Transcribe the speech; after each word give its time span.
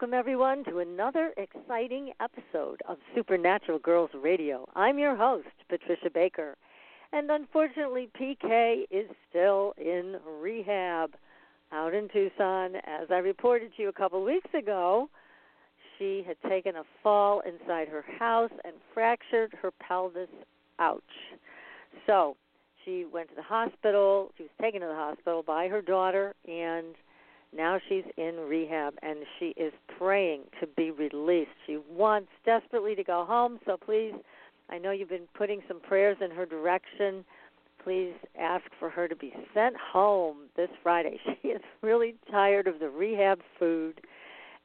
Welcome, 0.00 0.14
everyone, 0.14 0.62
to 0.66 0.78
another 0.78 1.32
exciting 1.36 2.12
episode 2.20 2.80
of 2.88 2.98
Supernatural 3.16 3.80
Girlz 3.80 4.10
Radio. 4.14 4.64
I'm 4.76 4.96
your 4.96 5.16
host, 5.16 5.48
Patricia 5.68 6.08
Baker. 6.14 6.54
And 7.12 7.28
unfortunately, 7.32 8.08
PK 8.16 8.84
is 8.92 9.10
still 9.28 9.74
in 9.76 10.18
rehab 10.40 11.14
out 11.72 11.94
in 11.94 12.08
Tucson. 12.12 12.76
As 12.84 13.08
I 13.10 13.16
reported 13.16 13.74
to 13.74 13.82
you 13.82 13.88
a 13.88 13.92
couple 13.92 14.22
weeks 14.22 14.48
ago, 14.56 15.10
she 15.98 16.24
had 16.24 16.36
taken 16.48 16.76
a 16.76 16.84
fall 17.02 17.40
inside 17.40 17.88
her 17.88 18.04
house 18.20 18.52
and 18.64 18.74
fractured 18.94 19.52
her 19.60 19.72
pelvis. 19.80 20.28
Ouch. 20.78 21.02
So 22.06 22.36
she 22.84 23.04
went 23.12 23.30
to 23.30 23.34
the 23.34 23.42
hospital. 23.42 24.30
She 24.36 24.44
was 24.44 24.52
taken 24.62 24.80
to 24.82 24.86
the 24.86 24.94
hospital 24.94 25.42
by 25.42 25.66
her 25.66 25.82
daughter, 25.82 26.36
and 26.46 26.94
now 27.56 27.78
she's 27.88 28.04
in 28.16 28.36
rehab 28.48 28.94
and 29.02 29.20
she 29.38 29.54
is 29.56 29.72
praying 29.98 30.42
to 30.60 30.66
be 30.66 30.90
released. 30.90 31.50
She 31.66 31.78
wants 31.90 32.28
desperately 32.44 32.94
to 32.94 33.04
go 33.04 33.24
home, 33.24 33.58
so 33.64 33.76
please, 33.76 34.12
I 34.68 34.78
know 34.78 34.90
you've 34.90 35.08
been 35.08 35.28
putting 35.34 35.62
some 35.66 35.80
prayers 35.80 36.18
in 36.22 36.30
her 36.30 36.44
direction. 36.44 37.24
Please 37.82 38.12
ask 38.38 38.64
for 38.78 38.90
her 38.90 39.08
to 39.08 39.16
be 39.16 39.32
sent 39.54 39.76
home 39.76 40.48
this 40.56 40.70
Friday. 40.82 41.18
She 41.42 41.48
is 41.48 41.62
really 41.82 42.16
tired 42.30 42.66
of 42.66 42.80
the 42.80 42.90
rehab 42.90 43.40
food 43.58 44.00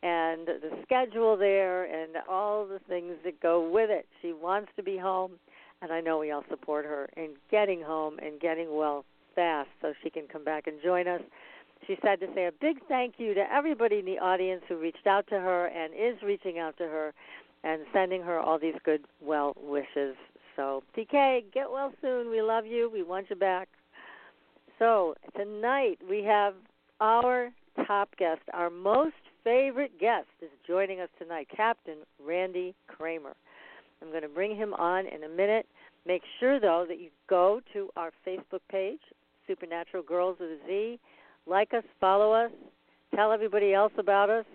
and 0.01 0.45
the 0.45 0.71
schedule 0.83 1.37
there 1.37 1.85
and 1.85 2.17
all 2.27 2.67
the 2.67 2.79
things 2.89 3.13
that 3.23 3.39
go 3.41 3.69
with 3.69 3.89
it. 3.89 4.05
She 4.21 4.33
wants 4.33 4.69
to 4.75 4.83
be 4.83 4.97
home, 4.97 5.33
and 5.81 5.93
I 5.93 6.01
know 6.01 6.19
we 6.19 6.31
all 6.31 6.43
support 6.49 6.83
her 6.83 7.09
in 7.15 7.29
getting 7.49 7.81
home 7.81 8.19
and 8.19 8.39
getting 8.41 8.75
well 8.75 9.05
fast 9.33 9.69
so 9.81 9.93
she 10.03 10.09
can 10.09 10.23
come 10.27 10.43
back 10.43 10.67
and 10.67 10.81
join 10.83 11.07
us 11.07 11.21
she 11.87 11.97
said 12.01 12.19
to 12.19 12.27
say 12.33 12.45
a 12.45 12.51
big 12.51 12.77
thank 12.87 13.15
you 13.17 13.33
to 13.33 13.43
everybody 13.51 13.99
in 13.99 14.05
the 14.05 14.19
audience 14.19 14.61
who 14.67 14.77
reached 14.77 15.07
out 15.07 15.27
to 15.27 15.39
her 15.39 15.67
and 15.67 15.93
is 15.93 16.21
reaching 16.23 16.59
out 16.59 16.77
to 16.77 16.83
her 16.83 17.13
and 17.63 17.81
sending 17.93 18.21
her 18.21 18.39
all 18.39 18.59
these 18.59 18.75
good 18.83 19.05
well 19.21 19.55
wishes. 19.61 20.15
So, 20.55 20.83
TK, 20.95 21.45
get 21.53 21.71
well 21.71 21.93
soon. 22.01 22.29
We 22.29 22.41
love 22.41 22.65
you. 22.65 22.89
We 22.91 23.03
want 23.03 23.29
you 23.29 23.35
back. 23.35 23.69
So, 24.79 25.15
tonight 25.35 25.97
we 26.07 26.23
have 26.23 26.53
our 26.99 27.49
top 27.87 28.15
guest, 28.17 28.41
our 28.53 28.69
most 28.69 29.15
favorite 29.43 29.99
guest 29.99 30.27
is 30.41 30.49
joining 30.65 30.99
us 30.99 31.09
tonight, 31.19 31.47
Captain 31.55 31.97
Randy 32.23 32.75
Cramer. 32.87 33.33
I'm 34.01 34.09
going 34.09 34.21
to 34.21 34.29
bring 34.29 34.55
him 34.55 34.73
on 34.75 35.05
in 35.07 35.23
a 35.23 35.29
minute. 35.29 35.65
Make 36.05 36.21
sure, 36.39 36.59
though, 36.59 36.85
that 36.87 36.99
you 36.99 37.09
go 37.29 37.61
to 37.73 37.89
our 37.95 38.11
Facebook 38.27 38.59
page, 38.69 38.99
Supernatural 39.47 40.03
Girlz 40.03 40.39
with 40.39 40.49
a 40.49 40.57
Z 40.67 40.99
like 41.45 41.73
us, 41.73 41.83
follow 41.99 42.31
us, 42.33 42.51
tell 43.15 43.31
everybody 43.31 43.73
else 43.73 43.93
about 43.97 44.29
us, 44.29 44.45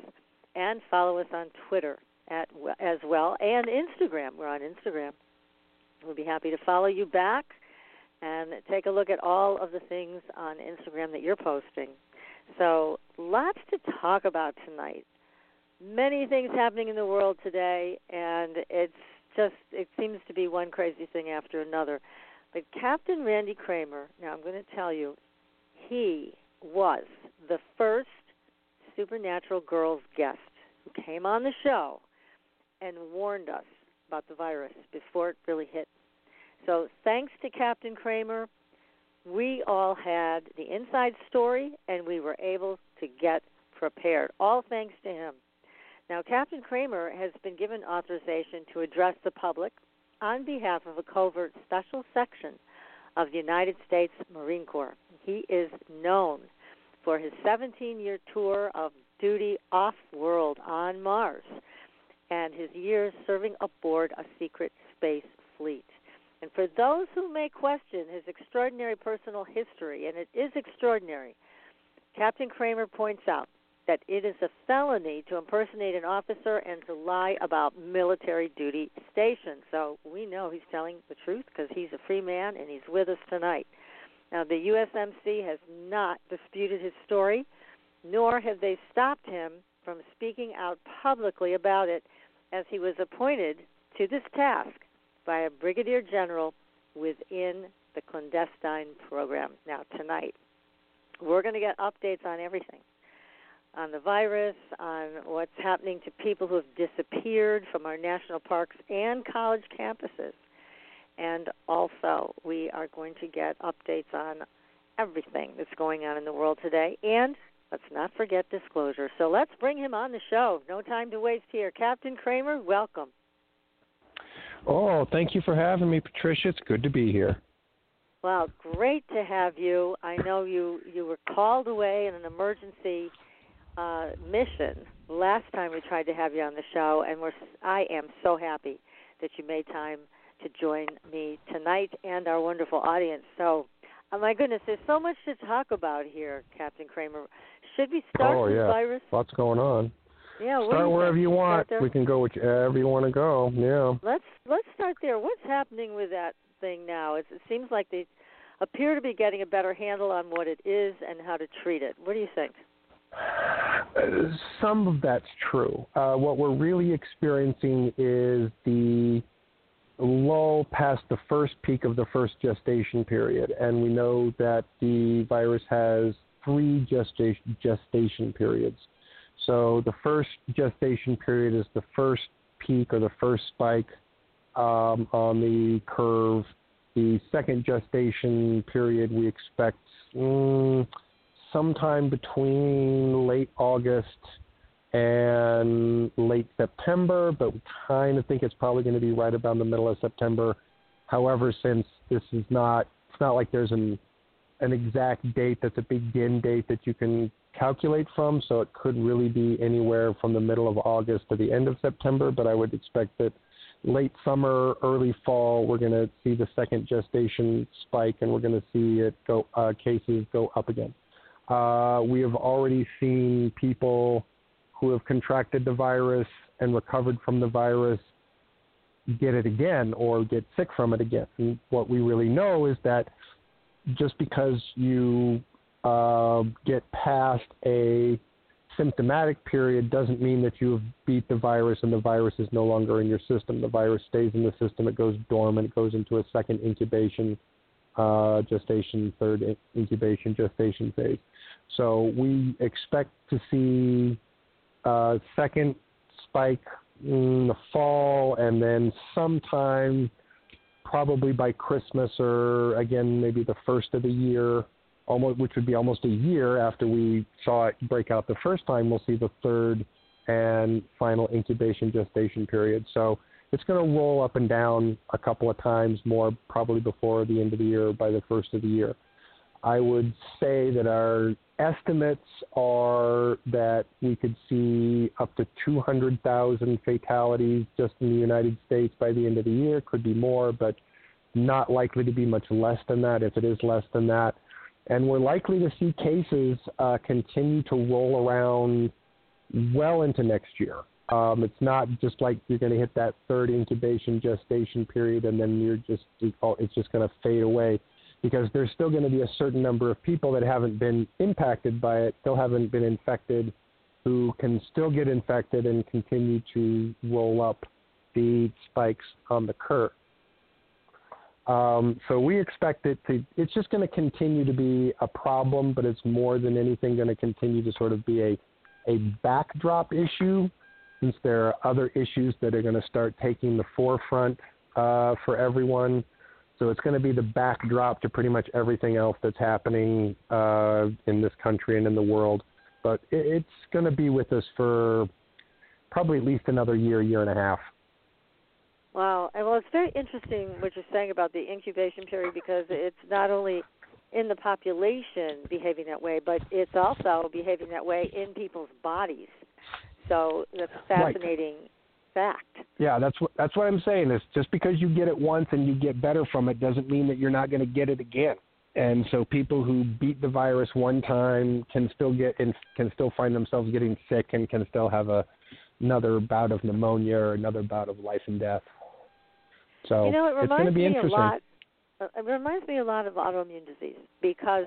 and 0.55 0.81
follow 0.91 1.19
us 1.19 1.27
on 1.33 1.47
Twitter 1.69 1.99
at, 2.29 2.49
as 2.81 2.99
well 3.05 3.37
and 3.41 3.67
Instagram. 3.67 4.31
We're 4.39 4.49
on 4.49 4.61
Instagram. 4.61 5.13
We'll 6.05 6.15
be 6.15 6.25
happy 6.25 6.51
to 6.51 6.59
follow 6.65 6.87
you 6.87 7.07
back 7.07 7.45
and 8.23 8.51
take 8.71 8.87
a 8.87 8.91
look 8.91 9.11
at 9.11 9.23
all 9.23 9.59
of 9.63 9.73
the 9.73 9.81
things 9.81 10.23
on 10.37 10.57
Instagram 10.57 11.13
that 11.13 11.23
you're 11.23 11.37
posting. 11.37 11.89
So, 12.57 12.99
lots 13.19 13.59
to 13.71 13.79
talk 14.01 14.25
about 14.25 14.55
tonight. 14.67 15.05
Many 15.85 16.27
things 16.27 16.51
happening 16.55 16.89
in 16.89 16.97
the 16.97 17.07
world 17.07 17.37
today, 17.43 17.99
and 18.11 18.57
it's 18.71 18.93
just, 19.37 19.55
it 19.71 19.87
seems 19.99 20.19
to 20.27 20.35
be 20.35 20.49
one 20.49 20.71
crazy 20.71 21.07
thing 21.13 21.29
after 21.29 21.61
another. 21.61 22.01
But 22.53 22.65
Captain 22.79 23.23
Randy 23.25 23.55
Cramer, 23.55 24.09
now 24.21 24.33
I'm 24.33 24.43
going 24.43 24.55
to 24.55 24.75
tell 24.75 24.93
you, 24.93 25.15
he 25.89 26.35
was 26.63 27.05
the 27.49 27.59
first 27.77 28.09
Supernatural 28.97 29.61
Girlz 29.61 30.01
guest 30.17 30.39
who 30.85 31.03
came 31.03 31.25
on 31.25 31.43
the 31.45 31.53
show 31.63 32.01
and 32.81 32.97
warned 33.13 33.49
us 33.49 33.65
about 34.09 34.27
the 34.29 34.35
virus 34.35 34.73
before 34.93 35.31
it 35.31 35.37
really 35.47 35.69
hit. 35.71 35.89
So, 36.67 36.89
thanks 37.05 37.33
to 37.43 37.51
Captain 37.51 37.95
Cramer, 37.95 38.49
we 39.25 39.63
all 39.67 39.95
had 39.95 40.41
the 40.57 40.75
inside 40.75 41.15
story 41.29 41.73
and 41.87 42.07
we 42.07 42.21
were 42.21 42.37
able 42.41 42.79
to 43.01 43.09
get 43.21 43.43
prepared. 43.77 44.31
All 44.41 44.65
thanks 44.69 44.95
to 45.05 45.11
him. 45.11 45.35
Now, 46.11 46.23
Captain 46.23 46.63
Cramer 46.63 47.11
has 47.11 47.31
been 47.43 47.57
given 47.57 47.85
authorization 47.85 48.65
to 48.73 48.81
address 48.81 49.15
the 49.25 49.31
public 49.31 49.73
on 50.21 50.45
behalf 50.45 50.83
of 50.87 50.99
a 50.99 51.03
covert 51.03 51.53
special 51.67 52.05
section 52.15 52.55
of 53.17 53.31
the 53.31 53.37
United 53.37 53.77
States 53.87 54.13
Marine 54.33 54.65
Corps. 54.65 54.97
He 55.29 55.45
is 55.51 55.71
known 56.03 56.41
for 57.05 57.19
his 57.19 57.33
17 57.45 58.01
year 58.01 58.19
tour 58.33 58.71
of 58.75 58.93
duty 59.21 59.59
off 59.73 59.95
world 60.17 60.57
on 60.67 61.03
Mars 61.03 61.45
and 62.31 62.55
his 62.55 62.71
years 62.73 63.13
serving 63.27 63.55
aboard 63.61 64.15
a 64.17 64.25
secret 64.39 64.73
space 64.97 65.27
fleet. 65.59 65.85
And 66.41 66.51
for 66.53 66.67
those 66.67 67.09
who 67.15 67.31
may 67.31 67.51
question 67.51 68.07
his 68.11 68.23
extraordinary 68.27 68.97
personal 68.97 69.45
history, 69.45 70.07
and 70.07 70.17
it 70.17 70.29
is 70.33 70.51
extraordinary, 70.55 71.37
Captain 72.17 72.49
Cramer 72.49 72.87
points 72.87 73.29
out 73.29 73.51
that 73.87 74.01
it 74.09 74.25
is 74.25 74.37
a 74.41 74.49
felony 74.67 75.25
to 75.29 75.37
impersonate 75.37 75.95
an 75.95 76.07
officer 76.07 76.59
and 76.59 76.81
to 76.87 76.95
lie 76.95 77.37
about 77.43 77.79
military 77.79 78.51
duty 78.57 78.91
stations. 79.13 79.63
So 79.71 79.99
we 80.11 80.25
know 80.25 80.49
he's 80.49 80.63
telling 80.71 80.97
the 81.11 81.17
truth 81.23 81.45
because 81.49 81.69
he's 81.75 81.93
a 81.93 82.07
free 82.07 82.23
man 82.23 82.57
and 82.57 82.71
he's 82.71 82.89
with 82.89 83.11
us 83.11 83.19
tonight. 83.29 83.67
Now, 84.33 84.45
the 84.45 84.55
USMC 84.55 85.45
has 85.47 85.59
not 85.89 86.21
disputed 86.29 86.81
his 86.81 86.93
story, 87.07 87.47
nor 88.05 88.41
have 88.41 88.61
they 88.61 88.79
stopped 88.93 89.27
him 89.27 89.53
from 89.85 89.99
speaking 90.15 90.53
out 90.57 90.79
publicly 91.03 91.55
about 91.55 91.89
it 91.89 92.05
as 92.53 92.65
he 92.69 92.79
was 92.79 92.95
appointed 92.99 93.59
to 93.97 94.07
this 94.07 94.23
task 94.35 94.81
by 95.27 95.41
a 95.41 95.51
brigadier 95.51 96.03
general 96.03 96.55
within 96.95 97.65
the 97.95 98.03
clandestine 98.03 98.89
program. 99.09 99.53
Now, 99.67 99.83
tonight, 99.97 100.35
we're 101.21 101.43
going 101.43 101.55
to 101.55 101.61
get 101.61 101.77
updates 101.79 102.25
on 102.25 102.39
everything 102.39 102.81
on 103.77 103.93
the 103.93 104.01
virus, 104.01 104.57
on 104.79 105.09
what's 105.25 105.53
happening 105.63 106.01
to 106.05 106.11
people 106.11 106.47
who 106.47 106.57
have 106.57 106.65
disappeared 106.77 107.65
from 107.71 107.87
our 107.87 107.97
national 107.97 108.41
parks 108.41 108.77
and 108.89 109.25
college 109.25 109.63
campuses. 109.79 110.33
And 111.19 111.49
also, 111.69 112.35
we 112.45 112.71
are 112.71 112.89
going 112.89 113.15
to 113.21 113.27
get 113.27 113.57
updates 113.61 114.15
on 114.15 114.37
everything 114.99 115.53
that's 115.57 115.71
going 115.77 116.05
on 116.05 116.17
in 116.17 116.25
the 116.25 116.33
world 116.33 116.59
today. 116.63 116.97
And 117.03 117.35
let's 117.73 117.83
not 117.93 118.11
forget 118.17 118.49
disclosure. 118.51 119.11
So 119.19 119.29
let's 119.29 119.51
bring 119.61 119.79
him 119.79 119.95
on 119.95 120.13
the 120.13 120.21
show. 120.31 120.63
No 120.69 120.81
time 120.81 121.11
to 121.11 121.21
waste 121.21 121.45
here. 121.51 121.71
Captain 121.71 122.17
Cramer, 122.17 122.61
welcome. 122.61 123.09
Oh, 124.67 125.07
thank 125.11 125.35
you 125.35 125.41
for 125.45 125.55
having 125.55 125.91
me, 125.91 126.01
Patricia. 126.01 126.49
It's 126.49 126.59
good 126.67 126.83
to 126.83 126.91
be 126.91 127.11
here. 127.13 127.41
Well, 128.23 128.49
great 128.75 129.07
to 129.09 129.23
have 129.23 129.57
you. 129.57 129.95
I 130.03 130.17
know 130.17 130.45
you 130.45 130.81
you 130.93 131.07
were 131.07 131.19
called 131.35 131.69
away 131.69 132.09
in 132.09 132.15
an 132.15 132.25
emergency 132.25 133.11
uh, 133.77 134.11
mission 134.29 134.85
last 135.09 135.45
time 135.55 135.71
we 135.73 135.81
tried 135.89 136.05
to 136.05 136.15
have 136.15 136.35
you 136.35 136.43
on 136.43 136.55
the 136.55 136.63
show, 136.75 137.05
and 137.09 137.21
we're 137.21 137.33
I 137.63 137.87
am 137.91 138.09
so 138.23 138.37
happy 138.37 138.81
that 139.21 139.31
you 139.37 139.47
made 139.47 139.67
time 139.69 140.01
to 140.43 140.49
join 140.61 140.87
me 141.11 141.39
tonight 141.53 141.93
and 142.05 142.29
our 142.29 142.41
wonderful 142.41 142.79
audience. 142.79 143.23
So, 143.37 143.67
oh 144.13 144.19
my 144.19 144.35
goodness, 144.35 144.61
there's 144.67 144.79
so 144.87 144.99
much 145.01 145.17
to 145.25 145.35
talk 145.47 145.69
about 145.71 146.05
here, 146.07 146.45
Captain 146.57 146.87
Cramer. 146.87 147.27
Should 147.77 147.91
we 147.91 148.03
start 148.15 148.37
oh, 148.37 148.45
with 148.45 148.57
yeah. 148.57 148.67
virus? 148.67 149.03
Lots 149.13 149.31
going 149.37 149.59
on. 149.59 149.93
Yeah, 150.43 150.65
start 150.69 150.91
wherever 150.91 151.17
you 151.17 151.31
want. 151.31 151.69
We 151.81 151.91
can 151.91 152.05
go 152.05 152.21
whichever 152.21 152.79
you 152.79 152.87
want 152.87 153.05
to 153.07 153.11
go. 153.11 153.51
Yeah. 153.55 153.95
Let's 154.09 154.25
let's 154.49 154.67
start 154.75 154.97
there. 155.03 155.19
What's 155.19 155.43
happening 155.45 155.95
with 155.95 156.11
that 156.11 156.35
thing 156.61 156.87
now. 156.87 157.17
It's, 157.17 157.29
it 157.31 157.41
seems 157.49 157.71
like 157.71 157.89
they 157.91 158.07
appear 158.61 158.95
to 158.95 159.01
be 159.01 159.15
getting 159.15 159.43
a 159.43 159.47
better 159.47 159.75
handle 159.75 160.11
on 160.11 160.27
what 160.27 160.47
it 160.47 160.61
is 160.65 160.95
and 161.09 161.21
how 161.25 161.37
to 161.37 161.47
treat 161.63 161.83
it. 161.83 161.97
What 162.03 162.15
do 162.15 162.21
you 162.21 162.29
think? 162.35 162.53
Uh, 163.17 164.03
some 164.61 164.87
of 164.87 165.01
that's 165.01 165.25
true. 165.51 165.87
Uh, 165.95 166.15
what 166.15 166.37
we're 166.37 166.55
really 166.55 166.93
experiencing 166.93 167.93
is 167.97 168.51
the 168.65 169.23
lull 169.99 170.67
past 170.71 171.03
the 171.09 171.19
first 171.29 171.55
peak 171.63 171.85
of 171.85 171.97
the 171.97 172.07
first 172.13 172.35
gestation 172.41 173.05
period, 173.05 173.53
and 173.61 173.83
we 173.83 173.89
know 173.89 174.33
that 174.39 174.65
the 174.81 175.25
virus 175.29 175.63
has 175.69 176.15
three 176.45 176.87
gestation, 176.89 177.57
gestation 177.63 178.33
periods. 178.33 178.79
So 179.47 179.83
the 179.85 179.93
first 180.03 180.31
gestation 180.55 181.17
period 181.17 181.55
is 181.55 181.67
the 181.75 181.83
first 181.95 182.23
peak 182.59 182.93
or 182.93 183.01
the 183.01 183.11
first 183.21 183.45
spike 183.49 183.89
um, 184.57 185.09
on 185.13 185.41
the 185.41 185.81
curve. 185.87 186.45
The 186.95 187.21
second 187.31 187.65
gestation 187.65 188.65
period 188.73 189.13
we 189.13 189.27
expect 189.27 189.79
mm, 190.15 190.87
sometime 191.53 192.11
between 192.11 193.27
late 193.27 193.51
August 193.57 194.07
and 194.93 196.11
late 196.17 196.47
September, 196.57 197.33
but 197.33 197.53
we 197.53 197.61
kind 197.87 198.19
of 198.19 198.27
think 198.27 198.43
it's 198.43 198.55
probably 198.55 198.83
going 198.83 198.95
to 198.95 199.01
be 199.01 199.13
right 199.13 199.35
about 199.35 199.59
the 199.59 199.65
middle 199.65 199.89
of 199.89 199.99
September. 200.01 200.57
However, 201.07 201.55
since 201.63 201.87
this 202.11 202.23
is 202.33 202.45
not, 202.51 202.87
it's 203.11 203.21
not 203.21 203.33
like 203.33 203.51
there's 203.53 203.73
an 203.73 203.99
an 204.61 204.73
exact 204.73 205.23
date 205.35 205.59
that's 205.63 205.79
a 205.79 205.83
begin 205.83 206.41
date 206.41 206.67
that 206.69 206.81
you 206.85 206.93
can 206.93 207.31
calculate 207.57 208.09
from, 208.17 208.43
so 208.49 208.61
it 208.61 208.73
could 208.73 208.97
really 208.97 209.29
be 209.29 209.57
anywhere 209.61 210.15
from 210.21 210.33
the 210.33 210.41
middle 210.41 210.69
of 210.69 210.79
August 210.79 211.25
to 211.29 211.37
the 211.37 211.53
end 211.53 211.69
of 211.69 211.77
September. 211.81 212.31
But 212.33 212.47
I 212.47 212.55
would 212.55 212.75
expect 212.75 213.17
that 213.19 213.33
late 213.85 214.13
summer, 214.25 214.75
early 214.83 215.15
fall, 215.25 215.67
we're 215.67 215.79
going 215.79 215.93
to 215.93 216.11
see 216.25 216.35
the 216.35 216.49
second 216.57 216.89
gestation 216.89 217.67
spike, 217.83 218.17
and 218.21 218.33
we're 218.33 218.41
going 218.41 218.61
to 218.61 218.67
see 218.73 219.01
it 219.01 219.15
go 219.27 219.47
uh, 219.55 219.73
cases 219.83 220.27
go 220.33 220.51
up 220.57 220.69
again. 220.69 220.93
Uh, 221.49 222.03
we 222.05 222.21
have 222.21 222.35
already 222.35 222.87
seen 223.01 223.53
people 223.59 224.27
who 224.81 224.91
have 224.91 225.05
contracted 225.05 225.65
the 225.65 225.73
virus 225.73 226.29
and 226.61 226.75
recovered 226.75 227.19
from 227.25 227.41
the 227.41 227.47
virus 227.47 228.01
get 229.21 229.35
it 229.35 229.47
again 229.47 229.95
or 229.95 230.25
get 230.25 230.45
sick 230.57 230.69
from 230.77 230.93
it 230.93 231.01
again. 231.01 231.27
And 231.39 231.59
what 231.71 231.89
we 231.89 232.01
really 232.01 232.29
know 232.29 232.67
is 232.67 232.77
that 232.85 233.09
just 233.95 234.19
because 234.19 234.61
you 234.75 235.43
uh, 235.85 236.43
get 236.67 236.83
past 236.93 237.45
a 237.65 238.19
symptomatic 238.77 239.43
period 239.45 239.91
doesn't 239.91 240.21
mean 240.21 240.43
that 240.43 240.61
you 240.61 240.73
have 240.73 240.83
beat 241.07 241.27
the 241.29 241.37
virus 241.37 241.79
and 241.83 241.93
the 241.93 242.01
virus 242.01 242.35
is 242.39 242.49
no 242.53 242.65
longer 242.65 243.01
in 243.01 243.09
your 243.09 243.21
system. 243.27 243.61
The 243.61 243.69
virus 243.69 244.03
stays 244.09 244.31
in 244.35 244.43
the 244.43 244.53
system. 244.59 244.87
It 244.89 244.95
goes 244.95 245.17
dormant. 245.31 245.67
It 245.67 245.75
goes 245.75 245.95
into 245.95 246.19
a 246.19 246.25
second 246.33 246.61
incubation, 246.61 247.39
uh, 247.97 248.43
gestation, 248.43 249.13
third 249.19 249.43
incubation, 249.77 250.35
gestation 250.35 250.93
phase. 250.95 251.19
So 251.77 252.13
we 252.17 252.55
expect 252.61 253.11
to 253.31 253.41
see 253.51 254.19
uh, 254.89 255.19
second 255.37 255.75
spike 256.25 256.65
in 257.05 257.49
the 257.49 257.55
fall, 257.73 258.37
and 258.37 258.63
then 258.63 258.93
sometime, 259.15 260.11
probably 260.85 261.33
by 261.33 261.53
Christmas 261.53 262.11
or 262.19 262.75
again 262.77 263.21
maybe 263.21 263.45
the 263.45 263.55
first 263.67 263.89
of 263.93 264.03
the 264.03 264.09
year, 264.09 264.65
almost 265.07 265.39
which 265.39 265.53
would 265.57 265.67
be 265.67 265.75
almost 265.75 266.05
a 266.05 266.09
year 266.09 266.59
after 266.59 266.87
we 266.87 267.27
saw 267.45 267.67
it 267.67 267.77
break 267.89 268.11
out 268.11 268.27
the 268.27 268.35
first 268.43 268.67
time, 268.67 268.89
we'll 268.89 269.03
see 269.07 269.17
the 269.17 269.31
third 269.43 269.85
and 270.29 270.83
final 270.99 271.29
incubation 271.33 271.93
gestation 271.93 272.47
period. 272.47 272.85
So 272.95 273.19
it's 273.53 273.65
going 273.65 273.83
to 273.85 273.99
roll 273.99 274.23
up 274.23 274.37
and 274.37 274.49
down 274.49 274.99
a 275.13 275.19
couple 275.19 275.51
of 275.51 275.57
times 275.63 275.99
more, 276.05 276.31
probably 276.49 276.81
before 276.81 277.25
the 277.25 277.41
end 277.41 277.53
of 277.53 277.59
the 277.59 277.65
year, 277.65 277.93
by 277.93 278.11
the 278.11 278.23
first 278.29 278.53
of 278.55 278.63
the 278.63 278.69
year. 278.69 278.95
I 279.63 279.81
would 279.81 280.13
say 280.41 280.71
that 280.71 280.87
our 280.87 281.35
estimates 281.59 282.21
are 282.55 283.39
that 283.47 283.85
we 284.01 284.17
could 284.17 284.37
see 284.49 285.11
up 285.19 285.35
to 285.37 285.47
200,000 285.65 286.79
fatalities 286.85 287.67
just 287.77 287.95
in 288.01 288.11
the 288.11 288.21
United 288.21 288.57
States 288.67 288.95
by 288.99 289.13
the 289.13 289.27
end 289.27 289.39
of 289.39 289.45
the 289.45 289.51
year. 289.51 289.81
Could 289.81 290.03
be 290.03 290.15
more, 290.15 290.53
but 290.53 290.77
not 291.35 291.71
likely 291.71 292.05
to 292.05 292.13
be 292.13 292.25
much 292.25 292.45
less 292.51 292.79
than 292.89 293.03
that 293.03 293.23
if 293.23 293.37
it 293.37 293.45
is 293.45 293.59
less 293.63 293.85
than 293.93 294.07
that. 294.09 294.35
And 294.89 295.07
we're 295.07 295.19
likely 295.19 295.59
to 295.59 295.71
see 295.79 295.95
cases 296.03 296.59
uh, 296.79 296.99
continue 297.07 297.63
to 297.65 297.75
roll 297.75 298.27
around 298.27 298.91
well 299.75 300.03
into 300.03 300.23
next 300.23 300.59
year. 300.59 300.77
Um, 301.11 301.43
it's 301.43 301.61
not 301.61 301.89
just 302.01 302.21
like 302.21 302.39
you're 302.49 302.59
going 302.59 302.73
to 302.73 302.79
hit 302.79 302.95
that 302.95 303.15
third 303.29 303.51
incubation 303.51 304.21
gestation 304.21 304.85
period 304.85 305.25
and 305.25 305.41
then 305.41 305.61
you're 305.61 305.79
just 305.79 306.03
it's 306.21 306.75
just 306.75 306.93
going 306.93 307.07
to 307.09 307.15
fade 307.23 307.43
away 307.43 307.81
because 308.23 308.49
there's 308.53 308.71
still 308.73 308.91
going 308.91 309.03
to 309.03 309.11
be 309.11 309.23
a 309.23 309.29
certain 309.39 309.63
number 309.63 309.91
of 309.91 310.03
people 310.03 310.33
that 310.33 310.43
haven't 310.43 310.79
been 310.79 311.07
impacted 311.19 311.81
by 311.81 312.01
it, 312.01 312.15
still 312.21 312.37
haven't 312.37 312.71
been 312.73 312.83
infected, 312.83 313.53
who 314.05 314.33
can 314.39 314.61
still 314.73 314.91
get 314.91 315.09
infected 315.09 315.67
and 315.67 315.87
continue 315.87 316.41
to 316.55 316.95
roll 317.05 317.43
up 317.43 317.65
the 318.15 318.51
spikes 318.71 319.05
on 319.31 319.47
the 319.47 319.53
curve. 319.53 319.91
Um, 321.47 321.99
so 322.09 322.21
we 322.21 322.39
expect 322.39 322.85
it 322.85 322.99
to, 323.07 323.25
it's 323.37 323.53
just 323.55 323.71
going 323.71 323.81
to 323.81 323.95
continue 323.95 324.45
to 324.45 324.53
be 324.53 324.93
a 325.01 325.09
problem, 325.09 325.73
but 325.73 325.87
it's 325.87 326.01
more 326.05 326.39
than 326.39 326.59
anything 326.59 326.97
going 326.97 327.09
to 327.09 327.17
continue 327.17 327.63
to 327.63 327.73
sort 327.79 327.93
of 327.93 328.05
be 328.05 328.21
a, 328.21 328.39
a 328.87 328.99
backdrop 329.23 329.93
issue 329.93 330.51
since 331.01 331.15
there 331.23 331.47
are 331.47 331.55
other 331.65 331.89
issues 331.95 332.35
that 332.43 332.55
are 332.55 332.61
going 332.61 332.75
to 332.75 332.87
start 332.87 333.15
taking 333.23 333.57
the 333.57 333.65
forefront 333.75 334.39
uh, 334.77 335.15
for 335.25 335.39
everyone. 335.39 336.05
So 336.59 336.71
it's 336.71 336.81
going 336.81 336.95
to 336.95 337.01
be 337.01 337.13
the 337.13 337.23
backdrop 337.23 338.01
to 338.03 338.09
pretty 338.09 338.29
much 338.29 338.49
everything 338.55 338.97
else 338.97 339.17
that's 339.23 339.39
happening 339.39 340.17
uh, 340.31 340.87
in 341.07 341.23
this 341.23 341.33
country 341.43 341.79
and 341.79 341.87
in 341.87 341.95
the 341.95 342.03
world. 342.03 342.43
But 342.83 343.01
it, 343.11 343.27
it's 343.27 343.47
going 343.73 343.85
to 343.85 343.91
be 343.91 344.11
with 344.11 344.33
us 344.33 344.45
for 344.57 345.09
probably 345.91 346.19
at 346.19 346.25
least 346.25 346.45
another 346.47 346.75
year, 346.75 347.01
year 347.01 347.21
and 347.21 347.31
a 347.31 347.35
half. 347.35 347.61
Wow. 348.93 349.31
And 349.35 349.47
well, 349.47 349.57
it's 349.57 349.67
very 349.71 349.93
interesting 349.95 350.49
what 350.61 350.75
you're 350.75 350.85
saying 350.93 351.11
about 351.11 351.33
the 351.33 351.45
incubation 351.51 352.05
period 352.05 352.35
because 352.35 352.65
it's 352.69 352.97
not 353.09 353.31
only 353.31 353.63
in 354.13 354.27
the 354.27 354.37
population 354.37 355.39
behaving 355.49 355.85
that 355.87 356.01
way, 356.01 356.21
but 356.25 356.41
it's 356.51 356.75
also 356.75 357.29
behaving 357.33 357.69
that 357.71 357.85
way 357.85 358.11
in 358.17 358.35
people's 358.35 358.71
bodies. 358.83 359.29
So 360.09 360.47
that's 360.57 360.73
fascinating 360.89 361.55
right 361.55 361.71
fact. 362.15 362.45
Yeah, 362.79 362.99
that's 362.99 363.21
what 363.21 363.31
that's 363.37 363.57
what 363.57 363.67
I'm 363.67 363.83
saying. 363.85 364.11
Is 364.11 364.23
just 364.35 364.51
because 364.51 364.75
you 364.79 364.89
get 364.89 365.09
it 365.09 365.19
once 365.19 365.47
and 365.53 365.67
you 365.67 365.75
get 365.75 366.01
better 366.01 366.25
from 366.31 366.49
it 366.49 366.61
doesn't 366.61 366.89
mean 366.89 367.07
that 367.09 367.19
you're 367.19 367.31
not 367.31 367.51
going 367.51 367.61
to 367.61 367.67
get 367.67 367.89
it 367.89 368.01
again. 368.01 368.37
And 368.75 369.05
so 369.11 369.25
people 369.25 369.65
who 369.65 369.85
beat 369.85 370.21
the 370.21 370.29
virus 370.29 370.69
one 370.75 371.03
time 371.03 371.65
can 371.73 371.91
still 371.95 372.13
get 372.13 372.35
and 372.39 372.55
can 372.77 372.93
still 372.95 373.13
find 373.17 373.35
themselves 373.35 373.71
getting 373.73 373.97
sick 374.09 374.27
and 374.33 374.49
can 374.49 374.67
still 374.71 374.89
have 374.89 375.09
a 375.09 375.25
another 375.81 376.21
bout 376.21 376.53
of 376.53 376.63
pneumonia 376.65 377.17
or 377.17 377.35
another 377.35 377.63
bout 377.63 377.89
of 377.89 377.99
life 378.01 378.21
and 378.27 378.41
death. 378.41 378.63
So 379.89 380.07
you 380.07 380.13
know, 380.13 380.27
it 380.27 380.35
it's 380.43 380.49
going 380.49 380.67
to 380.67 380.73
be 380.73 380.87
interesting. 380.87 381.13
A 381.13 381.21
lot, 381.21 381.41
it 382.01 382.25
reminds 382.25 382.67
me 382.67 382.79
a 382.79 382.85
lot 382.85 383.07
of 383.07 383.15
autoimmune 383.15 383.67
disease 383.67 383.99
because 384.21 384.67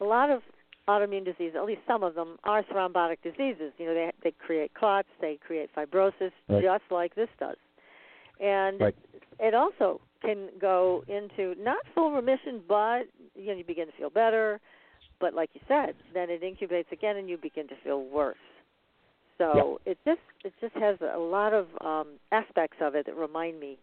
a 0.00 0.04
lot 0.04 0.30
of 0.30 0.42
autoimmune 0.88 1.24
diseases, 1.24 1.54
at 1.56 1.64
least 1.64 1.82
some 1.86 2.02
of 2.02 2.14
them, 2.14 2.38
are 2.44 2.62
thrombotic 2.64 3.18
diseases. 3.22 3.72
You 3.78 3.86
know, 3.86 3.94
they 3.94 4.12
they 4.22 4.32
create 4.44 4.74
clots, 4.74 5.08
they 5.20 5.38
create 5.44 5.70
fibrosis, 5.74 6.32
right. 6.48 6.62
just 6.62 6.84
like 6.90 7.14
this 7.14 7.28
does. 7.38 7.56
And 8.40 8.80
right. 8.80 8.96
it 9.38 9.54
also 9.54 10.00
can 10.20 10.48
go 10.60 11.04
into 11.08 11.54
not 11.60 11.78
full 11.94 12.12
remission, 12.12 12.60
but 12.66 13.02
you 13.34 13.46
know, 13.46 13.54
you 13.54 13.64
begin 13.64 13.86
to 13.86 13.92
feel 13.92 14.10
better. 14.10 14.60
But 15.20 15.34
like 15.34 15.50
you 15.54 15.60
said, 15.68 15.94
then 16.12 16.28
it 16.30 16.42
incubates 16.42 16.90
again, 16.90 17.16
and 17.16 17.28
you 17.28 17.36
begin 17.36 17.68
to 17.68 17.74
feel 17.84 18.02
worse. 18.04 18.36
So 19.38 19.78
yep. 19.86 19.96
it 19.96 19.98
just 20.04 20.20
it 20.44 20.52
just 20.60 20.74
has 20.74 20.98
a 21.00 21.18
lot 21.18 21.52
of 21.52 21.66
um, 21.80 22.14
aspects 22.32 22.78
of 22.80 22.94
it 22.94 23.06
that 23.06 23.16
remind 23.16 23.60
me 23.60 23.78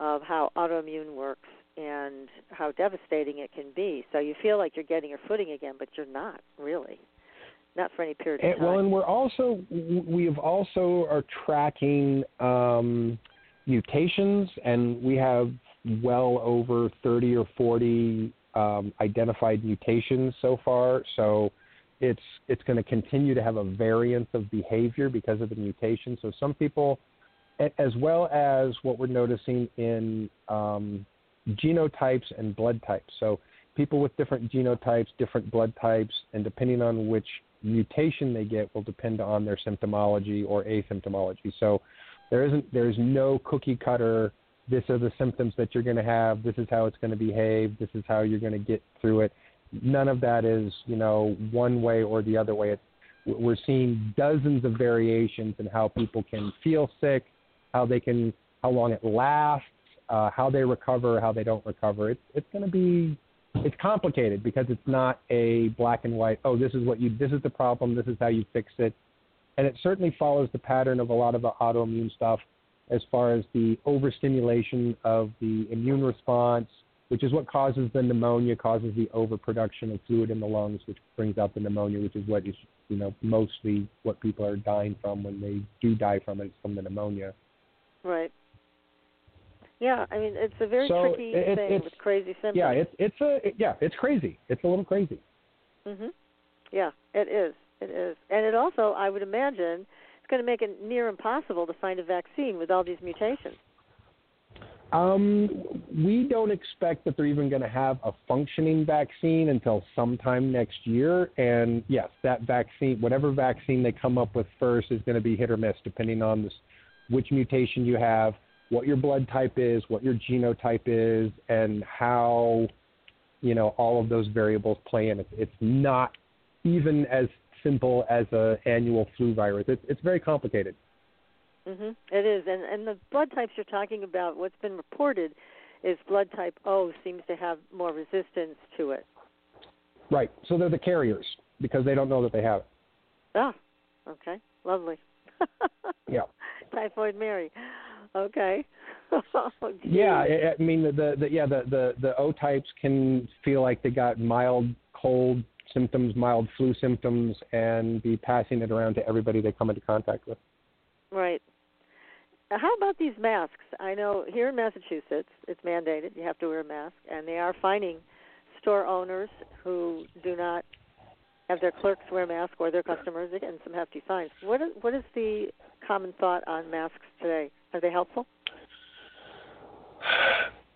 of 0.00 0.22
how 0.22 0.50
autoimmune 0.56 1.14
works 1.14 1.48
and 1.76 2.28
how 2.50 2.72
devastating 2.72 3.38
it 3.38 3.50
can 3.52 3.66
be. 3.74 4.04
So 4.12 4.18
you 4.18 4.34
feel 4.42 4.58
like 4.58 4.76
you're 4.76 4.84
getting 4.84 5.10
your 5.10 5.18
footing 5.26 5.52
again, 5.52 5.74
but 5.78 5.88
you're 5.96 6.06
not 6.06 6.40
really, 6.58 7.00
not 7.76 7.90
for 7.96 8.02
any 8.02 8.14
period 8.14 8.44
of 8.44 8.56
time. 8.56 8.64
Well, 8.64 8.78
and 8.78 8.90
we're 8.90 9.04
also 9.04 9.60
we 9.70 10.24
have 10.26 10.38
also 10.38 11.06
are 11.10 11.24
tracking 11.44 12.22
um, 12.40 13.18
mutations, 13.66 14.48
and 14.64 15.02
we 15.02 15.16
have 15.16 15.50
well 16.02 16.40
over 16.42 16.90
30 17.02 17.36
or 17.36 17.48
40 17.56 18.32
um, 18.54 18.92
identified 19.00 19.64
mutations 19.64 20.34
so 20.40 20.58
far. 20.64 21.02
So 21.16 21.50
it's 22.00 22.22
it's 22.48 22.62
going 22.64 22.76
to 22.76 22.82
continue 22.82 23.34
to 23.34 23.42
have 23.42 23.56
a 23.56 23.64
variance 23.64 24.28
of 24.32 24.50
behavior 24.50 25.08
because 25.08 25.40
of 25.40 25.48
the 25.48 25.56
mutation. 25.56 26.16
So 26.22 26.30
some 26.38 26.54
people, 26.54 26.98
as 27.58 27.94
well 27.96 28.28
as 28.28 28.74
what 28.82 28.98
we're 28.98 29.06
noticing 29.06 29.68
in 29.76 30.30
um, 30.48 31.04
genotypes 31.50 32.26
and 32.38 32.54
blood 32.56 32.80
types. 32.86 33.12
So 33.20 33.40
people 33.76 34.00
with 34.00 34.16
different 34.16 34.50
genotypes, 34.50 35.08
different 35.18 35.50
blood 35.50 35.72
types, 35.80 36.14
and 36.32 36.44
depending 36.44 36.82
on 36.82 37.08
which 37.08 37.26
mutation 37.62 38.34
they 38.34 38.44
get 38.44 38.72
will 38.74 38.82
depend 38.82 39.20
on 39.20 39.44
their 39.44 39.58
symptomology 39.66 40.44
or 40.46 40.64
asymptomology. 40.64 41.52
So 41.58 41.80
there 42.30 42.44
isn't 42.44 42.72
there's 42.72 42.96
no 42.98 43.40
cookie 43.44 43.76
cutter 43.76 44.32
this 44.68 44.84
are 44.88 44.98
the 44.98 45.12
symptoms 45.18 45.52
that 45.56 45.74
you're 45.74 45.82
going 45.82 45.96
to 45.96 46.02
have. 46.02 46.42
This 46.42 46.54
is 46.56 46.66
how 46.70 46.86
it's 46.86 46.96
going 47.00 47.10
to 47.10 47.16
behave. 47.16 47.78
This 47.78 47.90
is 47.94 48.02
how 48.08 48.20
you're 48.20 48.40
going 48.40 48.52
to 48.52 48.58
get 48.58 48.82
through 49.00 49.20
it. 49.20 49.32
None 49.82 50.08
of 50.08 50.20
that 50.20 50.44
is, 50.44 50.72
you 50.86 50.96
know, 50.96 51.36
one 51.50 51.82
way 51.82 52.02
or 52.02 52.22
the 52.22 52.36
other 52.36 52.54
way. 52.54 52.70
It, 52.70 52.80
we're 53.26 53.56
seeing 53.66 54.14
dozens 54.16 54.64
of 54.64 54.72
variations 54.72 55.54
in 55.58 55.66
how 55.66 55.88
people 55.88 56.22
can 56.30 56.52
feel 56.62 56.90
sick, 57.00 57.24
how 57.72 57.84
they 57.86 58.00
can, 58.00 58.32
how 58.62 58.70
long 58.70 58.92
it 58.92 59.04
lasts, 59.04 59.66
uh, 60.08 60.30
how 60.30 60.50
they 60.50 60.64
recover, 60.64 61.20
how 61.20 61.32
they 61.32 61.44
don't 61.44 61.64
recover. 61.64 62.10
It's 62.10 62.20
it's 62.34 62.46
going 62.52 62.64
to 62.64 62.70
be 62.70 63.18
it's 63.56 63.76
complicated 63.80 64.42
because 64.42 64.66
it's 64.68 64.86
not 64.86 65.20
a 65.30 65.68
black 65.78 66.04
and 66.04 66.14
white. 66.14 66.40
Oh, 66.44 66.56
this 66.56 66.74
is 66.74 66.84
what 66.84 67.00
you. 67.00 67.16
This 67.16 67.32
is 67.32 67.42
the 67.42 67.50
problem. 67.50 67.94
This 67.94 68.06
is 68.06 68.16
how 68.20 68.28
you 68.28 68.44
fix 68.52 68.72
it. 68.78 68.92
And 69.56 69.66
it 69.66 69.76
certainly 69.82 70.14
follows 70.18 70.48
the 70.52 70.58
pattern 70.58 70.98
of 70.98 71.10
a 71.10 71.12
lot 71.12 71.34
of 71.34 71.42
the 71.42 71.52
autoimmune 71.60 72.12
stuff 72.14 72.40
as 72.90 73.00
far 73.10 73.32
as 73.32 73.44
the 73.54 73.78
overstimulation 73.86 74.96
of 75.04 75.30
the 75.40 75.66
immune 75.70 76.02
response, 76.02 76.66
which 77.08 77.22
is 77.22 77.32
what 77.32 77.46
causes 77.46 77.88
the 77.94 78.02
pneumonia, 78.02 78.56
causes 78.56 78.92
the 78.96 79.08
overproduction 79.14 79.92
of 79.92 80.00
fluid 80.06 80.30
in 80.30 80.40
the 80.40 80.46
lungs, 80.46 80.80
which 80.86 80.98
brings 81.16 81.38
out 81.38 81.54
the 81.54 81.60
pneumonia, 81.60 82.00
which 82.00 82.16
is 82.16 82.26
what 82.26 82.46
is, 82.46 82.54
you 82.88 82.96
know, 82.96 83.14
mostly 83.22 83.88
what 84.02 84.20
people 84.20 84.44
are 84.44 84.56
dying 84.56 84.96
from 85.00 85.22
when 85.22 85.40
they 85.40 85.60
do 85.80 85.94
die 85.94 86.20
from 86.24 86.40
it, 86.40 86.50
from 86.60 86.74
the 86.74 86.82
pneumonia. 86.82 87.32
Right. 88.02 88.32
Yeah, 89.84 90.06
I 90.10 90.18
mean 90.18 90.32
it's 90.34 90.54
a 90.60 90.66
very 90.66 90.88
so 90.88 91.02
tricky 91.02 91.32
it, 91.34 91.56
thing 91.56 91.80
with 91.84 91.92
crazy 91.98 92.32
symptoms. 92.40 92.56
Yeah, 92.56 92.70
it's 92.70 92.90
it's 92.98 93.20
a 93.20 93.48
it, 93.48 93.54
yeah, 93.58 93.74
it's 93.82 93.94
crazy. 93.96 94.38
It's 94.48 94.64
a 94.64 94.66
little 94.66 94.84
crazy. 94.84 95.20
Mhm. 95.86 96.08
Yeah, 96.72 96.90
it 97.12 97.28
is. 97.28 97.54
It 97.82 97.90
is, 97.90 98.16
and 98.30 98.46
it 98.46 98.54
also, 98.54 98.94
I 98.96 99.10
would 99.10 99.20
imagine, 99.20 99.84
it's 100.18 100.30
going 100.30 100.40
to 100.40 100.46
make 100.46 100.62
it 100.62 100.82
near 100.82 101.08
impossible 101.08 101.66
to 101.66 101.74
find 101.74 102.00
a 102.00 102.04
vaccine 102.04 102.56
with 102.56 102.70
all 102.70 102.82
these 102.82 102.96
mutations. 103.02 103.56
Um, 104.92 105.50
we 105.94 106.26
don't 106.30 106.50
expect 106.50 107.04
that 107.04 107.16
they're 107.16 107.26
even 107.26 107.50
going 107.50 107.60
to 107.60 107.68
have 107.68 107.98
a 108.04 108.12
functioning 108.26 108.86
vaccine 108.86 109.50
until 109.50 109.82
sometime 109.94 110.52
next 110.52 110.78
year. 110.84 111.30
And 111.36 111.82
yes, 111.88 112.08
that 112.22 112.42
vaccine, 112.42 113.00
whatever 113.00 113.32
vaccine 113.32 113.82
they 113.82 113.92
come 113.92 114.16
up 114.16 114.34
with 114.34 114.46
first, 114.58 114.92
is 114.92 115.02
going 115.02 115.16
to 115.16 115.20
be 115.20 115.36
hit 115.36 115.50
or 115.50 115.56
miss 115.56 115.74
depending 115.82 116.22
on 116.22 116.42
this, 116.44 116.54
which 117.10 117.32
mutation 117.32 117.84
you 117.84 117.96
have, 117.96 118.34
what 118.74 118.86
your 118.86 118.96
blood 118.96 119.28
type 119.32 119.54
is, 119.56 119.82
what 119.88 120.02
your 120.02 120.14
genotype 120.28 120.82
is, 120.86 121.30
and 121.48 121.84
how 121.84 122.66
you 123.40 123.54
know 123.54 123.68
all 123.76 124.00
of 124.02 124.08
those 124.08 124.26
variables 124.28 124.78
play 124.86 125.10
in. 125.10 125.20
It's, 125.20 125.30
it's 125.32 125.56
not 125.60 126.16
even 126.64 127.06
as 127.06 127.26
simple 127.62 128.04
as 128.10 128.26
a 128.32 128.58
annual 128.66 129.08
flu 129.16 129.32
virus. 129.34 129.64
It's 129.68 129.82
it's 129.88 130.00
very 130.02 130.20
complicated. 130.20 130.74
Mhm. 131.66 131.94
It 132.10 132.26
is, 132.26 132.44
and 132.46 132.62
and 132.64 132.86
the 132.86 132.98
blood 133.10 133.30
types 133.34 133.52
you're 133.56 133.64
talking 133.64 134.02
about, 134.02 134.36
what's 134.36 134.56
been 134.60 134.76
reported, 134.76 135.32
is 135.84 135.96
blood 136.08 136.28
type 136.34 136.58
O 136.66 136.92
seems 137.04 137.22
to 137.28 137.36
have 137.36 137.58
more 137.72 137.92
resistance 137.92 138.56
to 138.76 138.90
it. 138.90 139.06
Right. 140.10 140.30
So 140.48 140.58
they're 140.58 140.68
the 140.68 140.78
carriers 140.78 141.24
because 141.60 141.84
they 141.84 141.94
don't 141.94 142.08
know 142.08 142.22
that 142.22 142.32
they 142.32 142.42
have 142.42 142.60
it. 142.60 142.66
Ah, 143.36 143.54
okay, 144.08 144.38
lovely. 144.64 144.96
yeah. 146.10 146.22
Typhoid 146.72 147.16
Mary. 147.16 147.50
Okay. 148.16 148.64
oh, 149.12 149.50
yeah, 149.82 150.24
I, 150.24 150.54
I 150.58 150.62
mean 150.62 150.82
the, 150.82 150.92
the, 150.92 151.14
the 151.18 151.30
yeah 151.30 151.46
the, 151.46 151.62
the 151.68 151.94
the 152.00 152.16
O 152.16 152.32
types 152.32 152.68
can 152.80 153.28
feel 153.44 153.62
like 153.62 153.82
they 153.82 153.90
got 153.90 154.18
mild 154.18 154.66
cold 154.94 155.42
symptoms, 155.72 156.14
mild 156.14 156.48
flu 156.56 156.74
symptoms, 156.80 157.36
and 157.52 158.02
be 158.02 158.16
passing 158.16 158.62
it 158.62 158.70
around 158.70 158.94
to 158.94 159.08
everybody 159.08 159.40
they 159.40 159.52
come 159.52 159.70
into 159.70 159.80
contact 159.82 160.26
with. 160.26 160.38
Right. 161.10 161.42
Uh, 162.50 162.58
how 162.58 162.74
about 162.74 162.96
these 162.98 163.14
masks? 163.18 163.54
I 163.80 163.94
know 163.94 164.24
here 164.32 164.48
in 164.48 164.56
Massachusetts 164.56 165.28
it's 165.48 165.60
mandated 165.64 166.16
you 166.16 166.22
have 166.22 166.38
to 166.38 166.48
wear 166.48 166.60
a 166.60 166.64
mask, 166.64 166.94
and 167.10 167.26
they 167.26 167.38
are 167.38 167.54
fining 167.60 167.98
store 168.60 168.86
owners 168.86 169.28
who 169.62 170.04
do 170.22 170.36
not 170.36 170.64
have 171.48 171.60
their 171.60 171.72
clerks 171.72 172.04
wear 172.10 172.26
masks 172.26 172.56
or 172.58 172.70
their 172.70 172.82
customers. 172.82 173.30
Getting 173.32 173.58
some 173.64 173.74
hefty 173.74 174.02
fines. 174.06 174.30
What 174.42 174.62
is 174.62 174.70
what 174.80 174.94
is 174.94 175.04
the 175.14 175.48
common 175.86 176.14
thought 176.18 176.46
on 176.46 176.70
masks 176.70 176.96
today? 177.20 177.50
Are 177.74 177.80
they 177.80 177.90
helpful? 177.90 178.26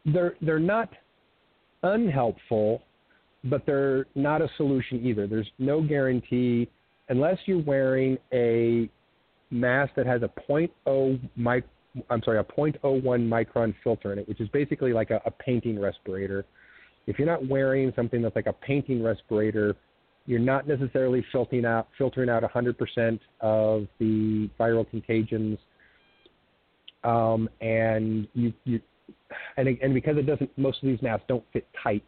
They're 0.05 0.35
they're 0.43 0.59
not 0.59 0.91
unhelpful, 1.83 2.83
but 3.45 3.65
they're 3.67 4.07
not 4.15 4.43
a 4.43 4.49
solution 4.57 5.05
either. 5.07 5.27
There's 5.27 5.51
no 5.59 5.81
guarantee 5.81 6.69
unless 7.09 7.39
you're 7.47 7.63
wearing 7.63 8.19
a 8.33 8.91
mask 9.51 9.93
that 9.97 10.07
has 10.07 10.23
a 10.23 10.31
0.0 10.51 11.21
mic 11.37 11.65
I'm 12.11 12.23
sorry, 12.23 12.39
a 12.39 12.45
0.01 12.45 13.03
micron 13.03 13.75
filter 13.83 14.13
in 14.13 14.19
it, 14.19 14.29
which 14.29 14.41
is 14.41 14.49
basically 14.51 14.93
like 14.93 15.11
a, 15.11 15.21
a 15.25 15.31
painting 15.31 15.81
respirator. 15.81 16.45
If 17.07 17.19
you're 17.19 17.27
not 17.27 17.49
wearing 17.49 17.93
something 17.97 18.21
that's 18.21 18.37
like 18.37 18.47
a 18.47 18.53
painting 18.53 19.03
respirator, 19.03 19.75
you're 20.27 20.39
not 20.39 20.69
necessarily 20.69 21.25
filtering 21.33 21.65
out 21.65 21.89
filtering 21.97 22.29
out 22.29 22.43
100% 22.43 23.19
of 23.41 23.87
the 23.99 24.51
viral 24.61 24.89
contagions, 24.89 25.59
um, 27.05 27.49
and 27.61 28.27
you, 28.35 28.53
you 28.65 28.81
and 29.57 29.69
and 29.69 29.95
because 29.95 30.17
it 30.17 30.27
doesn't, 30.27 30.51
most 30.57 30.83
of 30.83 30.89
these 30.89 31.01
masks 31.03 31.25
don't 31.29 31.45
fit 31.53 31.67
tight. 31.83 32.05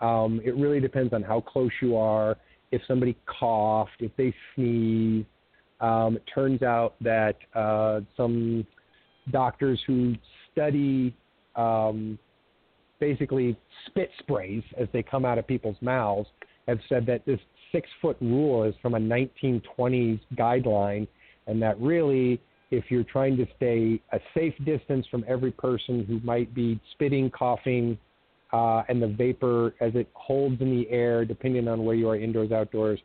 Um, 0.00 0.40
it 0.44 0.54
really 0.56 0.80
depends 0.80 1.12
on 1.12 1.22
how 1.22 1.40
close 1.40 1.70
you 1.82 1.96
are. 1.96 2.36
If 2.70 2.82
somebody 2.86 3.16
coughed, 3.26 4.00
if 4.00 4.12
they 4.16 4.34
sneezed, 4.54 5.26
um, 5.80 6.16
it 6.16 6.22
turns 6.32 6.62
out 6.62 6.94
that 7.00 7.36
uh, 7.54 8.00
some 8.16 8.66
doctors 9.30 9.80
who 9.86 10.14
study 10.52 11.14
um, 11.56 12.18
basically 13.00 13.56
spit 13.86 14.10
sprays 14.18 14.62
as 14.78 14.88
they 14.92 15.02
come 15.02 15.24
out 15.24 15.38
of 15.38 15.46
people's 15.46 15.76
mouths 15.80 16.28
have 16.66 16.78
said 16.88 17.06
that 17.06 17.24
this 17.26 17.40
six 17.72 17.88
foot 18.00 18.16
rule 18.20 18.64
is 18.64 18.74
from 18.82 18.94
a 18.94 18.98
1920s 18.98 20.20
guideline, 20.36 21.06
and 21.46 21.60
that 21.62 21.80
really, 21.80 22.40
if 22.70 22.90
you're 22.90 23.04
trying 23.04 23.36
to 23.36 23.46
stay 23.56 24.00
a 24.12 24.20
safe 24.34 24.54
distance 24.64 25.06
from 25.10 25.24
every 25.26 25.50
person 25.50 26.04
who 26.04 26.20
might 26.20 26.54
be 26.54 26.80
spitting, 26.92 27.30
coughing, 27.30 27.98
uh, 28.52 28.82
and 28.88 29.02
the 29.02 29.08
vapor 29.08 29.74
as 29.80 29.94
it 29.94 30.08
holds 30.14 30.60
in 30.60 30.70
the 30.70 30.88
air, 30.90 31.24
depending 31.24 31.68
on 31.68 31.84
where 31.84 31.94
you 31.94 32.08
are 32.08 32.16
indoors, 32.16 32.52
outdoors, 32.52 33.00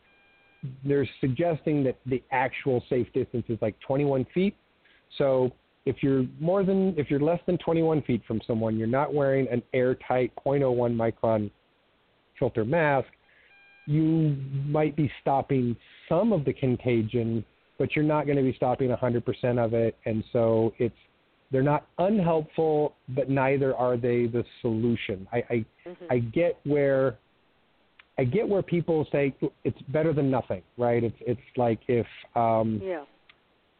they're 0.86 1.08
suggesting 1.20 1.84
that 1.84 1.98
the 2.06 2.22
actual 2.32 2.84
safe 2.90 3.08
distance 3.14 3.46
is 3.50 3.58
like 3.62 3.76
21 3.82 4.26
feet. 4.34 4.56
So 5.18 5.52
if 5.86 5.98
you're 6.02 6.26
more 6.40 6.64
than 6.64 6.94
if 6.98 7.10
you're 7.10 7.20
less 7.20 7.40
than 7.46 7.58
21 7.58 8.04
feet 8.04 8.22
from 8.26 8.40
someone, 8.48 8.78
you're 8.78 8.88
not 8.88 9.14
wearing 9.14 9.48
an 9.50 9.62
airtight 9.74 10.32
0.01 10.46 10.96
micron 10.96 11.52
filter 12.40 12.64
mask. 12.64 13.10
You 13.86 14.38
might 14.66 14.96
be 14.96 15.12
stopping 15.22 15.76
some 16.08 16.32
of 16.32 16.46
the 16.46 16.54
contagion, 16.54 17.44
but 17.84 17.98
you're 17.98 18.06
not 18.06 18.26
going 18.26 18.38
to 18.38 18.44
be 18.44 18.54
stopping 18.56 18.88
100% 18.88 19.66
of 19.66 19.74
it. 19.74 19.98
And 20.06 20.24
so 20.32 20.74
it's 20.80 20.96
they're 21.52 21.62
not 21.62 21.86
unhelpful, 21.98 22.96
but 23.10 23.30
neither 23.30 23.76
are 23.76 23.98
they 23.98 24.26
the 24.26 24.46
solution. 24.62 25.28
I 25.34 25.38
I, 25.38 25.66
mm-hmm. 25.86 26.06
I 26.10 26.20
get 26.20 26.62
where 26.64 27.18
I 28.18 28.24
get 28.24 28.48
where 28.48 28.62
people 28.62 29.06
say 29.12 29.36
it's 29.66 29.82
better 29.90 30.14
than 30.14 30.32
nothing, 30.32 30.62
right? 30.78 31.04
It's 31.04 31.18
it's 31.20 31.42
like 31.58 31.82
if 31.90 32.08
um, 32.38 32.80
yeah. 32.82 33.04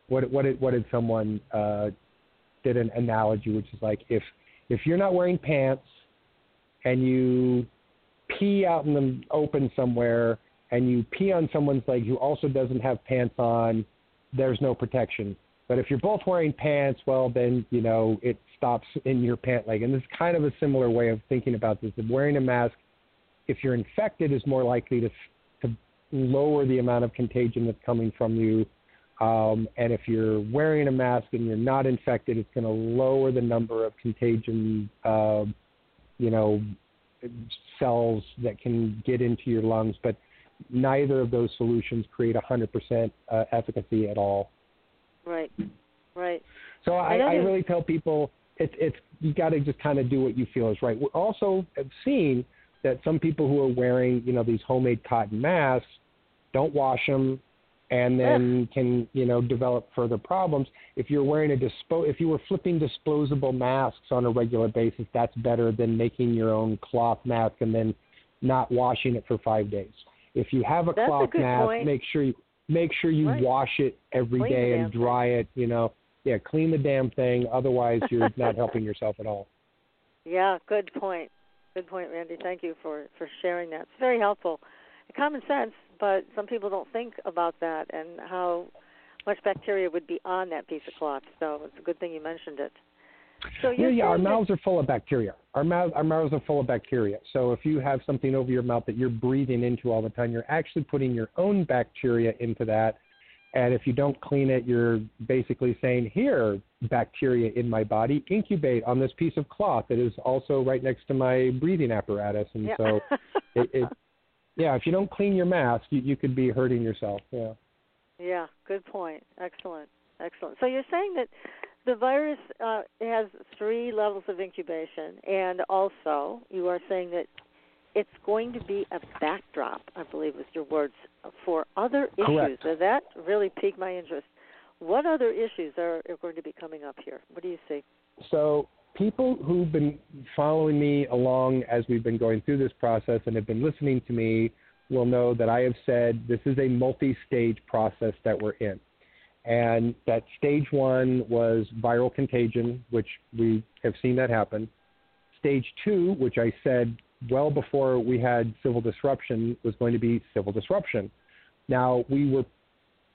What 0.10 0.30
what 0.30 0.42
did 0.42 0.60
what 0.60 0.72
did 0.72 0.84
someone 0.92 1.40
uh, 1.54 1.92
did 2.62 2.76
an 2.76 2.92
analogy, 2.98 3.56
which 3.56 3.68
is 3.72 3.82
like 3.82 4.02
if 4.10 4.22
if 4.68 4.82
you're 4.86 4.98
not 4.98 5.14
wearing 5.14 5.38
pants 5.38 5.88
and 6.84 7.08
you 7.08 7.66
pee 8.38 8.66
out 8.66 8.84
in 8.84 8.94
the 8.94 9.22
open 9.32 9.72
somewhere 9.78 10.40
and 10.74 10.90
you 10.90 11.06
pee 11.12 11.32
on 11.32 11.48
someone's 11.54 11.84
leg 11.88 12.06
who 12.06 12.16
also 12.16 12.48
doesn't 12.50 12.82
have 12.82 13.04
pants 13.06 13.36
on, 13.38 13.86
there's 14.36 14.60
no 14.60 14.74
protection. 14.74 15.36
But 15.68 15.78
if 15.78 15.90
you're 15.90 16.00
both 16.00 16.22
wearing 16.28 16.52
pants, 16.52 17.00
well, 17.06 17.30
then 17.30 17.66
you 17.70 17.80
know 17.80 18.18
it 18.22 18.38
stops 18.58 18.88
in 19.06 19.24
your 19.24 19.38
pant 19.38 19.68
leg. 19.68 19.84
And 19.84 19.94
this 19.94 20.02
is 20.02 20.08
kind 20.18 20.36
of 20.36 20.44
a 20.44 20.52
similar 20.60 20.90
way 20.90 21.10
of 21.10 21.22
thinking 21.30 21.54
about 21.56 21.80
this. 21.82 21.92
Wearing 22.10 22.38
a 22.38 22.42
mask 22.42 22.74
if 23.48 23.58
you're 23.64 23.76
infected, 23.76 24.32
is 24.32 24.42
more 24.48 24.64
likely 24.64 25.00
to 25.02 25.10
to 25.62 25.76
lower 26.12 26.66
the 26.66 26.80
amount 26.80 27.06
of 27.06 27.14
contagion 27.14 27.66
that's 27.66 27.78
coming 27.86 28.12
from 28.18 28.36
you. 28.36 28.66
Um, 29.22 29.68
and 29.78 29.94
if 29.94 30.02
you're 30.08 30.42
wearing 30.52 30.88
a 30.88 30.92
mask 30.92 31.28
and 31.34 31.46
you're 31.46 31.56
not 31.56 31.86
infected, 31.86 32.38
it's 32.38 32.50
going 32.54 32.64
to 32.64 32.70
lower 32.70 33.32
the 33.32 33.42
number 33.42 33.86
of 33.86 33.94
contagion, 34.02 34.90
uh, 35.04 35.46
you 36.18 36.32
know, 36.32 36.62
cells 37.80 38.24
that 38.42 38.60
can 38.60 39.02
get 39.06 39.22
into 39.22 39.44
your 39.46 39.62
lungs. 39.62 39.96
But 40.02 40.16
neither 40.70 41.20
of 41.22 41.32
those 41.32 41.50
solutions 41.58 42.06
create 42.16 42.36
100% 42.36 43.12
uh, 43.32 43.44
efficacy 43.52 44.10
at 44.10 44.18
all. 44.18 44.50
Right, 45.26 45.52
right. 46.16 46.42
So 46.86 46.94
I, 46.94 47.18
I 47.18 47.34
really 47.36 47.64
tell 47.64 47.82
people 47.82 48.32
it's 48.58 48.74
it's 48.78 48.96
you 49.22 49.34
got 49.34 49.50
to 49.50 49.60
just 49.62 49.80
kind 49.80 50.00
of 50.00 50.10
do 50.10 50.22
what 50.22 50.38
you 50.38 50.46
feel 50.54 50.70
is 50.70 50.78
right. 50.82 51.00
We 51.00 51.08
also 51.08 51.66
have 51.78 51.88
seen 52.04 52.44
that 52.84 53.00
some 53.06 53.20
people 53.20 53.48
who 53.48 53.62
are 53.62 53.74
wearing, 53.74 54.22
you 54.26 54.34
know, 54.34 54.44
these 54.44 54.60
homemade 54.68 55.02
cotton 55.08 55.40
masks 55.40 55.88
don't 56.52 56.74
wash 56.74 57.00
them 57.08 57.40
and 57.94 58.20
then 58.20 58.68
can 58.74 59.08
you 59.14 59.26
know 59.26 59.42
develop 59.42 59.88
further 59.96 60.18
problems. 60.18 60.68
If 60.96 61.10
you're 61.10 61.24
wearing 61.24 61.52
a 61.52 61.56
dispo, 61.56 62.10
if 62.10 62.20
you 62.20 62.28
were 62.28 62.42
flipping 62.48 62.80
disposable 62.80 63.54
masks 63.54 64.00
on 64.12 64.26
a 64.26 64.32
regular 64.32 64.68
basis, 64.68 65.06
that's 65.14 65.36
better 65.38 65.72
than 65.72 65.96
making 65.96 66.34
your 66.34 66.52
own 66.52 66.80
cloth 66.82 67.20
mask 67.24 67.56
and 67.60 67.74
then 67.74 67.94
not 68.42 68.72
washing 68.72 69.16
it 69.16 69.24
for 69.28 69.38
five 69.40 69.70
days. 69.70 69.92
If 70.36 70.52
you 70.52 70.64
have 70.64 70.88
a 70.88 70.94
That's 70.94 71.08
cloth 71.08 71.32
good 71.32 71.42
mask, 71.42 71.66
point. 71.68 71.86
make 71.86 72.02
sure 72.12 72.24
you 72.24 72.34
make 72.70 72.92
sure 73.02 73.12
you 73.12 73.30
Right. 73.30 73.44
wash 73.44 73.80
it 73.80 74.00
every 74.14 74.40
Clean 74.40 74.52
day 74.52 74.80
and 74.80 74.92
dry 74.92 75.26
it. 75.28 75.48
You 75.56 75.68
know, 75.68 75.92
yeah, 76.24 76.38
clean 76.38 76.72
the 76.72 76.78
damn 76.78 77.10
thing. 77.12 77.46
Otherwise, 77.52 78.02
you're 78.10 78.30
not 78.38 78.56
helping 78.56 78.84
yourself 78.84 79.20
at 79.20 79.26
all. 79.26 79.48
Yeah, 80.26 80.58
good 80.68 80.92
point. 80.94 81.30
Good 81.74 81.88
point, 81.88 82.10
Randy. 82.12 82.38
Thank 82.42 82.64
you 82.64 82.76
for 82.82 83.06
for 83.18 83.28
sharing 83.42 83.70
that. 83.72 83.82
It's 83.82 84.00
very 84.00 84.20
helpful. 84.20 84.60
Common 85.16 85.42
sense, 85.48 85.74
but 86.00 86.26
some 86.36 86.48
people 86.48 86.70
don't 86.70 86.92
think 86.92 87.14
about 87.26 87.56
that 87.60 87.86
and 87.94 88.20
how 88.20 88.66
much 89.28 89.38
bacteria 89.44 89.90
would 89.90 90.08
be 90.08 90.20
on 90.26 90.50
that 90.50 90.68
piece 90.68 90.82
of 90.88 90.94
cloth. 90.98 91.24
So 91.40 91.62
it's 91.66 91.78
a 91.78 91.82
good 91.82 92.00
thing 92.00 92.12
you 92.14 92.22
mentioned 92.24 92.60
it. 92.60 92.72
So 93.62 93.72
Yeah, 93.72 93.90
yeah. 93.90 94.06
Our 94.06 94.18
mouths 94.18 94.50
are 94.50 94.58
full 94.58 94.80
of 94.80 94.88
bacteria. 94.88 95.36
Our 95.54 95.64
mouth, 95.64 95.92
our 95.96 96.04
mouths 96.04 96.34
are 96.34 96.42
full 96.48 96.60
of 96.60 96.68
bacteria. 96.68 97.20
So 97.32 97.52
if 97.52 97.64
you 97.64 97.80
have 97.80 98.02
something 98.06 98.36
over 98.36 98.52
your 98.52 98.64
mouth 98.64 98.86
that 98.88 98.98
you're 98.98 99.10
breathing 99.10 99.64
into 99.64 99.92
all 99.92 100.02
the 100.02 100.10
time, 100.10 100.32
you're 100.32 100.50
actually 100.50 100.84
putting 100.84 101.14
your 101.14 101.30
own 101.38 101.64
bacteria 101.64 102.34
into 102.40 102.66
that. 102.66 102.98
And 103.54 103.74
if 103.74 103.86
you 103.86 103.94
don't 103.94 104.20
clean 104.22 104.50
it, 104.50 104.66
you're 104.66 105.00
basically 105.28 105.78
saying, 105.80 106.10
"Here, 106.12 106.60
bacteria 106.90 107.52
in 107.52 107.70
my 107.70 107.84
body, 107.84 108.26
incubate 108.30 108.84
on 108.86 109.00
this 109.00 109.12
piece 109.18 109.38
of 109.38 109.48
cloth 109.48 109.86
that 109.90 110.00
is 110.00 110.12
also 110.24 110.64
right 110.64 110.82
next 110.82 111.06
to 111.08 111.14
my 111.14 111.52
breathing 111.60 111.92
apparatus." 111.92 112.48
And 112.56 112.66
yeah. 112.66 112.78
so, 112.78 113.00
it, 113.56 113.70
it, 113.72 113.90
yeah, 114.56 114.76
if 114.76 114.88
you 114.88 114.92
don't 114.92 115.10
clean 115.12 115.36
your 115.36 115.46
mask, 115.46 115.86
you, 115.92 116.02
you 116.02 116.16
could 116.16 116.36
be 116.36 116.50
hurting 116.50 116.82
yourself. 116.82 117.22
Yeah. 117.30 117.54
Yeah, 118.20 118.48
good 118.68 118.86
point. 118.86 119.24
Excellent. 119.40 119.90
Excellent. 120.20 120.58
So 120.60 120.66
you're 120.66 120.84
saying 120.90 121.14
that 121.16 121.28
the 121.86 121.96
virus 121.96 122.40
uh, 122.64 122.82
has 123.02 123.28
three 123.58 123.92
levels 123.92 124.24
of 124.28 124.40
incubation, 124.40 125.20
and 125.28 125.62
also 125.70 126.42
you 126.50 126.68
are 126.68 126.80
saying 126.88 127.12
that 127.12 127.26
it's 127.96 128.10
going 128.26 128.54
to 128.54 128.64
be 128.64 128.86
a 128.92 129.00
backdrop, 129.20 129.82
I 129.96 130.04
believe 130.04 130.36
was 130.36 130.46
your 130.54 130.64
words, 130.66 130.94
for 131.46 131.66
other 131.78 132.10
issues. 132.18 132.26
Correct. 132.26 132.64
So 132.64 132.76
that 132.80 133.04
really 133.28 133.52
piqued 133.60 133.78
my 133.78 133.96
interest. 133.96 134.26
What 134.80 135.06
other 135.06 135.30
issues 135.30 135.74
are, 135.78 136.02
are 136.10 136.18
going 136.22 136.36
to 136.36 136.42
be 136.42 136.54
coming 136.60 136.84
up 136.84 136.96
here? 137.04 137.22
What 137.32 137.44
do 137.44 137.50
you 137.50 137.60
see? 137.70 137.84
So 138.32 138.68
people 138.96 139.38
who've 139.46 139.72
been 139.72 140.00
following 140.36 140.80
me 140.80 141.06
along 141.08 141.64
as 141.64 141.84
we've 141.88 142.04
been 142.04 142.18
going 142.18 142.42
through 142.42 142.58
this 142.58 142.72
process 142.80 143.22
and 143.26 143.36
have 143.36 143.48
been 143.48 143.64
listening 143.64 144.02
to 144.08 144.14
me 144.14 144.52
will 144.90 145.06
know 145.06 145.34
that 145.34 145.50
I 145.50 145.62
have 145.62 145.76
said 145.86 146.24
this 146.28 146.40
is 146.46 146.58
a 146.60 146.68
multi-stage 146.68 147.58
process 147.68 148.14
that 148.24 148.40
we're 148.40 148.52
in. 148.52 148.80
And 149.46 149.94
that 150.08 150.24
stage 150.38 150.68
one 150.72 151.26
was 151.28 151.66
viral 151.82 152.14
contagion, 152.14 152.84
which 152.92 153.08
we 153.38 153.64
have 153.84 153.94
seen 154.02 154.16
that 154.16 154.30
happen. 154.30 154.70
Stage 155.40 155.66
two, 155.84 156.14
which 156.18 156.38
I 156.38 156.54
said 156.64 156.96
well 157.30 157.52
before 157.52 158.00
we 158.00 158.20
had 158.20 158.54
civil 158.64 158.82
disruption, 158.82 159.58
was 159.64 159.76
going 159.80 159.94
to 159.94 160.00
be 160.00 160.22
civil 160.34 160.52
disruption. 160.52 161.12
Now, 161.68 162.06
we 162.10 162.30
were 162.30 162.46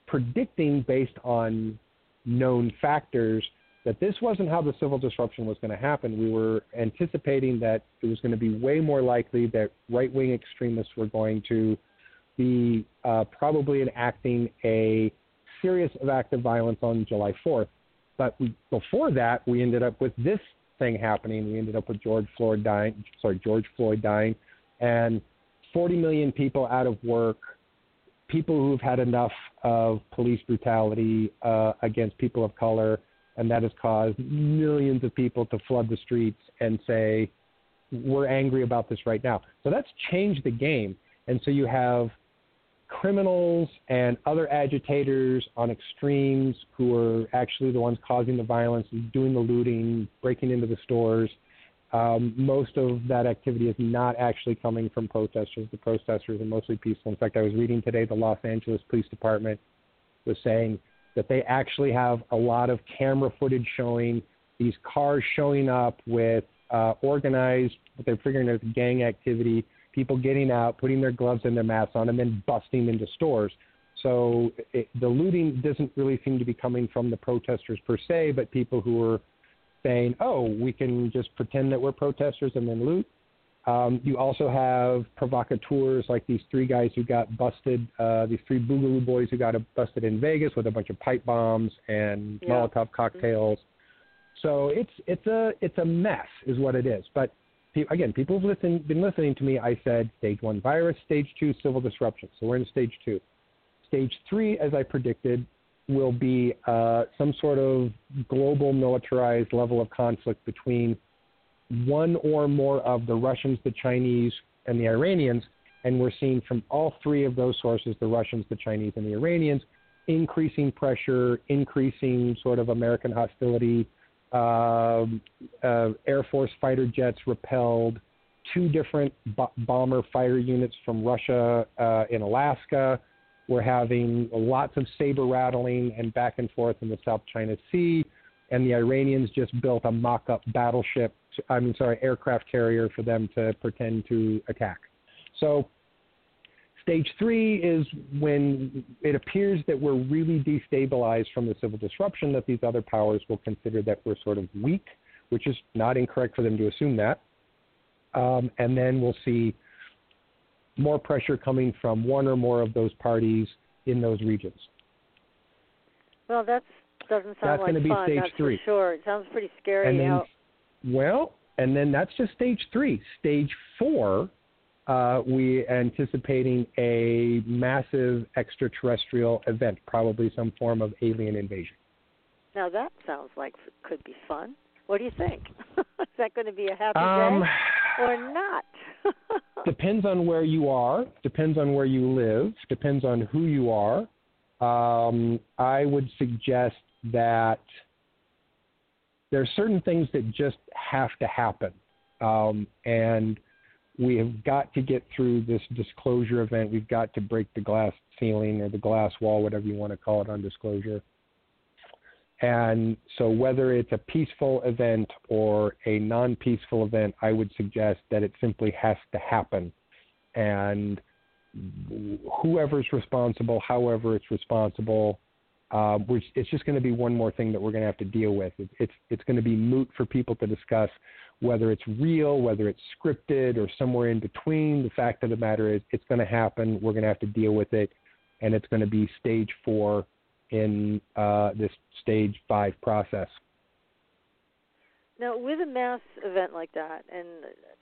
predicting 0.07 0.83
based 0.87 1.17
on 1.23 1.77
known 2.25 2.71
factors 2.81 3.43
that 3.85 3.99
this 3.99 4.15
wasn't 4.21 4.49
how 4.49 4.61
the 4.61 4.73
civil 4.79 4.97
disruption 4.97 5.45
was 5.45 5.57
going 5.61 5.71
to 5.71 5.77
happen. 5.77 6.19
We 6.19 6.31
were 6.31 6.63
anticipating 6.77 7.59
that 7.61 7.83
it 8.01 8.07
was 8.07 8.19
going 8.19 8.31
to 8.31 8.37
be 8.37 8.55
way 8.55 8.79
more 8.79 9.01
likely 9.01 9.47
that 9.47 9.71
right 9.89 10.13
wing 10.13 10.33
extremists 10.33 10.91
were 10.97 11.07
going 11.07 11.41
to 11.49 11.77
be 12.37 12.85
uh, 13.03 13.23
probably 13.25 13.81
enacting 13.81 14.49
a 14.63 15.11
series 15.61 15.89
of 16.01 16.09
active 16.09 16.41
violence 16.41 16.79
on 16.81 17.05
July 17.07 17.33
4th. 17.45 17.67
But 18.17 18.39
we, 18.39 18.55
before 18.69 19.11
that, 19.11 19.47
we 19.47 19.61
ended 19.61 19.83
up 19.83 19.99
with 20.01 20.13
this 20.17 20.39
thing 20.77 20.97
happening. 20.97 21.51
We 21.51 21.59
ended 21.59 21.75
up 21.75 21.87
with 21.87 22.01
George 22.01 22.27
Floyd 22.37 22.63
dying, 22.63 23.03
sorry, 23.21 23.39
George 23.43 23.65
Floyd 23.77 24.01
dying, 24.01 24.35
and 24.79 25.21
40 25.73 25.95
million 25.97 26.31
people 26.31 26.67
out 26.67 26.87
of 26.87 26.97
work, 27.03 27.37
people 28.27 28.57
who've 28.57 28.81
had 28.81 28.99
enough 28.99 29.31
of 29.63 30.01
police 30.11 30.39
brutality 30.47 31.31
uh, 31.41 31.73
against 31.81 32.17
people 32.17 32.43
of 32.43 32.55
color, 32.55 32.99
and 33.37 33.49
that 33.51 33.63
has 33.63 33.71
caused 33.81 34.17
millions 34.19 35.03
of 35.03 35.13
people 35.15 35.45
to 35.47 35.59
flood 35.67 35.89
the 35.89 35.97
streets 35.97 36.41
and 36.59 36.79
say, 36.87 37.29
"We're 37.91 38.27
angry 38.27 38.63
about 38.63 38.89
this 38.89 38.99
right 39.05 39.23
now." 39.23 39.41
So 39.63 39.69
that's 39.69 39.87
changed 40.11 40.43
the 40.43 40.51
game, 40.51 40.97
and 41.27 41.39
so 41.43 41.51
you 41.51 41.65
have 41.65 42.09
criminals 42.89 43.69
and 43.87 44.17
other 44.25 44.51
agitators 44.51 45.47
on 45.55 45.69
extremes 45.69 46.55
who 46.75 46.95
are 46.97 47.27
actually 47.33 47.71
the 47.71 47.79
ones 47.79 47.97
causing 48.05 48.35
the 48.35 48.43
violence, 48.43 48.87
doing 49.13 49.33
the 49.33 49.39
looting, 49.39 50.07
breaking 50.21 50.51
into 50.51 50.67
the 50.67 50.77
stores. 50.83 51.29
Um, 51.93 52.33
most 52.35 52.77
of 52.77 53.01
that 53.07 53.25
activity 53.25 53.69
is 53.69 53.75
not 53.77 54.15
actually 54.17 54.55
coming 54.55 54.89
from 54.89 55.07
protesters. 55.07 55.67
The 55.71 55.77
protesters 55.77 56.41
are 56.41 56.45
mostly 56.45 56.77
peaceful. 56.77 57.11
In 57.11 57.17
fact, 57.17 57.37
I 57.37 57.41
was 57.41 57.53
reading 57.53 57.81
today 57.81 58.05
the 58.05 58.15
Los 58.15 58.37
Angeles 58.43 58.81
Police 58.89 59.07
Department 59.09 59.59
was 60.25 60.37
saying 60.43 60.79
that 61.15 61.27
they 61.29 61.41
actually 61.43 61.91
have 61.91 62.21
a 62.31 62.35
lot 62.35 62.69
of 62.69 62.79
camera 62.97 63.31
footage 63.39 63.67
showing 63.77 64.21
these 64.59 64.73
cars 64.83 65.23
showing 65.35 65.69
up 65.69 66.01
with 66.05 66.43
uh, 66.71 66.93
organized, 67.01 67.75
what 67.95 68.05
they're 68.05 68.17
figuring 68.17 68.49
out 68.49 68.61
gang 68.73 69.03
activity, 69.03 69.65
people 69.91 70.17
getting 70.17 70.51
out, 70.51 70.77
putting 70.77 71.01
their 71.01 71.11
gloves 71.11 71.41
and 71.43 71.55
their 71.55 71.63
masks 71.63 71.93
on, 71.95 72.09
and 72.09 72.17
then 72.17 72.43
busting 72.45 72.87
into 72.87 73.05
stores. 73.15 73.51
So 74.01 74.51
it, 74.73 74.87
the 74.99 75.07
looting 75.07 75.61
doesn't 75.61 75.91
really 75.95 76.19
seem 76.23 76.39
to 76.39 76.45
be 76.45 76.53
coming 76.53 76.87
from 76.91 77.09
the 77.09 77.17
protesters 77.17 77.79
per 77.85 77.97
se, 78.07 78.31
but 78.31 78.49
people 78.51 78.81
who 78.81 79.03
are 79.03 79.19
saying, 79.83 80.15
"Oh, 80.19 80.43
we 80.43 80.71
can 80.71 81.11
just 81.11 81.35
pretend 81.35 81.71
that 81.71 81.81
we're 81.81 81.91
protesters 81.91 82.51
and 82.55 82.67
then 82.67 82.85
loot." 82.85 83.05
Um, 83.65 83.99
you 84.03 84.17
also 84.17 84.49
have 84.49 85.05
provocateurs 85.15 86.05
like 86.07 86.25
these 86.27 86.39
three 86.49 86.65
guys 86.65 86.91
who 86.95 87.03
got 87.03 87.35
busted, 87.37 87.85
uh, 87.99 88.25
these 88.25 88.39
three 88.47 88.59
Boogaloo 88.59 89.05
boys 89.05 89.27
who 89.29 89.37
got 89.37 89.53
busted 89.75 90.03
in 90.05 90.19
Vegas 90.19 90.55
with 90.55 90.65
a 90.67 90.71
bunch 90.71 90.89
of 90.89 90.99
pipe 90.99 91.23
bombs 91.25 91.71
and 91.87 92.39
Yeah. 92.41 92.49
Molotov 92.49 92.91
cocktails. 92.91 93.59
So 94.41 94.69
it's 94.69 94.91
it's 95.05 95.27
a 95.27 95.53
it's 95.61 95.77
a 95.77 95.85
mess, 95.85 96.27
is 96.45 96.57
what 96.57 96.75
it 96.75 96.85
is. 96.85 97.05
But 97.13 97.31
again, 97.75 98.13
people 98.13 98.39
have 98.39 98.61
been 98.61 99.01
listening 99.01 99.35
to 99.35 99.43
me. 99.43 99.59
I 99.59 99.79
said 99.83 100.09
stage 100.17 100.41
one 100.41 100.61
virus, 100.61 100.95
stage 101.05 101.27
two 101.39 101.53
civil 101.61 101.81
disruption. 101.81 102.29
So 102.39 102.47
we're 102.47 102.57
in 102.57 102.65
stage 102.67 102.91
two. 103.05 103.19
Stage 103.87 104.11
three, 104.29 104.57
as 104.59 104.73
I 104.73 104.83
predicted, 104.83 105.45
will 105.87 106.11
be 106.11 106.53
uh, 106.67 107.05
some 107.17 107.33
sort 107.41 107.57
of 107.57 107.91
global 108.27 108.73
militarized 108.73 109.51
level 109.53 109.81
of 109.81 109.89
conflict 109.89 110.43
between 110.45 110.95
one 111.85 112.15
or 112.17 112.47
more 112.47 112.81
of 112.81 113.05
the 113.07 113.15
Russians, 113.15 113.57
the 113.63 113.73
Chinese, 113.81 114.33
and 114.67 114.79
the 114.79 114.87
Iranians. 114.87 115.43
And 115.83 115.99
we're 115.99 116.11
seeing 116.19 116.41
from 116.47 116.61
all 116.69 116.95
three 117.01 117.25
of 117.25 117.35
those 117.35 117.57
sources, 117.61 117.95
the 117.99 118.07
Russians, 118.07 118.45
the 118.49 118.57
Chinese, 118.57 118.93
and 118.95 119.05
the 119.05 119.13
Iranians, 119.13 119.61
increasing 120.07 120.71
pressure, 120.71 121.39
increasing 121.47 122.35
sort 122.43 122.59
of 122.59 122.69
American 122.69 123.11
hostility. 123.11 123.87
Um, 124.31 125.21
uh, 125.63 125.89
Air 126.07 126.23
Force 126.29 126.51
fighter 126.61 126.85
jets 126.85 127.17
repelled 127.25 127.99
two 128.53 128.69
different 128.69 129.13
bo- 129.35 129.51
bomber 129.59 130.01
fighter 130.13 130.39
units 130.39 130.75
from 130.85 131.03
Russia 131.03 131.65
uh, 131.77 132.05
in 132.09 132.21
Alaska. 132.21 132.99
We're 133.47 133.61
having 133.61 134.29
lots 134.31 134.77
of 134.77 134.85
saber 134.97 135.25
rattling 135.25 135.95
and 135.97 136.13
back 136.13 136.35
and 136.37 136.49
forth 136.51 136.77
in 136.81 136.89
the 136.89 136.99
South 137.03 137.21
China 137.31 137.57
Sea. 137.71 138.05
And 138.51 138.65
the 138.65 138.73
Iranians 138.73 139.29
just 139.31 139.59
built 139.61 139.85
a 139.85 139.91
mock 139.91 140.29
up 140.29 140.41
battleship, 140.53 141.15
I 141.49 141.59
mean, 141.59 141.75
sorry, 141.77 141.99
aircraft 142.01 142.45
carrier 142.49 142.89
for 142.95 143.03
them 143.03 143.29
to 143.35 143.53
pretend 143.61 144.07
to 144.09 144.41
attack. 144.47 144.79
So, 145.39 145.67
stage 146.89 147.07
three 147.19 147.57
is 147.57 147.85
when 148.19 148.83
it 149.03 149.13
appears 149.13 149.61
that 149.67 149.79
we're 149.79 149.93
really 149.93 150.39
destabilized 150.43 151.27
from 151.35 151.45
the 151.45 151.55
civil 151.61 151.77
disruption, 151.77 152.33
that 152.33 152.47
these 152.47 152.57
other 152.63 152.81
powers 152.81 153.21
will 153.29 153.37
consider 153.37 153.83
that 153.83 153.99
we're 154.05 154.15
sort 154.23 154.39
of 154.39 154.47
weak, 154.59 154.85
which 155.29 155.45
is 155.45 155.55
not 155.75 155.97
incorrect 155.97 156.35
for 156.35 156.41
them 156.41 156.57
to 156.57 156.67
assume 156.67 156.97
that. 156.97 157.21
Um, 158.15 158.49
and 158.57 158.75
then 158.75 159.01
we'll 159.01 159.15
see 159.23 159.53
more 160.77 160.97
pressure 160.97 161.37
coming 161.37 161.73
from 161.79 162.03
one 162.03 162.27
or 162.27 162.35
more 162.35 162.63
of 162.63 162.73
those 162.73 162.91
parties 162.95 163.47
in 163.85 164.01
those 164.01 164.19
regions. 164.21 164.57
Well, 166.27 166.43
that 166.45 166.63
doesn't 167.07 167.37
sound 167.39 167.59
That's 167.59 167.61
like 167.61 167.73
gonna 167.73 167.81
be 167.81 167.89
fun. 167.89 168.07
stage 168.07 168.19
that's 168.21 168.33
three. 168.35 168.57
for 168.57 168.63
sure. 168.65 168.93
It 168.93 169.01
sounds 169.05 169.27
pretty 169.31 169.51
scary. 169.61 169.89
And 169.89 169.99
then, 169.99 170.21
well, 170.91 171.33
and 171.59 171.75
then 171.75 171.91
that's 171.91 172.11
just 172.17 172.33
stage 172.33 172.59
three. 172.73 172.99
Stage 173.19 173.51
four, 173.77 174.29
uh, 174.89 175.21
we 175.25 175.65
anticipating 175.67 176.65
a 176.77 177.41
massive 177.45 178.25
extraterrestrial 178.35 179.41
event, 179.47 179.77
probably 179.87 180.31
some 180.35 180.51
form 180.59 180.81
of 180.81 180.93
alien 181.01 181.35
invasion. 181.35 181.75
now 182.55 182.67
that 182.69 182.91
sounds 183.05 183.29
like 183.37 183.53
could 183.83 184.03
be 184.03 184.15
fun. 184.27 184.55
What 184.87 184.97
do 184.97 185.03
you 185.03 185.11
think? 185.17 185.43
Is 185.77 186.07
that 186.17 186.33
going 186.33 186.47
to 186.47 186.51
be 186.63 186.67
a 186.67 186.75
happy 186.75 186.99
Um, 186.99 187.41
day 187.41 188.03
or 188.05 188.33
not? 188.33 188.65
depends 189.65 190.03
on 190.05 190.25
where 190.25 190.43
you 190.43 190.67
are, 190.69 191.05
depends 191.23 191.57
on 191.57 191.73
where 191.73 191.85
you 191.85 192.09
live, 192.09 192.53
depends 192.69 193.05
on 193.05 193.21
who 193.31 193.43
you 193.45 193.71
are. 193.71 193.99
um, 194.61 195.39
I 195.57 195.85
would 195.85 196.09
suggest 196.17 196.75
that 197.11 197.59
there 199.31 199.41
are 199.41 199.49
certain 199.55 199.81
things 199.81 200.07
that 200.13 200.23
just 200.31 200.57
have 200.73 201.11
to 201.19 201.27
happen. 201.27 201.71
Um, 202.19 202.67
and 202.85 203.39
we 203.99 204.15
have 204.15 204.43
got 204.45 204.73
to 204.73 204.81
get 204.81 205.03
through 205.13 205.41
this 205.43 205.61
disclosure 205.75 206.41
event. 206.41 206.71
We've 206.71 206.87
got 206.87 207.13
to 207.15 207.21
break 207.21 207.53
the 207.53 207.61
glass 207.61 207.91
ceiling 208.19 208.61
or 208.61 208.69
the 208.69 208.77
glass 208.77 209.11
wall, 209.19 209.43
whatever 209.43 209.65
you 209.65 209.75
want 209.75 209.91
to 209.91 209.97
call 209.97 210.21
it 210.21 210.29
on 210.29 210.41
disclosure. 210.41 211.01
And 212.41 212.95
so, 213.17 213.29
whether 213.29 213.73
it's 213.73 213.91
a 213.91 213.97
peaceful 213.97 214.61
event 214.63 215.09
or 215.27 215.75
a 215.85 215.99
non 215.99 216.37
peaceful 216.37 216.85
event, 216.85 217.13
I 217.21 217.33
would 217.33 217.51
suggest 217.57 217.99
that 218.11 218.23
it 218.23 218.31
simply 218.39 218.73
has 218.81 218.95
to 219.11 219.19
happen. 219.19 219.73
And 220.35 221.01
whoever's 222.41 222.87
responsible, 222.93 223.61
however 223.67 224.15
it's 224.15 224.31
responsible, 224.31 225.19
uh, 225.71 225.99
it's 226.35 226.49
just 226.49 226.65
going 226.65 226.75
to 226.75 226.81
be 226.81 226.91
one 226.93 227.13
more 227.13 227.31
thing 227.31 227.51
that 227.51 227.61
we're 227.61 227.71
going 227.71 227.81
to 227.81 227.87
have 227.87 227.97
to 227.97 228.05
deal 228.05 228.33
with. 228.35 228.53
It, 228.57 228.69
it's 228.79 228.93
it's 229.09 229.23
going 229.25 229.35
to 229.35 229.43
be 229.43 229.57
moot 229.57 229.89
for 229.97 230.05
people 230.05 230.35
to 230.35 230.47
discuss 230.47 230.89
whether 231.41 231.71
it's 231.71 231.81
real, 231.87 232.41
whether 232.41 232.67
it's 232.67 232.81
scripted, 232.97 233.57
or 233.57 233.69
somewhere 233.77 234.09
in 234.09 234.19
between. 234.19 234.83
The 234.83 234.89
fact 234.91 235.23
of 235.23 235.29
the 235.29 235.37
matter 235.37 235.73
is, 235.73 235.81
it's 235.91 236.03
going 236.09 236.19
to 236.19 236.25
happen. 236.25 236.79
We're 236.81 236.93
going 236.93 237.03
to 237.03 237.07
have 237.07 237.19
to 237.19 237.27
deal 237.27 237.53
with 237.53 237.73
it, 237.73 237.91
and 238.41 238.53
it's 238.53 238.67
going 238.67 238.81
to 238.81 238.87
be 238.87 239.09
stage 239.19 239.49
four 239.63 240.05
in 240.51 240.99
uh, 241.15 241.51
this 241.57 241.71
stage 242.01 242.35
five 242.47 242.73
process. 242.81 243.27
Now, 245.19 245.37
with 245.37 245.59
a 245.59 245.65
mass 245.65 245.99
event 246.23 246.53
like 246.53 246.71
that, 246.73 247.03
and 247.13 247.27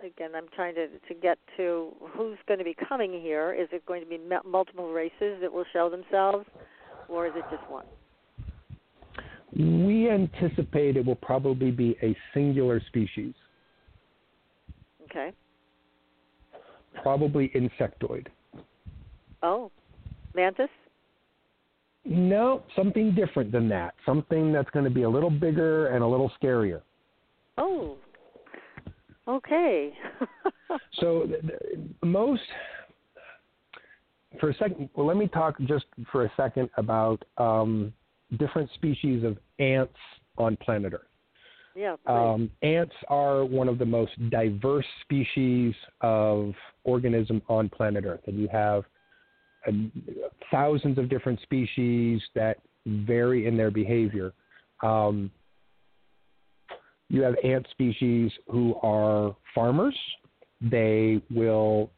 again, 0.03 0.31
I'm 0.35 0.47
trying 0.55 0.73
to 0.75 0.87
to 0.87 1.13
get 1.21 1.37
to 1.57 1.93
who's 1.99 2.37
going 2.47 2.57
to 2.57 2.63
be 2.63 2.75
coming 2.89 3.21
here. 3.21 3.53
Is 3.53 3.67
it 3.71 3.85
going 3.85 4.01
to 4.01 4.07
be 4.07 4.19
multiple 4.45 4.91
races 4.91 5.39
that 5.41 5.53
will 5.53 5.65
show 5.71 5.89
themselves, 5.89 6.47
or 7.07 7.27
is 7.27 7.33
it 7.35 7.45
just 7.51 7.69
one? 7.69 7.85
We 9.55 10.09
anticipate 10.09 10.97
it 10.97 11.05
will 11.05 11.15
probably 11.15 11.71
be 11.71 11.95
a 12.01 12.15
singular 12.33 12.81
species. 12.87 13.33
Okay. 15.09 15.31
Probably 17.01 17.49
insectoid. 17.55 18.27
Oh, 19.43 19.71
mantis? 20.35 20.69
No, 22.05 22.63
something 22.75 23.13
different 23.13 23.51
than 23.51 23.67
that. 23.69 23.93
Something 24.05 24.51
that's 24.51 24.69
going 24.71 24.85
to 24.85 24.91
be 24.91 25.03
a 25.03 25.09
little 25.09 25.29
bigger 25.29 25.87
and 25.87 26.03
a 26.03 26.07
little 26.07 26.31
scarier. 26.41 26.81
Oh, 27.57 27.97
okay. 29.27 29.93
so 30.93 31.27
most 32.03 32.41
for 34.39 34.49
a 34.49 34.53
second, 34.55 34.89
well, 34.95 35.07
let 35.07 35.17
me 35.17 35.27
talk 35.27 35.57
just 35.65 35.85
for 36.11 36.25
a 36.25 36.31
second 36.37 36.69
about 36.77 37.23
um, 37.37 37.93
different 38.37 38.69
species 38.75 39.23
of 39.23 39.37
ants 39.59 39.97
on 40.37 40.57
planet 40.57 40.93
Earth. 40.93 41.06
Um, 42.07 42.49
ants 42.63 42.95
are 43.07 43.45
one 43.45 43.69
of 43.69 43.77
the 43.77 43.85
most 43.85 44.11
diverse 44.29 44.85
species 45.03 45.75
of 46.01 46.53
organism 46.83 47.41
on 47.47 47.69
planet 47.69 48.03
Earth, 48.05 48.21
and 48.25 48.39
you 48.39 48.47
have 48.51 48.83
uh, 49.67 49.71
thousands 50.51 50.97
of 50.97 51.07
different 51.09 51.39
species 51.41 52.21
that 52.33 52.57
vary 52.85 53.47
in 53.47 53.55
their 53.55 53.69
behavior. 53.69 54.33
Um, 54.81 55.29
you 57.09 57.21
have 57.21 57.35
ant 57.43 57.67
species 57.71 58.31
who 58.49 58.75
are 58.81 59.35
farmers. 59.53 59.95
They 60.59 61.21
will 61.29 61.91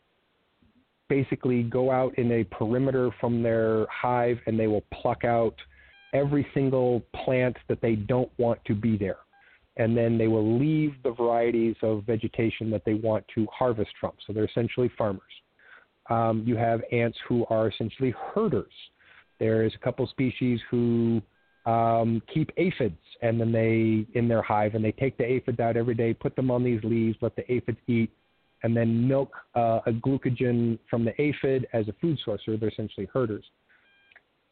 basically 1.08 1.64
go 1.64 1.90
out 1.90 2.18
in 2.20 2.32
a 2.32 2.44
perimeter 2.44 3.10
from 3.20 3.42
their 3.42 3.88
hive 3.90 4.38
and 4.46 4.60
they 4.60 4.68
will 4.68 4.84
pluck 4.94 5.24
out 5.24 5.56
every 6.14 6.46
single 6.54 7.02
plant 7.24 7.56
that 7.68 7.82
they 7.82 7.96
don't 7.96 8.30
want 8.38 8.60
to 8.66 8.76
be 8.76 8.98
there 8.98 9.18
and 9.80 9.96
then 9.96 10.18
they 10.18 10.28
will 10.28 10.60
leave 10.60 10.94
the 11.04 11.12
varieties 11.12 11.76
of 11.82 12.04
vegetation 12.04 12.70
that 12.70 12.84
they 12.86 12.94
want 12.94 13.26
to 13.34 13.48
harvest 13.52 13.92
from. 14.00 14.12
So 14.28 14.34
they're 14.34 14.46
essentially 14.46 14.92
farmers. 14.98 15.22
Um, 16.10 16.44
you 16.46 16.58
have 16.58 16.82
ants 16.92 17.18
who 17.28 17.46
are 17.50 17.70
essentially 17.70 18.14
herders. 18.34 18.74
There's 19.40 19.74
a 19.74 19.84
couple 19.84 20.06
species 20.08 20.60
who 20.70 21.22
um, 21.66 22.22
keep 22.34 22.52
aphids, 22.58 23.00
and 23.22 23.40
then 23.40 23.52
they 23.54 24.06
in 24.20 24.28
their 24.28 24.42
hive, 24.42 24.76
and 24.76 24.84
they 24.84 24.92
take 24.92 25.18
the 25.18 25.24
aphids 25.24 25.60
out 25.60 25.78
every 25.78 25.96
day, 25.96 26.14
put 26.14 26.36
them 26.36 26.52
on 26.52 26.64
these 26.64 26.84
leaves, 26.84 27.18
let 27.22 27.36
the 27.38 27.50
aphids 27.52 27.80
eat, 27.88 28.12
and 28.64 28.76
then 28.76 29.08
milk 29.08 29.32
uh, 29.56 29.80
a 29.86 29.92
glucogen 29.92 30.78
from 30.90 31.06
the 31.06 31.20
aphid 31.22 31.68
as 31.72 31.88
a 31.88 31.94
food 32.02 32.20
source. 32.26 32.42
So 32.46 32.58
they're 32.58 32.70
essentially 32.70 33.08
herders. 33.14 33.46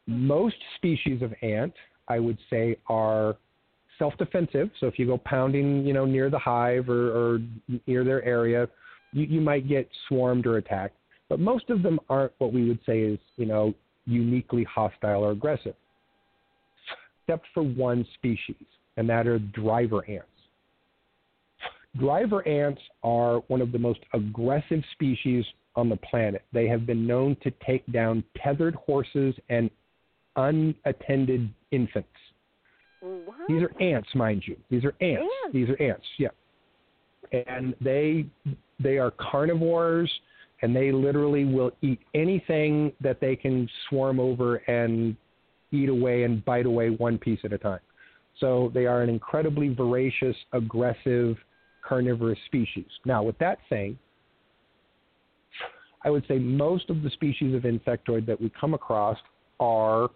Most 0.05 0.55
species 0.77 1.21
of 1.21 1.33
ant, 1.41 1.73
I 2.07 2.19
would 2.19 2.37
say, 2.49 2.77
are 2.87 3.35
self-defensive. 3.99 4.69
So 4.79 4.87
if 4.87 4.97
you 4.99 5.05
go 5.05 5.17
pounding, 5.17 5.85
you 5.85 5.93
know, 5.93 6.05
near 6.05 6.29
the 6.29 6.39
hive 6.39 6.89
or, 6.89 7.11
or 7.11 7.39
near 7.87 8.03
their 8.03 8.23
area, 8.23 8.67
you, 9.13 9.25
you 9.25 9.41
might 9.41 9.67
get 9.67 9.89
swarmed 10.07 10.45
or 10.45 10.57
attacked. 10.57 10.95
But 11.29 11.39
most 11.39 11.69
of 11.69 11.83
them 11.83 11.99
aren't 12.09 12.31
what 12.37 12.53
we 12.53 12.67
would 12.67 12.79
say 12.85 13.01
is, 13.01 13.19
you 13.35 13.45
know, 13.45 13.73
uniquely 14.05 14.63
hostile 14.63 15.23
or 15.23 15.31
aggressive, 15.31 15.75
except 17.21 17.45
for 17.53 17.63
one 17.63 18.05
species, 18.13 18.55
and 18.95 19.09
that 19.09 19.27
are 19.27 19.39
driver 19.39 20.09
ants. 20.09 20.27
Driver 21.99 22.47
ants 22.47 22.81
are 23.03 23.39
one 23.47 23.61
of 23.61 23.71
the 23.71 23.79
most 23.79 23.99
aggressive 24.13 24.83
species 24.93 25.43
on 25.75 25.89
the 25.89 25.97
planet. 25.97 26.43
They 26.53 26.67
have 26.67 26.85
been 26.85 27.05
known 27.05 27.35
to 27.43 27.51
take 27.65 27.85
down 27.91 28.23
tethered 28.41 28.75
horses 28.75 29.35
and 29.49 29.69
unattended 30.35 31.49
infants. 31.71 32.07
What? 33.01 33.37
These 33.47 33.63
are 33.63 33.81
ants, 33.81 34.09
mind 34.15 34.43
you. 34.45 34.57
These 34.69 34.83
are 34.83 34.93
ants. 35.01 35.21
ants. 35.43 35.53
These 35.53 35.69
are 35.69 35.81
ants. 35.81 36.05
Yeah. 36.17 36.29
And 37.31 37.75
they 37.81 38.25
they 38.79 38.97
are 38.97 39.11
carnivores, 39.11 40.11
and 40.61 40.75
they 40.75 40.91
literally 40.91 41.45
will 41.45 41.71
eat 41.81 41.99
anything 42.13 42.91
that 43.01 43.19
they 43.19 43.35
can 43.35 43.69
swarm 43.89 44.19
over 44.19 44.57
and 44.69 45.15
eat 45.71 45.89
away 45.89 46.23
and 46.23 46.43
bite 46.45 46.65
away 46.65 46.89
one 46.89 47.17
piece 47.17 47.39
at 47.43 47.53
a 47.53 47.57
time. 47.57 47.79
So 48.39 48.71
they 48.73 48.85
are 48.85 49.01
an 49.01 49.09
incredibly 49.09 49.73
voracious, 49.73 50.35
aggressive, 50.53 51.37
carnivorous 51.83 52.39
species. 52.45 52.85
Now, 53.05 53.23
with 53.23 53.37
that 53.39 53.57
saying, 53.69 53.97
I 56.03 56.09
would 56.09 56.25
say 56.27 56.37
most 56.37 56.89
of 56.89 57.01
the 57.01 57.09
species 57.09 57.55
of 57.55 57.63
insectoid 57.63 58.25
that 58.27 58.39
we 58.39 58.51
come 58.59 58.73
across 58.73 59.17
are 59.59 60.09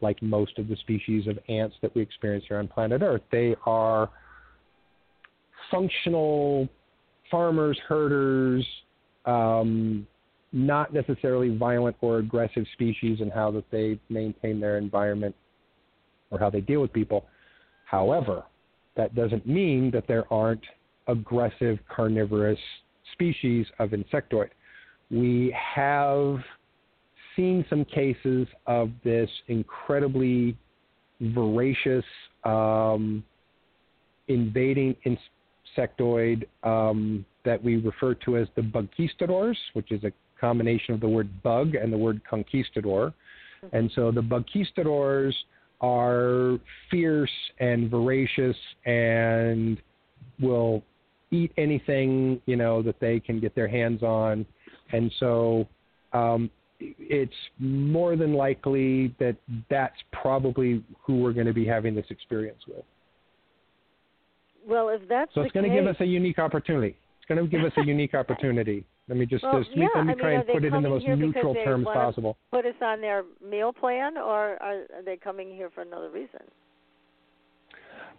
like 0.00 0.20
most 0.22 0.58
of 0.58 0.68
the 0.68 0.76
species 0.76 1.26
of 1.26 1.38
ants 1.48 1.76
that 1.82 1.94
we 1.94 2.02
experience 2.02 2.44
here 2.48 2.58
on 2.58 2.68
planet 2.68 3.02
Earth. 3.02 3.22
They 3.30 3.54
are 3.66 4.10
functional 5.70 6.68
farmers, 7.30 7.78
herders, 7.88 8.66
um, 9.24 10.06
not 10.52 10.92
necessarily 10.94 11.56
violent 11.56 11.96
or 12.00 12.18
aggressive 12.18 12.64
species 12.74 13.20
in 13.20 13.30
how 13.30 13.50
that 13.50 13.64
they 13.70 13.98
maintain 14.08 14.60
their 14.60 14.78
environment 14.78 15.34
or 16.30 16.38
how 16.38 16.48
they 16.50 16.60
deal 16.60 16.80
with 16.80 16.92
people. 16.92 17.24
However, 17.86 18.44
that 18.96 19.14
doesn't 19.14 19.46
mean 19.46 19.90
that 19.92 20.06
there 20.06 20.32
aren't 20.32 20.62
aggressive 21.08 21.78
carnivorous 21.94 22.58
species 23.12 23.66
of 23.78 23.90
insectoid. 23.90 24.50
We 25.10 25.54
have 25.74 26.38
seen 27.36 27.64
some 27.68 27.84
cases 27.84 28.46
of 28.66 28.90
this 29.02 29.28
incredibly 29.48 30.56
voracious 31.20 32.04
um, 32.44 33.24
invading 34.28 34.96
insectoid 35.04 36.46
um, 36.62 37.24
that 37.44 37.62
we 37.62 37.76
refer 37.76 38.14
to 38.14 38.36
as 38.36 38.48
the 38.56 38.62
bugquistadors, 38.62 39.56
which 39.74 39.92
is 39.92 40.02
a 40.04 40.12
combination 40.40 40.94
of 40.94 41.00
the 41.00 41.08
word 41.08 41.30
bug 41.42 41.74
and 41.74 41.92
the 41.92 41.98
word 41.98 42.20
conquistador. 42.28 43.12
And 43.72 43.90
so 43.94 44.10
the 44.10 44.22
bugquistadors 44.22 45.32
are 45.80 46.58
fierce 46.90 47.30
and 47.60 47.90
voracious 47.90 48.56
and 48.84 49.80
will 50.40 50.82
eat 51.30 51.52
anything 51.56 52.40
you 52.46 52.56
know 52.56 52.82
that 52.82 53.00
they 53.00 53.20
can 53.20 53.40
get 53.40 53.54
their 53.54 53.68
hands 53.68 54.02
on. 54.02 54.46
And 54.92 55.12
so 55.18 55.66
um, 56.12 56.50
it's 56.80 57.32
more 57.58 58.16
than 58.16 58.34
likely 58.34 59.14
that 59.18 59.36
that's 59.70 59.96
probably 60.12 60.82
who 61.02 61.20
we're 61.20 61.32
going 61.32 61.46
to 61.46 61.52
be 61.52 61.66
having 61.66 61.94
this 61.94 62.06
experience 62.10 62.60
with. 62.66 62.84
Well, 64.66 64.88
if 64.88 65.06
that's 65.08 65.34
so, 65.34 65.42
it's 65.42 65.52
going 65.52 65.68
to 65.68 65.74
give 65.74 65.86
us 65.86 65.96
a 66.00 66.04
unique 66.04 66.38
opportunity. 66.38 66.96
It's 67.18 67.28
going 67.28 67.42
to 67.42 67.46
give 67.46 67.64
us 67.64 67.72
a 67.76 67.84
unique 67.84 68.14
opportunity. 68.14 68.84
Let 69.08 69.18
me 69.18 69.26
just, 69.26 69.44
well, 69.44 69.62
just 69.62 69.76
yeah, 69.76 69.88
let 69.94 70.06
me 70.06 70.12
I 70.12 70.14
mean, 70.14 70.18
try 70.18 70.32
and 70.32 70.46
put 70.46 70.64
it 70.64 70.72
in 70.72 70.82
the 70.82 70.88
most 70.88 71.06
neutral 71.06 71.54
terms 71.54 71.84
possible. 71.84 72.38
Put 72.50 72.64
us 72.64 72.74
on 72.82 73.02
their 73.02 73.24
meal 73.46 73.72
plan, 73.72 74.16
or 74.16 74.62
are 74.62 74.82
they 75.04 75.16
coming 75.16 75.50
here 75.50 75.70
for 75.74 75.82
another 75.82 76.08
reason? 76.08 76.40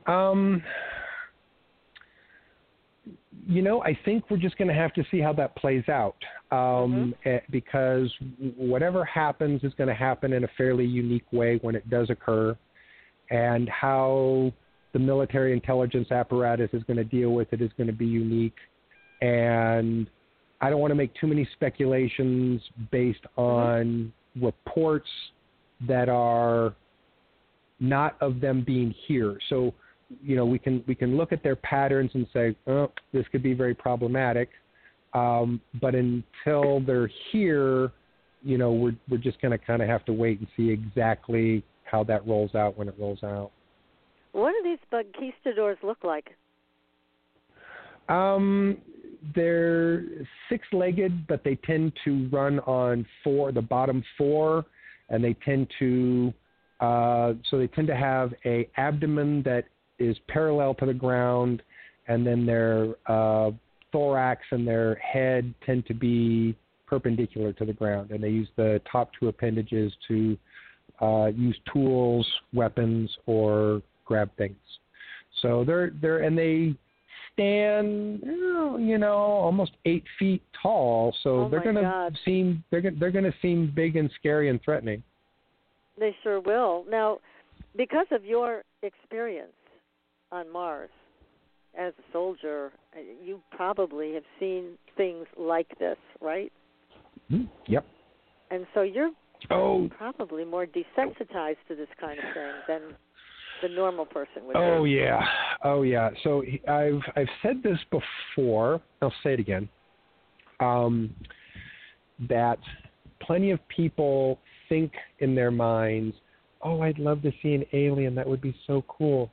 Um, 0.06 0.62
you 3.48 3.62
know, 3.62 3.82
I 3.84 3.98
think 4.06 4.30
we're 4.30 4.38
just 4.38 4.58
going 4.58 4.68
to 4.68 4.74
have 4.74 4.94
to 4.94 5.04
see 5.12 5.20
how 5.20 5.32
that 5.34 5.56
plays 5.56 5.88
out 5.88 6.16
um, 6.52 7.14
mm-hmm. 7.26 7.38
because 7.52 8.12
whatever 8.58 9.06
happens 9.06 9.64
is 9.64 9.74
going 9.76 9.88
to 9.88 9.94
happen 9.96 10.34
in 10.34 10.44
a 10.44 10.48
fairly 10.58 10.86
unique 10.86 11.32
way 11.32 11.60
when 11.62 11.76
it 11.76 11.88
does 11.90 12.10
occur, 12.10 12.58
and 13.30 13.70
how 13.70 14.52
the 14.94 15.00
military 15.00 15.54
intelligence 15.54 16.12
apparatus 16.12 16.70
is 16.74 16.82
going 16.84 16.98
to 16.98 17.04
deal 17.04 17.32
with 17.32 17.52
it 17.52 17.62
is 17.62 17.70
going 17.78 17.88
to 17.88 17.94
be 17.94 18.06
unique. 18.06 18.56
And 19.22 20.08
I 20.62 20.70
don't 20.70 20.80
want 20.80 20.92
to 20.92 20.96
make 20.96 21.14
too 21.16 21.28
many 21.28 21.48
speculations 21.54 22.62
based 22.92 23.24
mm-hmm. 23.38 23.42
on 23.42 23.86
mm-hmm. 23.86 24.46
reports 24.46 25.10
that 25.88 26.10
are 26.10 26.74
not 27.80 28.16
of 28.22 28.40
them 28.40 28.64
being 28.66 28.96
here. 29.08 29.38
So 29.50 29.74
you 30.22 30.36
know 30.36 30.46
we 30.46 30.60
can 30.60 30.84
we 30.88 30.96
can 30.96 31.18
look 31.18 31.32
at 31.32 31.44
their 31.44 31.56
patterns 31.56 32.12
and 32.14 32.28
say, 32.34 32.56
oh, 32.68 32.92
this 33.14 33.26
could 33.32 33.44
be 33.44 33.54
very 33.54 33.74
problematic. 33.74 34.50
Um, 35.14 35.62
but 35.82 35.96
until 35.96 36.82
they're 36.82 37.10
here, 37.32 37.92
you 38.44 38.58
know, 38.58 38.74
we're 38.74 38.96
we're 39.10 39.18
just 39.18 39.42
going 39.42 39.52
to 39.52 39.58
kind 39.58 39.82
of 39.82 39.88
have 39.88 40.06
to 40.06 40.14
wait 40.14 40.40
and 40.40 40.48
see 40.58 40.70
exactly 40.70 41.64
how 41.84 42.04
that 42.04 42.28
rolls 42.28 42.56
out 42.56 42.78
when 42.78 42.88
it 42.88 42.96
rolls 43.00 43.24
out. 43.24 43.52
What 44.34 44.52
do 44.52 44.70
these 44.70 44.80
bug 44.92 45.06
conquistadors 45.14 45.78
look 45.82 46.04
like? 46.04 46.32
Um, 48.10 48.78
they're 49.34 50.04
six-legged, 50.50 51.26
but 51.28 51.44
they 51.44 51.56
tend 51.56 51.94
to 52.04 52.28
run 52.30 52.60
on 52.60 53.06
four, 53.24 53.52
the 53.52 53.62
bottom 53.62 54.04
four, 54.18 54.66
and 55.10 55.24
they 55.24 55.34
tend 55.46 55.68
to, 55.80 56.34
uh, 56.82 57.34
so 57.50 57.58
they 57.58 57.68
tend 57.68 57.88
to 57.88 57.96
have 57.96 58.34
a 58.44 58.70
abdomen 58.78 59.42
that 59.44 59.64
is 60.00 60.18
parallel 60.28 60.74
to 60.76 60.86
the 60.86 60.94
ground, 60.94 61.62
and 62.08 62.26
then 62.26 62.46
their 62.46 62.96
uh, 63.08 63.52
thorax 63.92 64.42
and 64.52 64.68
their 64.68 64.96
head 64.96 65.54
tend 65.66 65.86
to 65.88 65.94
be 65.94 66.56
perpendicular 66.88 67.52
to 67.54 67.66
the 67.66 67.74
ground, 67.74 68.12
and 68.12 68.24
they 68.24 68.30
use 68.30 68.50
the 68.56 68.82
top 68.92 69.10
two 69.20 69.28
appendages 69.28 69.92
to 70.08 70.38
uh, 71.02 71.28
use 71.36 71.58
tools, 71.72 72.28
weapons, 72.54 73.10
or 73.26 73.82
grab 74.06 74.30
things. 74.38 74.56
So 75.42 75.64
they're 75.66 75.92
they're 76.02 76.20
and 76.20 76.38
they 76.38 76.76
stand, 77.34 78.22
you 78.24 78.98
know, 78.98 79.16
almost 79.16 79.72
eight 79.86 80.04
feet 80.18 80.42
tall. 80.62 81.14
So 81.24 81.42
oh 81.42 81.50
they're 81.50 81.64
going 81.64 81.76
to 81.76 82.12
seem 82.24 82.64
they're 82.72 82.84
they're 83.00 83.12
going 83.12 83.26
to 83.26 83.34
seem 83.42 83.72
big 83.76 83.96
and 83.96 84.10
scary 84.20 84.50
and 84.50 84.62
threatening. 84.64 85.04
They 86.00 86.16
sure 86.24 86.40
will. 86.40 86.86
Now, 86.90 87.20
because 87.78 88.08
of 88.12 88.26
your 88.26 88.64
experience, 88.84 89.52
on 90.36 90.52
Mars 90.52 90.90
as 91.78 91.94
a 91.98 92.12
soldier, 92.12 92.72
uh, 92.96 93.00
you 93.24 93.42
probably 93.52 94.14
have 94.14 94.24
seen 94.40 94.78
things 94.98 95.26
like 95.38 95.68
this, 95.80 95.98
right? 96.22 96.52
Mm-hmm. 97.32 97.46
Yep. 97.68 97.86
And 98.52 98.66
so 98.74 98.82
you're 98.82 99.12
oh. 99.50 99.90
probably 99.98 100.46
more 100.46 100.66
desensitized 100.66 101.58
to 101.68 101.76
this 101.76 101.88
kind 102.00 102.20
of 102.20 102.26
thing 102.34 102.52
than 102.68 102.82
the 103.62 103.70
normal 103.70 104.06
person 104.06 104.46
would. 104.46 104.54
Be 104.54 104.60
Oh 104.60 104.84
be. 104.84 104.92
yeah, 104.92 105.22
oh 105.64 105.82
yeah. 105.82 106.10
So 106.24 106.44
I've 106.68 107.02
I've 107.16 107.30
said 107.42 107.64
this 107.64 107.80
before. 107.90 108.82
I'll 109.02 109.14
say 109.24 109.34
it 109.34 109.40
again. 109.40 109.68
Um, 110.60 111.14
that 112.30 112.60
plenty 113.22 113.52
of 113.52 113.60
people 113.70 114.40
think 114.70 114.92
in 115.20 115.36
their 115.36 115.52
minds, 115.52 116.16
"Oh, 116.62 116.82
I'd 116.82 117.00
love 117.00 117.22
to 117.24 117.32
see 117.42 117.56
an 117.56 117.66
alien. 117.74 118.14
That 118.16 118.28
would 118.28 118.42
be 118.42 118.56
so 118.68 118.84
cool." 118.88 119.32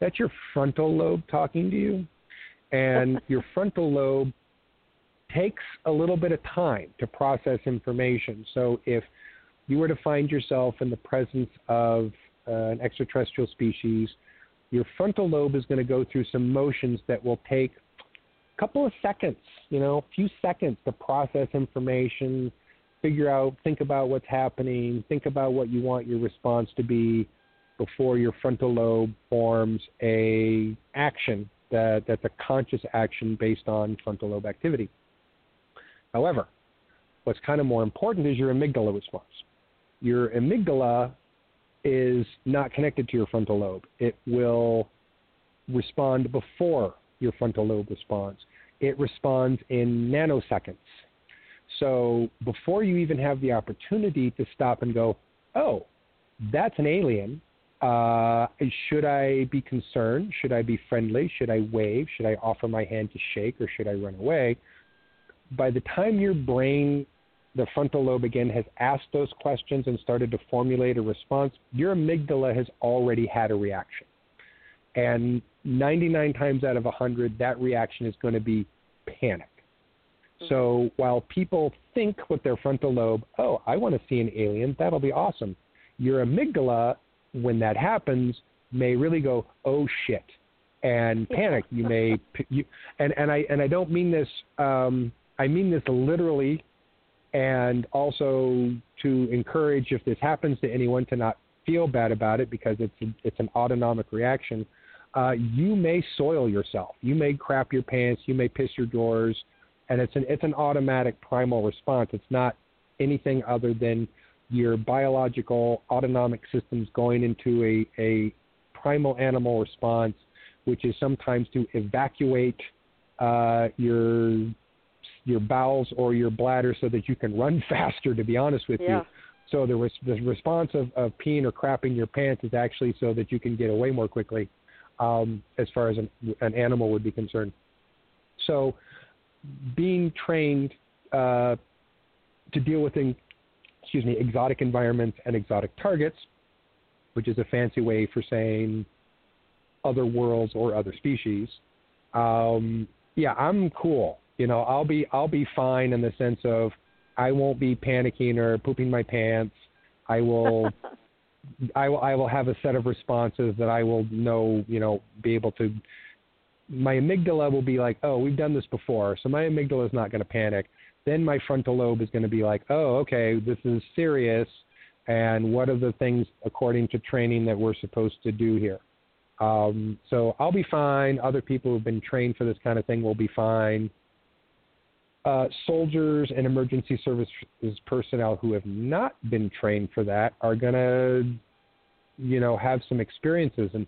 That's 0.00 0.18
your 0.18 0.30
frontal 0.52 0.96
lobe 0.96 1.22
talking 1.30 1.70
to 1.70 1.76
you. 1.76 2.06
And 2.72 3.20
your 3.28 3.44
frontal 3.54 3.92
lobe 3.92 4.32
takes 5.34 5.62
a 5.84 5.90
little 5.90 6.16
bit 6.16 6.32
of 6.32 6.40
time 6.42 6.88
to 6.98 7.06
process 7.06 7.58
information. 7.66 8.44
So 8.54 8.80
if 8.86 9.04
you 9.68 9.78
were 9.78 9.88
to 9.88 9.96
find 10.02 10.30
yourself 10.30 10.74
in 10.80 10.90
the 10.90 10.96
presence 10.96 11.50
of 11.68 12.12
uh, 12.48 12.52
an 12.52 12.80
extraterrestrial 12.80 13.48
species, 13.50 14.08
your 14.70 14.84
frontal 14.96 15.28
lobe 15.28 15.54
is 15.54 15.64
going 15.66 15.78
to 15.78 15.84
go 15.84 16.04
through 16.10 16.24
some 16.32 16.52
motions 16.52 17.00
that 17.06 17.24
will 17.24 17.40
take 17.48 17.72
a 17.98 18.60
couple 18.60 18.86
of 18.86 18.92
seconds, 19.02 19.36
you 19.68 19.80
know, 19.80 19.98
a 19.98 20.14
few 20.14 20.28
seconds 20.42 20.76
to 20.84 20.92
process 20.92 21.48
information, 21.54 22.50
figure 23.02 23.30
out, 23.30 23.54
think 23.64 23.80
about 23.80 24.08
what's 24.08 24.26
happening, 24.28 25.04
think 25.08 25.26
about 25.26 25.52
what 25.52 25.68
you 25.68 25.82
want 25.82 26.06
your 26.06 26.18
response 26.18 26.68
to 26.76 26.82
be, 26.82 27.28
before 27.80 28.18
your 28.18 28.32
frontal 28.42 28.74
lobe 28.74 29.10
forms 29.30 29.80
a 30.02 30.76
action 30.94 31.48
that, 31.70 32.04
that's 32.06 32.22
a 32.24 32.30
conscious 32.46 32.82
action 32.92 33.38
based 33.40 33.66
on 33.68 33.96
frontal 34.04 34.28
lobe 34.28 34.44
activity. 34.44 34.90
However, 36.12 36.46
what's 37.24 37.40
kind 37.46 37.58
of 37.58 37.66
more 37.66 37.82
important 37.82 38.26
is 38.26 38.36
your 38.36 38.52
amygdala 38.52 38.94
response. 38.94 39.24
Your 40.02 40.28
amygdala 40.28 41.12
is 41.82 42.26
not 42.44 42.70
connected 42.74 43.08
to 43.08 43.16
your 43.16 43.26
frontal 43.28 43.58
lobe. 43.58 43.84
It 43.98 44.14
will 44.26 44.86
respond 45.72 46.30
before 46.30 46.94
your 47.18 47.32
frontal 47.38 47.66
lobe 47.66 47.88
responds. 47.88 48.40
It 48.80 48.98
responds 48.98 49.58
in 49.70 50.10
nanoseconds. 50.10 50.76
So 51.78 52.28
before 52.44 52.82
you 52.84 52.98
even 52.98 53.18
have 53.18 53.40
the 53.40 53.52
opportunity 53.52 54.32
to 54.32 54.44
stop 54.54 54.82
and 54.82 54.92
go, 54.92 55.16
oh, 55.54 55.86
that's 56.52 56.74
an 56.78 56.86
alien, 56.86 57.40
uh, 57.82 58.46
should 58.88 59.04
I 59.04 59.44
be 59.44 59.62
concerned? 59.62 60.32
Should 60.40 60.52
I 60.52 60.62
be 60.62 60.78
friendly? 60.88 61.32
Should 61.38 61.50
I 61.50 61.66
wave? 61.72 62.06
Should 62.16 62.26
I 62.26 62.34
offer 62.42 62.68
my 62.68 62.84
hand 62.84 63.10
to 63.12 63.18
shake 63.34 63.60
or 63.60 63.68
should 63.76 63.88
I 63.88 63.94
run 63.94 64.14
away? 64.16 64.56
By 65.52 65.70
the 65.70 65.80
time 65.94 66.20
your 66.20 66.34
brain, 66.34 67.06
the 67.56 67.66
frontal 67.74 68.04
lobe 68.04 68.24
again, 68.24 68.50
has 68.50 68.64
asked 68.78 69.08
those 69.12 69.30
questions 69.40 69.86
and 69.86 69.98
started 70.00 70.30
to 70.32 70.38
formulate 70.50 70.98
a 70.98 71.02
response, 71.02 71.54
your 71.72 71.94
amygdala 71.94 72.54
has 72.54 72.66
already 72.82 73.26
had 73.26 73.50
a 73.50 73.54
reaction. 73.54 74.06
And 74.94 75.40
99 75.64 76.32
times 76.34 76.64
out 76.64 76.76
of 76.76 76.84
100, 76.84 77.38
that 77.38 77.58
reaction 77.60 78.06
is 78.06 78.14
going 78.20 78.34
to 78.34 78.40
be 78.40 78.66
panic. 79.06 79.48
Mm-hmm. 80.42 80.46
So 80.48 80.90
while 80.96 81.22
people 81.22 81.72
think 81.94 82.28
with 82.28 82.42
their 82.42 82.56
frontal 82.58 82.92
lobe, 82.92 83.22
oh, 83.38 83.62
I 83.66 83.76
want 83.76 83.94
to 83.94 84.00
see 84.08 84.20
an 84.20 84.30
alien, 84.36 84.76
that'll 84.78 85.00
be 85.00 85.12
awesome, 85.12 85.56
your 85.98 86.24
amygdala 86.24 86.96
when 87.32 87.58
that 87.60 87.76
happens 87.76 88.36
may 88.72 88.96
really 88.96 89.20
go, 89.20 89.46
oh 89.64 89.86
shit, 90.06 90.24
and 90.82 91.28
panic. 91.28 91.64
You 91.70 91.84
may, 91.84 92.18
you, 92.48 92.64
and 92.98 93.12
and 93.16 93.30
I 93.30 93.44
and 93.50 93.60
I 93.60 93.66
don't 93.66 93.90
mean 93.90 94.10
this. 94.10 94.28
Um, 94.58 95.12
I 95.38 95.48
mean 95.48 95.70
this 95.70 95.82
literally, 95.88 96.62
and 97.32 97.86
also 97.92 98.72
to 99.02 99.28
encourage 99.30 99.88
if 99.90 100.04
this 100.04 100.18
happens 100.20 100.58
to 100.60 100.72
anyone 100.72 101.06
to 101.06 101.16
not 101.16 101.38
feel 101.66 101.86
bad 101.86 102.12
about 102.12 102.40
it 102.40 102.50
because 102.50 102.76
it's 102.78 102.92
a, 103.02 103.06
it's 103.24 103.38
an 103.38 103.48
autonomic 103.54 104.06
reaction. 104.12 104.66
Uh, 105.14 105.32
you 105.32 105.74
may 105.74 106.04
soil 106.16 106.48
yourself. 106.48 106.94
You 107.00 107.14
may 107.14 107.34
crap 107.34 107.72
your 107.72 107.82
pants. 107.82 108.22
You 108.26 108.34
may 108.34 108.48
piss 108.48 108.70
your 108.76 108.86
drawers, 108.86 109.36
and 109.88 110.00
it's 110.00 110.14
an 110.14 110.24
it's 110.28 110.44
an 110.44 110.54
automatic 110.54 111.20
primal 111.20 111.62
response. 111.62 112.10
It's 112.12 112.24
not 112.30 112.56
anything 113.00 113.42
other 113.44 113.74
than 113.74 114.06
your 114.50 114.76
biological 114.76 115.82
autonomic 115.90 116.40
systems 116.52 116.88
going 116.92 117.22
into 117.22 117.64
a, 117.64 118.02
a 118.02 118.34
primal 118.74 119.16
animal 119.18 119.60
response, 119.60 120.14
which 120.64 120.84
is 120.84 120.94
sometimes 120.98 121.46
to 121.52 121.66
evacuate 121.72 122.60
uh, 123.18 123.68
your 123.76 124.50
your 125.24 125.40
bowels 125.40 125.86
or 125.96 126.14
your 126.14 126.30
bladder 126.30 126.74
so 126.80 126.88
that 126.88 127.08
you 127.08 127.14
can 127.14 127.36
run 127.38 127.62
faster. 127.68 128.14
To 128.14 128.24
be 128.24 128.36
honest 128.36 128.68
with 128.68 128.80
yeah. 128.80 128.98
you, 128.98 129.06
so 129.50 129.66
the, 129.66 129.76
res- 129.76 129.92
the 130.06 130.20
response 130.20 130.70
of, 130.74 130.90
of 130.94 131.12
peeing 131.24 131.44
or 131.44 131.52
crapping 131.52 131.96
your 131.96 132.06
pants 132.06 132.44
is 132.44 132.54
actually 132.54 132.94
so 133.00 133.12
that 133.14 133.32
you 133.32 133.40
can 133.40 133.56
get 133.56 133.70
away 133.70 133.90
more 133.90 134.08
quickly, 134.08 134.48
um, 134.98 135.42
as 135.58 135.68
far 135.74 135.90
as 135.90 135.98
an, 135.98 136.08
an 136.40 136.54
animal 136.54 136.90
would 136.90 137.02
be 137.02 137.10
concerned. 137.10 137.52
So, 138.46 138.74
being 139.74 140.12
trained 140.24 140.72
uh, 141.12 141.56
to 142.52 142.60
deal 142.60 142.80
with 142.80 142.96
in, 142.96 143.14
excuse 143.82 144.04
me, 144.04 144.16
exotic 144.18 144.60
environments 144.60 145.18
and 145.24 145.34
exotic 145.34 145.70
targets, 145.80 146.16
which 147.14 147.28
is 147.28 147.38
a 147.38 147.44
fancy 147.44 147.80
way 147.80 148.06
for 148.12 148.22
saying 148.28 148.84
other 149.84 150.06
worlds 150.06 150.52
or 150.54 150.74
other 150.74 150.92
species. 150.96 151.48
Um, 152.14 152.86
yeah, 153.14 153.32
I'm 153.34 153.70
cool. 153.70 154.18
You 154.38 154.46
know, 154.46 154.60
I'll 154.62 154.84
be 154.84 155.06
I'll 155.12 155.28
be 155.28 155.46
fine 155.54 155.92
in 155.92 156.00
the 156.00 156.12
sense 156.18 156.40
of 156.44 156.72
I 157.16 157.32
won't 157.32 157.60
be 157.60 157.76
panicking 157.76 158.38
or 158.38 158.58
pooping 158.58 158.90
my 158.90 159.02
pants. 159.02 159.54
I 160.08 160.20
will 160.20 160.70
I 161.74 161.88
will 161.88 162.00
I 162.00 162.14
will 162.14 162.28
have 162.28 162.48
a 162.48 162.56
set 162.62 162.74
of 162.74 162.86
responses 162.86 163.54
that 163.58 163.68
I 163.68 163.82
will 163.82 164.04
know, 164.10 164.64
you 164.66 164.80
know, 164.80 165.02
be 165.22 165.34
able 165.34 165.52
to 165.52 165.74
my 166.68 166.94
amygdala 166.94 167.50
will 167.50 167.62
be 167.62 167.78
like, 167.78 167.98
"Oh, 168.02 168.18
we've 168.18 168.36
done 168.36 168.54
this 168.54 168.66
before." 168.66 169.16
So 169.22 169.28
my 169.28 169.42
amygdala 169.42 169.86
is 169.86 169.92
not 169.92 170.10
going 170.10 170.20
to 170.20 170.24
panic 170.24 170.66
then 171.06 171.24
my 171.24 171.38
frontal 171.46 171.76
lobe 171.76 172.02
is 172.02 172.10
going 172.10 172.22
to 172.22 172.28
be 172.28 172.42
like, 172.42 172.62
oh, 172.70 172.96
okay, 172.96 173.40
this 173.40 173.58
is 173.64 173.82
serious. 173.96 174.48
And 175.06 175.52
what 175.52 175.68
are 175.68 175.78
the 175.78 175.92
things, 175.98 176.26
according 176.44 176.88
to 176.88 176.98
training, 176.98 177.44
that 177.46 177.58
we're 177.58 177.74
supposed 177.74 178.22
to 178.22 178.32
do 178.32 178.56
here? 178.56 178.80
Um, 179.40 179.98
so 180.10 180.36
I'll 180.38 180.52
be 180.52 180.66
fine. 180.70 181.18
Other 181.20 181.40
people 181.40 181.72
who've 181.72 181.84
been 181.84 182.02
trained 182.02 182.36
for 182.36 182.44
this 182.44 182.58
kind 182.62 182.78
of 182.78 182.84
thing 182.84 183.02
will 183.02 183.14
be 183.14 183.28
fine. 183.34 183.90
Uh, 185.24 185.46
soldiers 185.66 186.30
and 186.34 186.46
emergency 186.46 187.00
services 187.04 187.32
personnel 187.86 188.36
who 188.36 188.52
have 188.52 188.64
not 188.64 189.16
been 189.30 189.50
trained 189.60 189.88
for 189.94 190.04
that 190.04 190.34
are 190.40 190.54
going 190.54 190.74
to, 190.74 191.34
you 192.18 192.40
know, 192.40 192.56
have 192.56 192.80
some 192.88 193.00
experiences. 193.00 193.70
And 193.74 193.86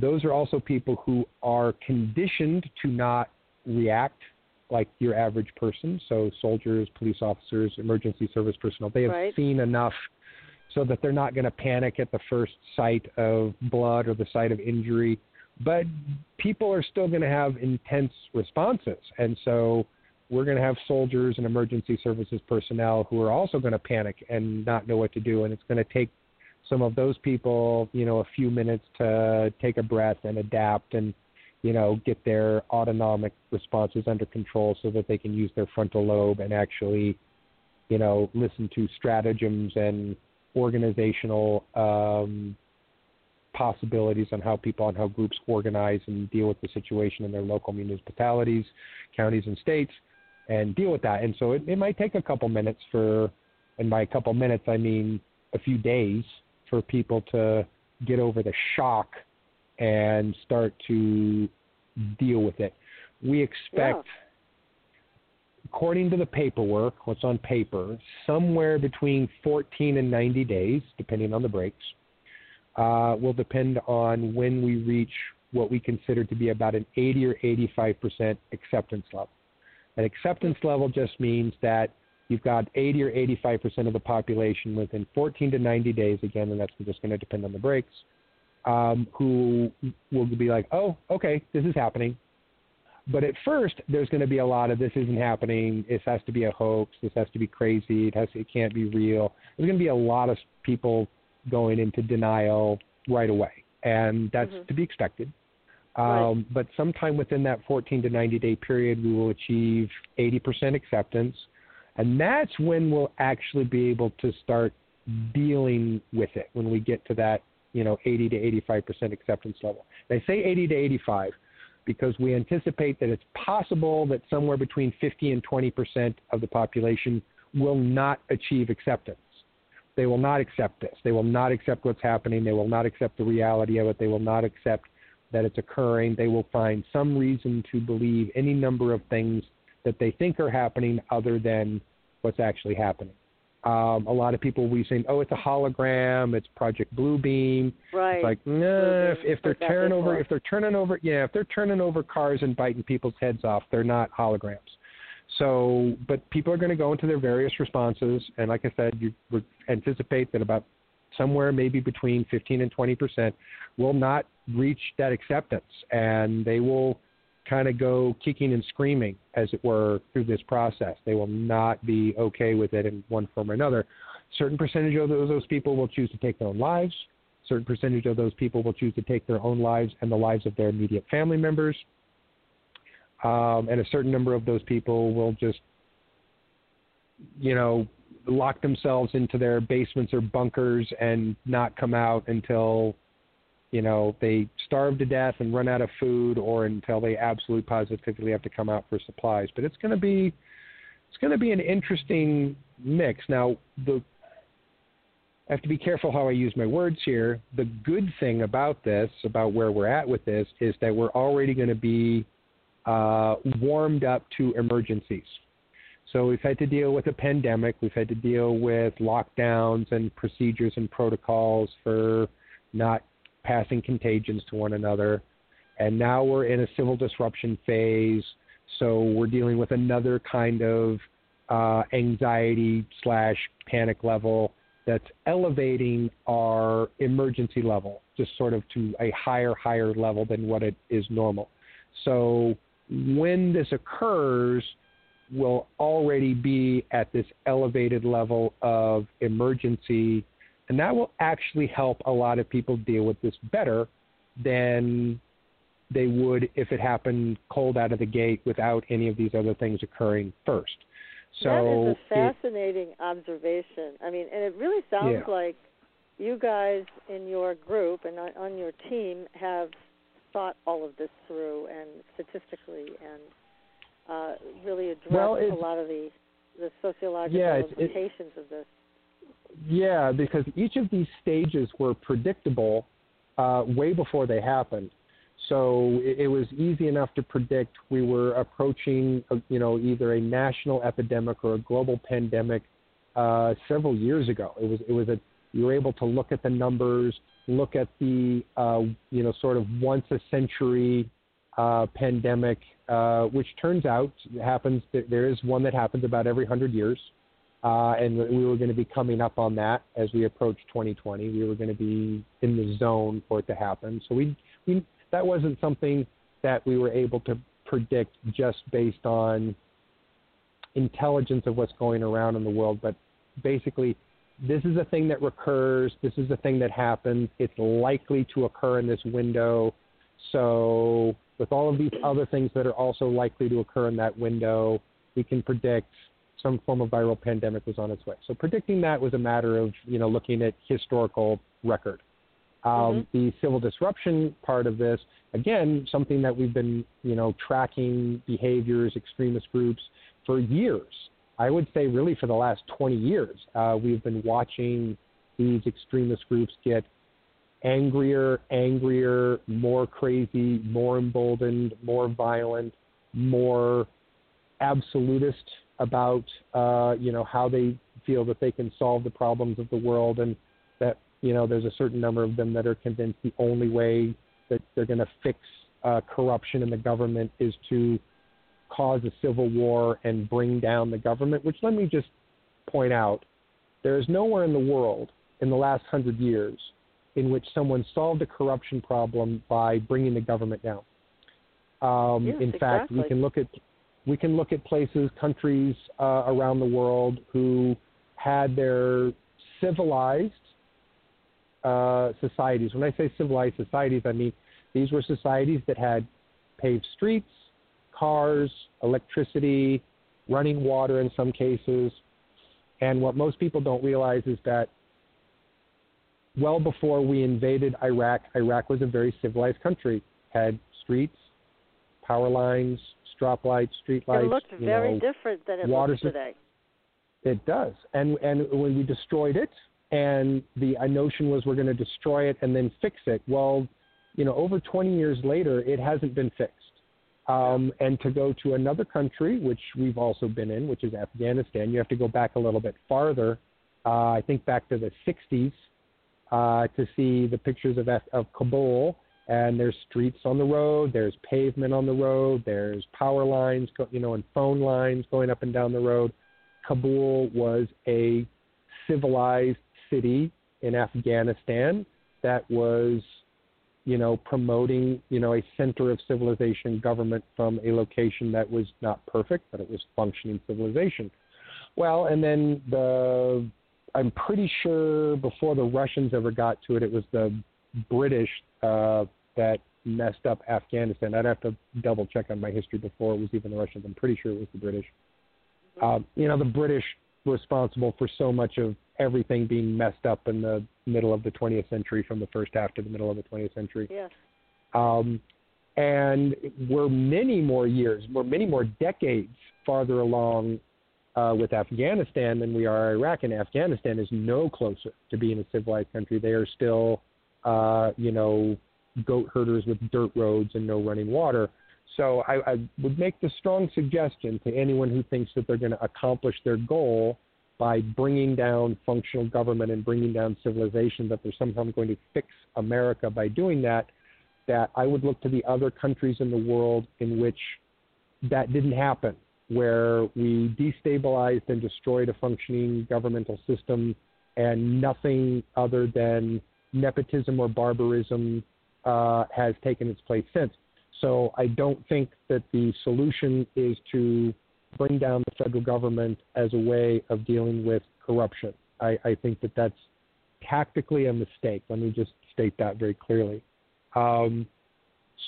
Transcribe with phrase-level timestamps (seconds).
[0.00, 3.30] those are also people who are conditioned to not
[3.66, 4.20] react
[4.70, 6.00] like your average person.
[6.08, 9.34] So soldiers, police officers, emergency service personnel, they have right.
[9.36, 9.92] seen enough
[10.74, 14.26] so that they're not going to panic at the first sight of blood or the
[14.32, 15.18] sight of injury.
[15.60, 15.84] But
[16.38, 18.98] people are still going to have intense responses.
[19.18, 19.86] And so
[20.30, 24.24] we're going to have soldiers and emergency services personnel who are also going to panic
[24.28, 25.44] and not know what to do.
[25.44, 26.10] And it's going to take
[26.68, 30.94] some of those people, you know, a few minutes to take a breath and adapt
[30.94, 31.14] and,
[31.64, 36.04] you know, get their autonomic responses under control so that they can use their frontal
[36.04, 37.18] lobe and actually,
[37.88, 40.14] you know, listen to stratagems and
[40.54, 42.54] organizational um,
[43.54, 47.40] possibilities on how people and how groups organize and deal with the situation in their
[47.40, 48.66] local municipalities,
[49.16, 49.92] counties, and states,
[50.50, 51.22] and deal with that.
[51.22, 53.30] And so it, it might take a couple minutes for,
[53.78, 55.18] and by a couple minutes I mean
[55.54, 56.24] a few days
[56.68, 57.66] for people to
[58.06, 59.08] get over the shock
[59.78, 61.48] and start to
[62.18, 62.74] deal with it.
[63.22, 64.06] We expect.
[64.06, 64.12] Yeah
[65.74, 71.42] according to the paperwork, what's on paper, somewhere between 14 and 90 days, depending on
[71.42, 71.82] the breaks,
[72.76, 75.10] uh, will depend on when we reach
[75.50, 79.30] what we consider to be about an 80 or 85% acceptance level.
[79.96, 81.90] An acceptance level just means that
[82.28, 86.60] you've got 80 or 85% of the population within 14 to 90 days, again, and
[86.60, 87.92] that's just going to depend on the breaks,
[88.64, 89.70] um, who
[90.10, 92.16] will be like, oh, okay, this is happening.
[93.06, 95.84] But at first, there's going to be a lot of this isn't happening.
[95.88, 96.92] This has to be a hoax.
[97.02, 98.08] This has to be crazy.
[98.08, 98.28] It has.
[98.34, 99.32] It can't be real.
[99.56, 101.06] There's going to be a lot of people
[101.50, 104.66] going into denial right away, and that's mm-hmm.
[104.66, 105.30] to be expected.
[105.96, 106.54] Um, right.
[106.54, 111.36] But sometime within that 14 to 90 day period, we will achieve 80% acceptance,
[111.96, 114.72] and that's when we'll actually be able to start
[115.34, 116.48] dealing with it.
[116.54, 117.42] When we get to that,
[117.74, 119.84] you know, 80 to 85% acceptance level.
[120.08, 121.32] They say 80 to 85
[121.84, 126.46] because we anticipate that it's possible that somewhere between 50 and 20 percent of the
[126.46, 127.20] population
[127.52, 129.18] will not achieve acceptance.
[129.96, 130.94] They will not accept this.
[131.04, 132.42] They will not accept what's happening.
[132.42, 133.98] They will not accept the reality of it.
[133.98, 134.88] They will not accept
[135.32, 136.14] that it's occurring.
[136.16, 139.44] They will find some reason to believe any number of things
[139.84, 141.80] that they think are happening other than
[142.22, 143.14] what's actually happening.
[143.64, 146.34] Um, a lot of people will be saying, "Oh, it's a hologram.
[146.34, 148.16] It's Project Bluebeam." Right.
[148.16, 151.44] It's like, nah, if, if they're turning over, if they're turning over, yeah, if they're
[151.44, 154.58] turning over cars and biting people's heads off, they're not holograms.
[155.38, 158.98] So, but people are going to go into their various responses, and like I said,
[159.00, 160.64] you would anticipate that about
[161.16, 163.34] somewhere maybe between 15 and 20 percent
[163.78, 166.98] will not reach that acceptance, and they will
[167.48, 170.96] kind of go kicking and screaming, as it were, through this process.
[171.04, 173.86] They will not be okay with it in one form or another.
[174.38, 176.94] Certain percentage of those, those people will choose to take their own lives.
[177.48, 180.46] Certain percentage of those people will choose to take their own lives and the lives
[180.46, 181.76] of their immediate family members.
[183.22, 185.60] Um, and a certain number of those people will just,
[187.38, 187.86] you know,
[188.26, 192.94] lock themselves into their basements or bunkers and not come out until
[193.74, 197.66] you know, they starve to death and run out of food or until they absolutely
[197.66, 199.48] positively have to come out for supplies.
[199.56, 200.32] But it's going to be
[201.08, 203.24] it's going to be an interesting mix.
[203.28, 204.00] Now, the
[205.48, 207.40] I have to be careful how I use my words here.
[207.56, 211.52] The good thing about this, about where we're at with this, is that we're already
[211.52, 212.24] going to be
[212.86, 215.24] uh, warmed up to emergencies.
[216.12, 217.74] So we've had to deal with a pandemic.
[217.80, 222.28] We've had to deal with lockdowns and procedures and protocols for
[222.72, 223.02] not
[223.44, 225.22] passing contagions to one another.
[225.78, 228.24] And now we're in a civil disruption phase.
[228.78, 230.98] So we're dealing with another kind of
[231.48, 233.36] uh, anxiety slash
[233.68, 234.52] panic level
[234.86, 240.62] that's elevating our emergency level just sort of to a higher, higher level than what
[240.62, 241.48] it is normal.
[242.04, 242.56] So
[242.90, 244.62] when this occurs,
[245.32, 250.24] we'll already be at this elevated level of emergency
[250.68, 253.86] and that will actually help a lot of people deal with this better
[254.42, 255.20] than
[255.90, 259.54] they would if it happened cold out of the gate without any of these other
[259.54, 260.76] things occurring first.
[261.42, 263.92] So that is a it- fascinating observation.
[264.04, 265.32] I mean, and it really sounds Yeah.
[265.32, 265.56] like
[266.18, 269.70] you guys in your group and on, your team have
[270.32, 273.22] thought all of this through and statistically and
[274.08, 274.34] uh,
[274.64, 276.10] really addressed Well, a lot of the
[276.58, 278.66] the sociological Yeah, it's- it- implications of this.
[279.68, 282.86] Yeah, because each of these stages were predictable
[283.38, 284.90] uh, way before they happened.
[285.48, 290.14] So it, it was easy enough to predict we were approaching, a, you know, either
[290.14, 292.62] a national epidemic or a global pandemic
[293.16, 294.54] uh, several years ago.
[294.60, 295.20] It was it was a
[295.52, 297.14] you were able to look at the numbers,
[297.46, 301.08] look at the uh, you know sort of once a century
[301.56, 304.82] uh, pandemic, uh, which turns out happens.
[304.92, 306.98] There is one that happens about every hundred years.
[307.64, 311.30] Uh, and we were going to be coming up on that as we approach 2020.
[311.30, 314.02] We were going to be in the zone for it to happen.
[314.06, 314.36] So we,
[314.66, 316.06] we that wasn't something
[316.42, 319.54] that we were able to predict just based on
[320.74, 322.94] intelligence of what's going around in the world, but
[323.42, 323.96] basically
[324.46, 328.44] this is a thing that recurs, this is a thing that happens, it's likely to
[328.44, 329.72] occur in this window.
[330.32, 334.18] So with all of these other things that are also likely to occur in that
[334.18, 334.82] window,
[335.14, 335.88] we can predict
[336.42, 338.16] some form of viral pandemic was on its way.
[338.26, 342.02] So predicting that was a matter of you know looking at historical record.
[342.64, 343.26] Um, mm-hmm.
[343.26, 344.98] The civil disruption part of this,
[345.34, 349.82] again, something that we've been you know tracking behaviors, extremist groups
[350.26, 350.92] for years.
[351.38, 354.96] I would say really for the last 20 years, uh, we've been watching
[355.36, 356.84] these extremist groups get
[357.64, 362.72] angrier, angrier, more crazy, more emboldened, more violent,
[363.14, 363.86] more
[364.60, 365.44] absolutist
[365.84, 369.76] about uh, you know how they feel that they can solve the problems of the
[369.76, 370.34] world, and
[370.80, 374.14] that you know there's a certain number of them that are convinced the only way
[374.50, 375.38] that they're going to fix
[375.84, 377.98] uh, corruption in the government is to
[378.68, 381.44] cause a civil war and bring down the government.
[381.44, 382.08] Which let me just
[382.68, 383.24] point out,
[383.82, 386.58] there is nowhere in the world in the last hundred years
[387.16, 390.80] in which someone solved a corruption problem by bringing the government down.
[391.80, 392.98] Um, yes, in fact, exactly.
[392.98, 393.46] we can look at
[394.06, 397.76] we can look at places, countries uh, around the world who
[398.16, 399.12] had their
[399.60, 400.32] civilized
[401.62, 402.74] uh, societies.
[402.74, 404.32] When I say civilized societies, I mean
[404.74, 406.06] these were societies that had
[406.58, 407.28] paved streets,
[407.92, 408.50] cars,
[408.82, 409.82] electricity,
[410.28, 411.92] running water in some cases.
[412.80, 414.68] And what most people don't realize is that
[416.38, 421.16] well before we invaded Iraq, Iraq was a very civilized country, had streets,
[422.06, 422.78] power lines,
[423.14, 424.24] strop lights, street lights.
[424.24, 426.34] It looked very know, different than it looks today.
[427.22, 429.50] It does, and and when we destroyed it,
[429.90, 433.22] and the notion was we're going to destroy it and then fix it.
[433.28, 433.66] Well,
[434.16, 436.54] you know, over 20 years later, it hasn't been fixed.
[437.26, 441.70] Um, and to go to another country, which we've also been in, which is Afghanistan,
[441.70, 443.38] you have to go back a little bit farther.
[443.86, 445.52] Uh, I think back to the 60s
[446.30, 448.96] uh, to see the pictures of, of Kabul
[449.28, 454.00] and there's streets on the road, there's pavement on the road, there's power lines, you
[454.00, 456.12] know, and phone lines going up and down the road.
[456.66, 458.26] Kabul was a
[458.86, 459.58] civilized
[459.90, 460.30] city
[460.62, 461.86] in Afghanistan
[462.22, 463.00] that was,
[463.84, 468.66] you know, promoting, you know, a center of civilization government from a location that was
[468.82, 471.10] not perfect, but it was functioning civilization.
[471.76, 473.48] Well, and then the,
[473.94, 477.34] I'm pretty sure before the Russians ever got to it, it was the
[477.90, 478.30] British
[478.62, 479.04] uh,
[479.36, 481.14] that messed up Afghanistan.
[481.14, 483.84] I'd have to double check on my history before it was even the Russians.
[483.84, 484.86] I'm pretty sure it was the British.
[485.82, 486.84] Uh, you know, the British
[487.26, 491.68] responsible for so much of everything being messed up in the middle of the 20th
[491.68, 493.88] century, from the first half to the middle of the 20th century.
[493.90, 494.10] Yes.
[494.72, 495.20] Um,
[495.76, 496.36] and
[496.68, 499.32] we're many more years, we're many more decades
[499.66, 500.60] farther along
[501.16, 505.44] uh, with Afghanistan than we are Iraq, and Afghanistan is no closer to being a
[505.52, 506.18] civilized country.
[506.18, 507.02] They are still
[507.44, 508.56] uh, you know,
[509.04, 511.50] goat herders with dirt roads and no running water.
[511.96, 515.72] So I, I would make the strong suggestion to anyone who thinks that they're going
[515.72, 517.18] to accomplish their goal
[517.58, 522.26] by bringing down functional government and bringing down civilization, that they're somehow going to fix
[522.56, 523.86] America by doing that,
[524.48, 527.38] that I would look to the other countries in the world in which
[528.30, 529.14] that didn't happen,
[529.48, 533.94] where we destabilized and destroyed a functioning governmental system
[534.36, 536.40] and nothing other than
[536.74, 538.42] nepotism or barbarism
[538.84, 540.52] uh, has taken its place since.
[541.00, 544.34] So I don't think that the solution is to
[544.76, 548.52] bring down the federal government as a way of dealing with corruption.
[548.80, 549.74] I, I think that that's
[550.48, 551.62] tactically a mistake.
[551.68, 553.42] Let me just state that very clearly.
[553.94, 554.46] Um,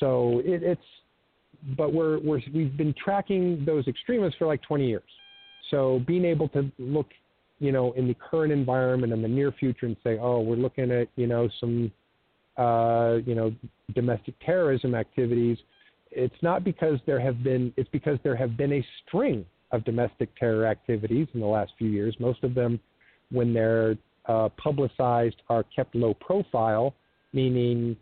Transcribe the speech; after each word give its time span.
so 0.01 0.41
it, 0.45 0.63
it's, 0.63 0.81
but 1.77 1.93
we're, 1.93 2.19
we're, 2.21 2.41
we've 2.55 2.77
been 2.77 2.95
tracking 3.03 3.65
those 3.65 3.87
extremists 3.87 4.39
for 4.39 4.47
like 4.47 4.63
20 4.63 4.87
years. 4.87 5.03
So 5.71 6.03
being 6.07 6.25
able 6.25 6.49
to 6.51 6.71
look 6.79 7.07
you 7.59 7.73
know, 7.73 7.93
in 7.93 8.07
the 8.07 8.15
current 8.15 8.53
environment 8.53 9.13
and 9.13 9.25
the 9.25 9.29
near 9.29 9.53
future 9.53 9.87
and 9.87 9.97
say, 10.05 10.19
oh, 10.21 10.41
we're 10.41 10.57
looking 10.57 10.91
at, 10.91 11.09
you 11.17 11.27
know, 11.27 11.49
some, 11.59 11.91
uh, 12.57 13.17
you 13.25 13.35
know, 13.35 13.55
domestic 13.95 14.35
terrorism 14.45 14.95
activities, 14.95 15.59
it's 16.11 16.35
not 16.43 16.65
because 16.65 16.99
there 17.07 17.21
have 17.21 17.43
been, 17.43 17.73
it's 17.77 17.89
because 17.91 18.19
there 18.23 18.37
have 18.37 18.57
been 18.57 18.73
a 18.75 18.87
string 19.07 19.45
of 19.73 19.85
domestic 19.85 20.29
terror 20.37 20.67
activities 20.67 21.27
in 21.35 21.41
the 21.41 21.47
last 21.47 21.73
few 21.79 21.89
years. 21.89 22.15
Most 22.21 22.45
of 22.45 22.55
them, 22.55 22.79
when 23.31 23.53
they're 23.53 23.97
uh, 24.27 24.49
publicized, 24.57 25.37
are 25.49 25.65
kept 25.75 25.95
low 25.95 26.15
profile. 26.15 26.95
meaning 27.33 27.97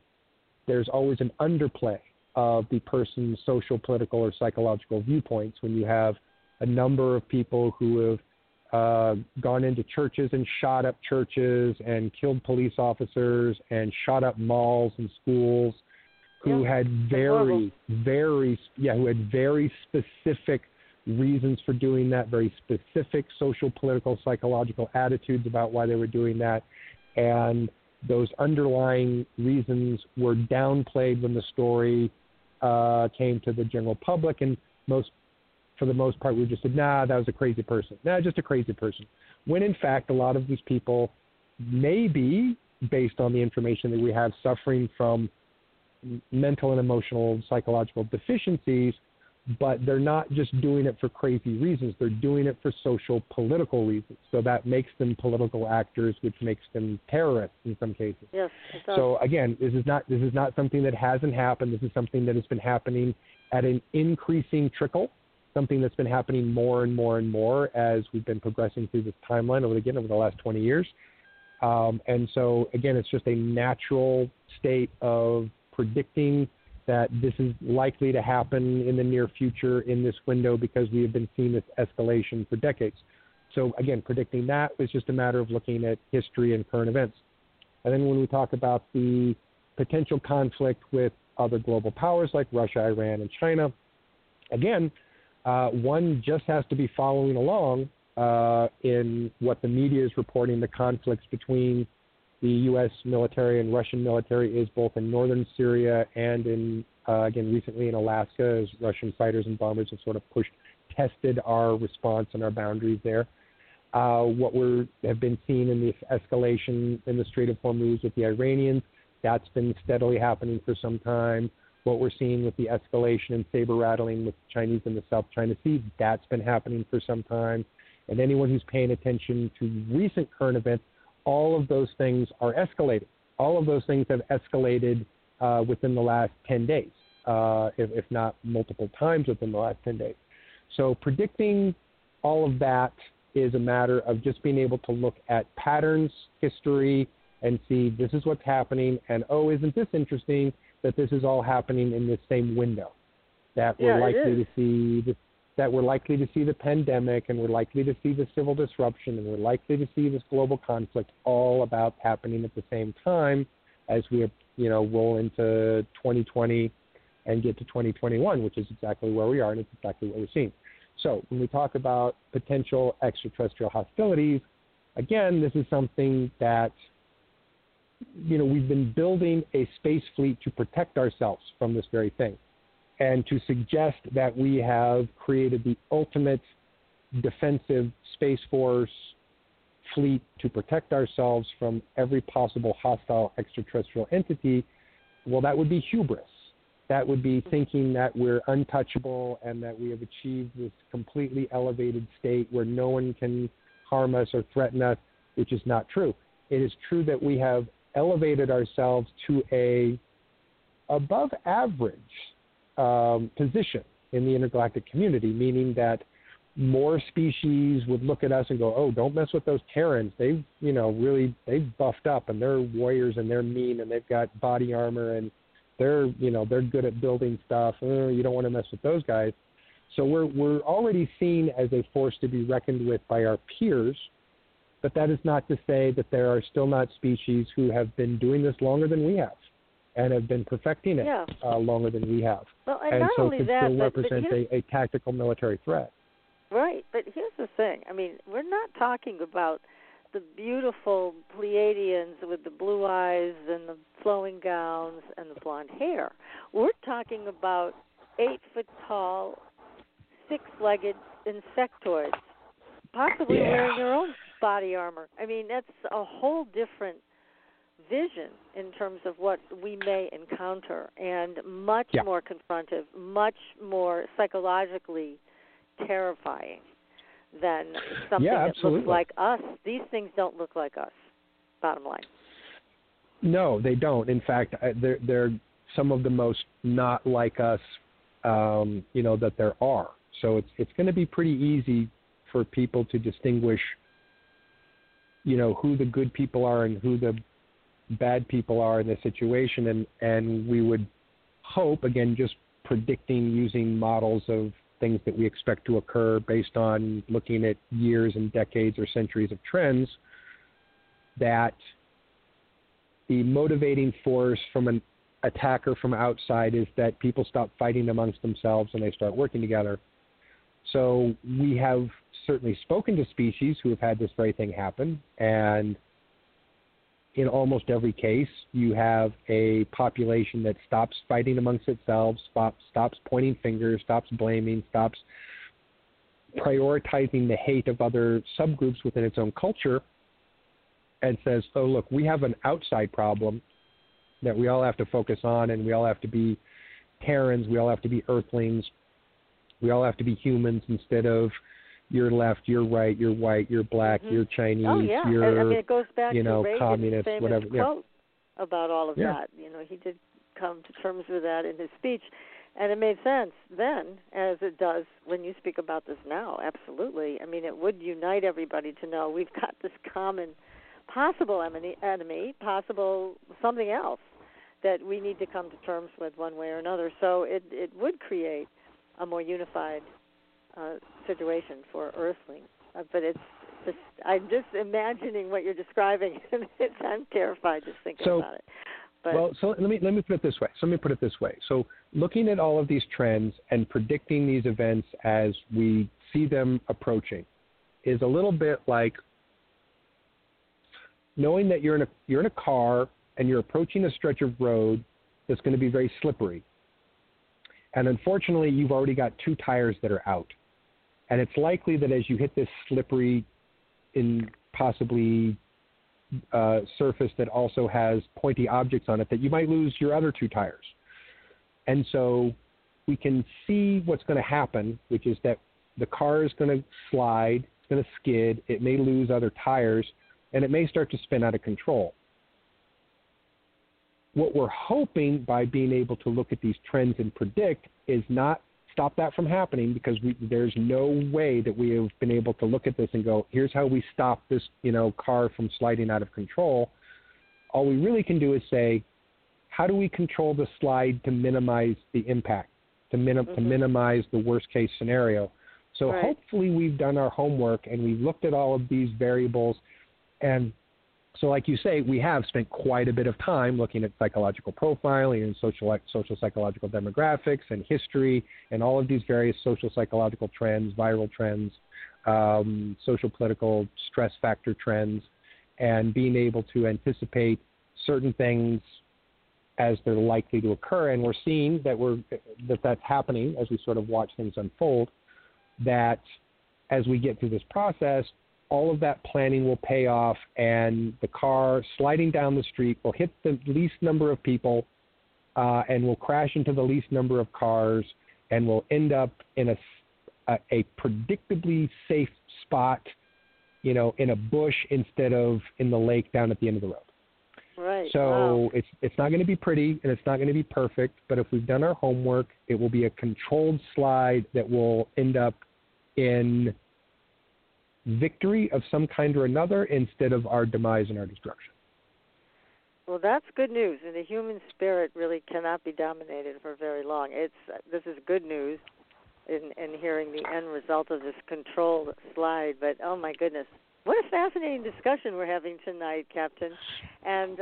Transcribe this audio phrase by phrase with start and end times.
[0.67, 1.99] there's always an underplay
[2.37, 6.17] of the person's social, political, or psychological viewpoints when you have
[6.61, 8.19] a number of people who have
[8.75, 14.37] uh, gone into churches and shot up churches and killed police officers and shot up
[14.37, 15.75] malls and schools
[16.43, 20.63] who Yeah, had very, very, yeah, who had very specific
[21.07, 26.37] reasons for doing that, very specific social, political, psychological attitudes about why they were doing
[26.39, 26.65] that.
[27.17, 27.71] And
[28.09, 32.11] those underlying reasons were downplayed when the story
[32.61, 34.41] uh, came to the general public.
[34.41, 34.57] And
[34.89, 35.11] most,
[35.79, 37.99] for the most part, we just said, nah, that was a crazy person.
[38.05, 39.07] Nah, just a crazy person.
[39.47, 41.11] When in fact, a lot of these people
[41.59, 42.57] may be,
[42.91, 45.31] based on the information that we have, suffering from
[46.31, 48.95] mental and emotional psychological deficiencies
[49.59, 53.87] but they're not just doing it for crazy reasons they're doing it for social political
[53.87, 58.51] reasons so that makes them political actors which makes them terrorists in some cases Yes.
[58.87, 62.25] so again this is not this is not something that hasn't happened this is something
[62.27, 63.15] that has been happening
[63.53, 65.11] at an increasing trickle
[65.55, 69.15] something that's been happening more and more and more as we've been progressing through this
[69.29, 70.87] timeline over again over the last 20 years
[71.63, 74.29] um, and so again it's just a natural
[74.59, 76.49] state of predicting
[76.87, 81.03] that this is likely to happen in the near future in this window because we
[81.03, 82.97] have been seeing this escalation for decades.
[83.55, 87.17] So again, predicting that was just a matter of looking at history and current events.
[87.85, 89.35] And then when we talk about the
[89.77, 93.73] potential conflict with other global powers like Russia, Iran, and China,
[94.51, 94.91] again,
[95.45, 100.61] uh, one just has to be following along uh, in what the media is reporting
[100.61, 101.87] the conflicts between
[102.43, 102.91] the U.S.
[103.05, 107.95] military and Russian military is both in northern Syria and in, uh, again, recently in
[107.95, 110.51] Alaska, as Russian fighters and bombers have sort of pushed,
[110.95, 113.27] tested our response and our boundaries there.
[113.95, 118.15] Uh, what we have been seeing in the escalation in the Strait of Hormuz with
[118.15, 118.83] the Iranians,
[119.23, 121.51] that's been steadily happening for some time.
[121.85, 125.27] What we're seeing with the escalation and saber rattling with the Chinese in the South
[125.35, 127.65] China Sea, that's been happening for some time.
[128.09, 130.85] And anyone who's paying attention to recent current events,
[131.25, 133.07] all of those things are escalating.
[133.39, 135.05] All of those things have escalated
[135.41, 136.91] uh, within the last 10 days,
[137.27, 140.15] uh, if, if not multiple times within the last 10 days.
[140.77, 141.75] So predicting
[142.23, 142.93] all of that
[143.35, 146.11] is a matter of just being able to look at patterns,
[146.41, 147.09] history,
[147.43, 148.99] and see this is what's happening.
[149.09, 150.53] And oh, isn't this interesting
[150.85, 152.93] that this is all happening in the same window?
[153.57, 155.17] That we're likely to see the
[155.57, 159.19] that we're likely to see the pandemic and we're likely to see the civil disruption
[159.19, 163.47] and we're likely to see this global conflict all about happening at the same time
[163.89, 166.71] as we you know roll into 2020
[167.27, 170.27] and get to 2021 which is exactly where we are and it's exactly what we're
[170.35, 170.53] seeing
[171.01, 174.41] so when we talk about potential extraterrestrial hostilities
[174.97, 176.73] again this is something that
[178.17, 182.37] you know we've been building a space fleet to protect ourselves from this very thing
[183.01, 186.41] and to suggest that we have created the ultimate
[187.23, 188.91] defensive space force
[189.95, 194.65] fleet to protect ourselves from every possible hostile extraterrestrial entity,
[195.27, 196.23] well, that would be hubris.
[196.89, 202.07] That would be thinking that we're untouchable and that we have achieved this completely elevated
[202.19, 203.49] state where no one can
[203.89, 204.99] harm us or threaten us,
[205.37, 206.15] which is not true.
[206.51, 209.99] It is true that we have elevated ourselves to a
[210.89, 211.99] above average
[212.77, 216.05] um, position in the intergalactic community, meaning that
[216.57, 220.13] more species would look at us and go, "Oh, don't mess with those Terrans.
[220.19, 224.09] They've, you know, really they've buffed up and they're warriors and they're mean and they've
[224.09, 225.31] got body armor and
[225.79, 227.75] they're, you know, they're good at building stuff.
[227.83, 229.33] Oh, you don't want to mess with those guys."
[229.97, 233.97] So we're we're already seen as a force to be reckoned with by our peers,
[234.85, 238.19] but that is not to say that there are still not species who have been
[238.19, 239.33] doing this longer than we have
[239.97, 241.25] and have been perfecting it Yeah.
[241.43, 244.03] uh, longer than we have, Well, and, and not so only that, still but, but
[244.03, 245.91] represent here's, a, a tactical military threat.
[246.51, 246.85] right.
[246.93, 247.81] But here's the thing.
[247.89, 249.63] I mean, we're not talking about
[250.13, 256.13] the beautiful Pleiadians with the blue eyes and the flowing gowns and the blonde hair.
[256.53, 257.73] We're talking about
[258.19, 259.39] eight foot tall,
[260.29, 262.11] six legged insectoids,
[262.93, 263.51] possibly Yeah.
[263.51, 264.15] wearing their own
[264.45, 265.09] body armor.
[265.19, 266.99] I mean, that's a whole different
[267.89, 272.03] vision in terms of what we may encounter and much Yeah.
[272.03, 275.19] more confrontive, much more psychologically
[275.87, 276.61] terrifying
[277.41, 277.75] than
[278.11, 279.41] something Yeah, that looks like us.
[279.65, 280.93] These things don't look like us.
[281.63, 282.05] Bottom line.
[283.23, 284.11] No, they don't.
[284.11, 285.33] In fact, they're they're
[285.75, 287.61] some of the most not like us,
[288.25, 289.91] um, you know, that there are.
[290.21, 291.89] So it's it's going to be pretty easy
[292.31, 293.63] for people to distinguish,
[295.25, 297.17] you know, who the good people are and who the
[297.99, 300.87] bad people are in this situation, and and we would
[301.43, 307.03] hope again just predicting using models of things that we expect to occur based on
[307.09, 309.89] looking at years and decades or centuries of trends
[311.19, 311.55] that
[313.09, 314.81] the motivating force from an
[315.23, 319.79] attacker from outside is that people stop fighting amongst themselves and they start working together.
[320.73, 321.89] So we have
[322.27, 325.77] certainly spoken to species who have had this very thing happen, and
[327.17, 332.99] in almost every case, you have a population that stops fighting amongst itself, stops, stops
[333.09, 334.99] pointing fingers, stops blaming, stops
[336.37, 339.81] prioritizing the hate of other subgroups within its own culture,
[341.03, 343.41] and says, "Oh, look, we have an outside problem
[344.23, 346.37] that we all have to focus on, and we all have to be
[347.03, 348.69] Terrans, we all have to be Earthlings,
[349.65, 351.31] we all have to be humans instead of."
[351.91, 354.15] you're left, you're right, you're white, you're black, mm-hmm.
[354.15, 355.09] you're Chinese, oh, yeah.
[355.09, 357.47] you're I mean, it goes back you know to Reagan's communist, famous whatever.
[357.47, 357.85] Quote
[358.37, 358.43] yeah.
[358.43, 359.13] about all of yeah.
[359.13, 359.31] that.
[359.37, 359.97] You know, he did
[360.39, 362.03] come to terms with that in his speech,
[362.57, 366.39] and it made sense then, as it does when you speak about this now.
[366.43, 367.19] Absolutely.
[367.23, 370.31] I mean, it would unite everybody to know we've got this common
[370.93, 374.01] possible enemy, enemy possible something else
[374.63, 376.91] that we need to come to terms with one way or another.
[377.01, 378.49] So it it would create
[379.01, 379.83] a more unified
[380.57, 380.75] uh,
[381.07, 382.49] situation for Earthlings.
[382.77, 383.19] Uh, but it's
[383.65, 388.35] just I'm just imagining what you're describing, and it's, I'm terrified just thinking so, about
[388.35, 388.45] it.
[389.03, 390.49] But, well, so let me let me put it this way.
[390.61, 391.37] So let me put it this way.
[391.49, 396.61] So looking at all of these trends and predicting these events as we see them
[396.69, 397.27] approaching
[397.85, 398.95] is a little bit like
[401.17, 402.89] knowing that you're in a you're in a car
[403.19, 404.83] and you're approaching a stretch of road
[405.29, 406.43] that's going to be very slippery.
[407.75, 410.33] And unfortunately, you've already got two tires that are out.
[411.11, 413.25] And it's likely that as you hit this slippery,
[413.95, 415.37] in possibly
[416.33, 420.13] uh, surface that also has pointy objects on it, that you might lose your other
[420.13, 420.65] two tires.
[421.67, 422.33] And so
[422.87, 425.39] we can see what's going to happen, which is that
[425.79, 429.87] the car is going to slide, it's going to skid, it may lose other tires,
[430.33, 431.95] and it may start to spin out of control.
[434.15, 438.41] What we're hoping by being able to look at these trends and predict is not
[438.73, 442.45] stop that from happening because we, there's no way that we have been able to
[442.45, 445.91] look at this and go, here's how we stop this, you know, car from sliding
[445.91, 446.71] out of control.
[447.51, 448.85] All we really can do is say,
[449.49, 452.51] how do we control the slide to minimize the impact,
[452.91, 453.37] to, minim- mm-hmm.
[453.37, 455.31] to minimize the worst case scenario?
[455.79, 456.05] So right.
[456.05, 459.57] hopefully we've done our homework and we've looked at all of these variables
[460.21, 460.53] and
[461.21, 464.53] so, like you say, we have spent quite a bit of time looking at psychological
[464.53, 470.29] profiling and social social psychological demographics and history and all of these various social psychological
[470.37, 471.53] trends, viral trends,
[472.07, 475.03] um, social political stress factor trends,
[475.59, 477.39] and being able to anticipate
[477.87, 478.61] certain things
[479.59, 480.91] as they're likely to occur.
[480.91, 481.99] And we're seeing that we're
[482.49, 484.91] that that's happening as we sort of watch things unfold.
[485.65, 486.01] That
[486.71, 488.05] as we get through this process,
[488.49, 492.93] all of that planning will pay off, and the car sliding down the street will
[492.93, 494.67] hit the least number of people
[495.37, 497.85] uh, and will crash into the least number of cars
[498.31, 499.57] and will end up in a,
[500.29, 502.09] a, a predictably safe
[502.43, 502.81] spot,
[503.63, 506.63] you know, in a bush instead of in the lake down at the end of
[506.63, 506.79] the road.
[507.57, 507.89] Right.
[507.93, 508.51] So wow.
[508.53, 511.19] it's it's not going to be pretty and it's not going to be perfect, but
[511.19, 515.35] if we've done our homework, it will be a controlled slide that will end up
[515.97, 516.53] in
[517.87, 521.53] victory of some kind or another instead of our demise and our destruction.
[522.87, 527.09] Well, that's good news, and the human spirit really cannot be dominated for very long.
[527.13, 527.33] It's
[527.73, 528.59] this is good news
[529.27, 532.57] in in hearing the end result of this controlled slide.
[532.61, 533.47] But oh my goodness,
[533.85, 536.53] what a fascinating discussion we're having tonight, Captain.
[537.05, 537.41] And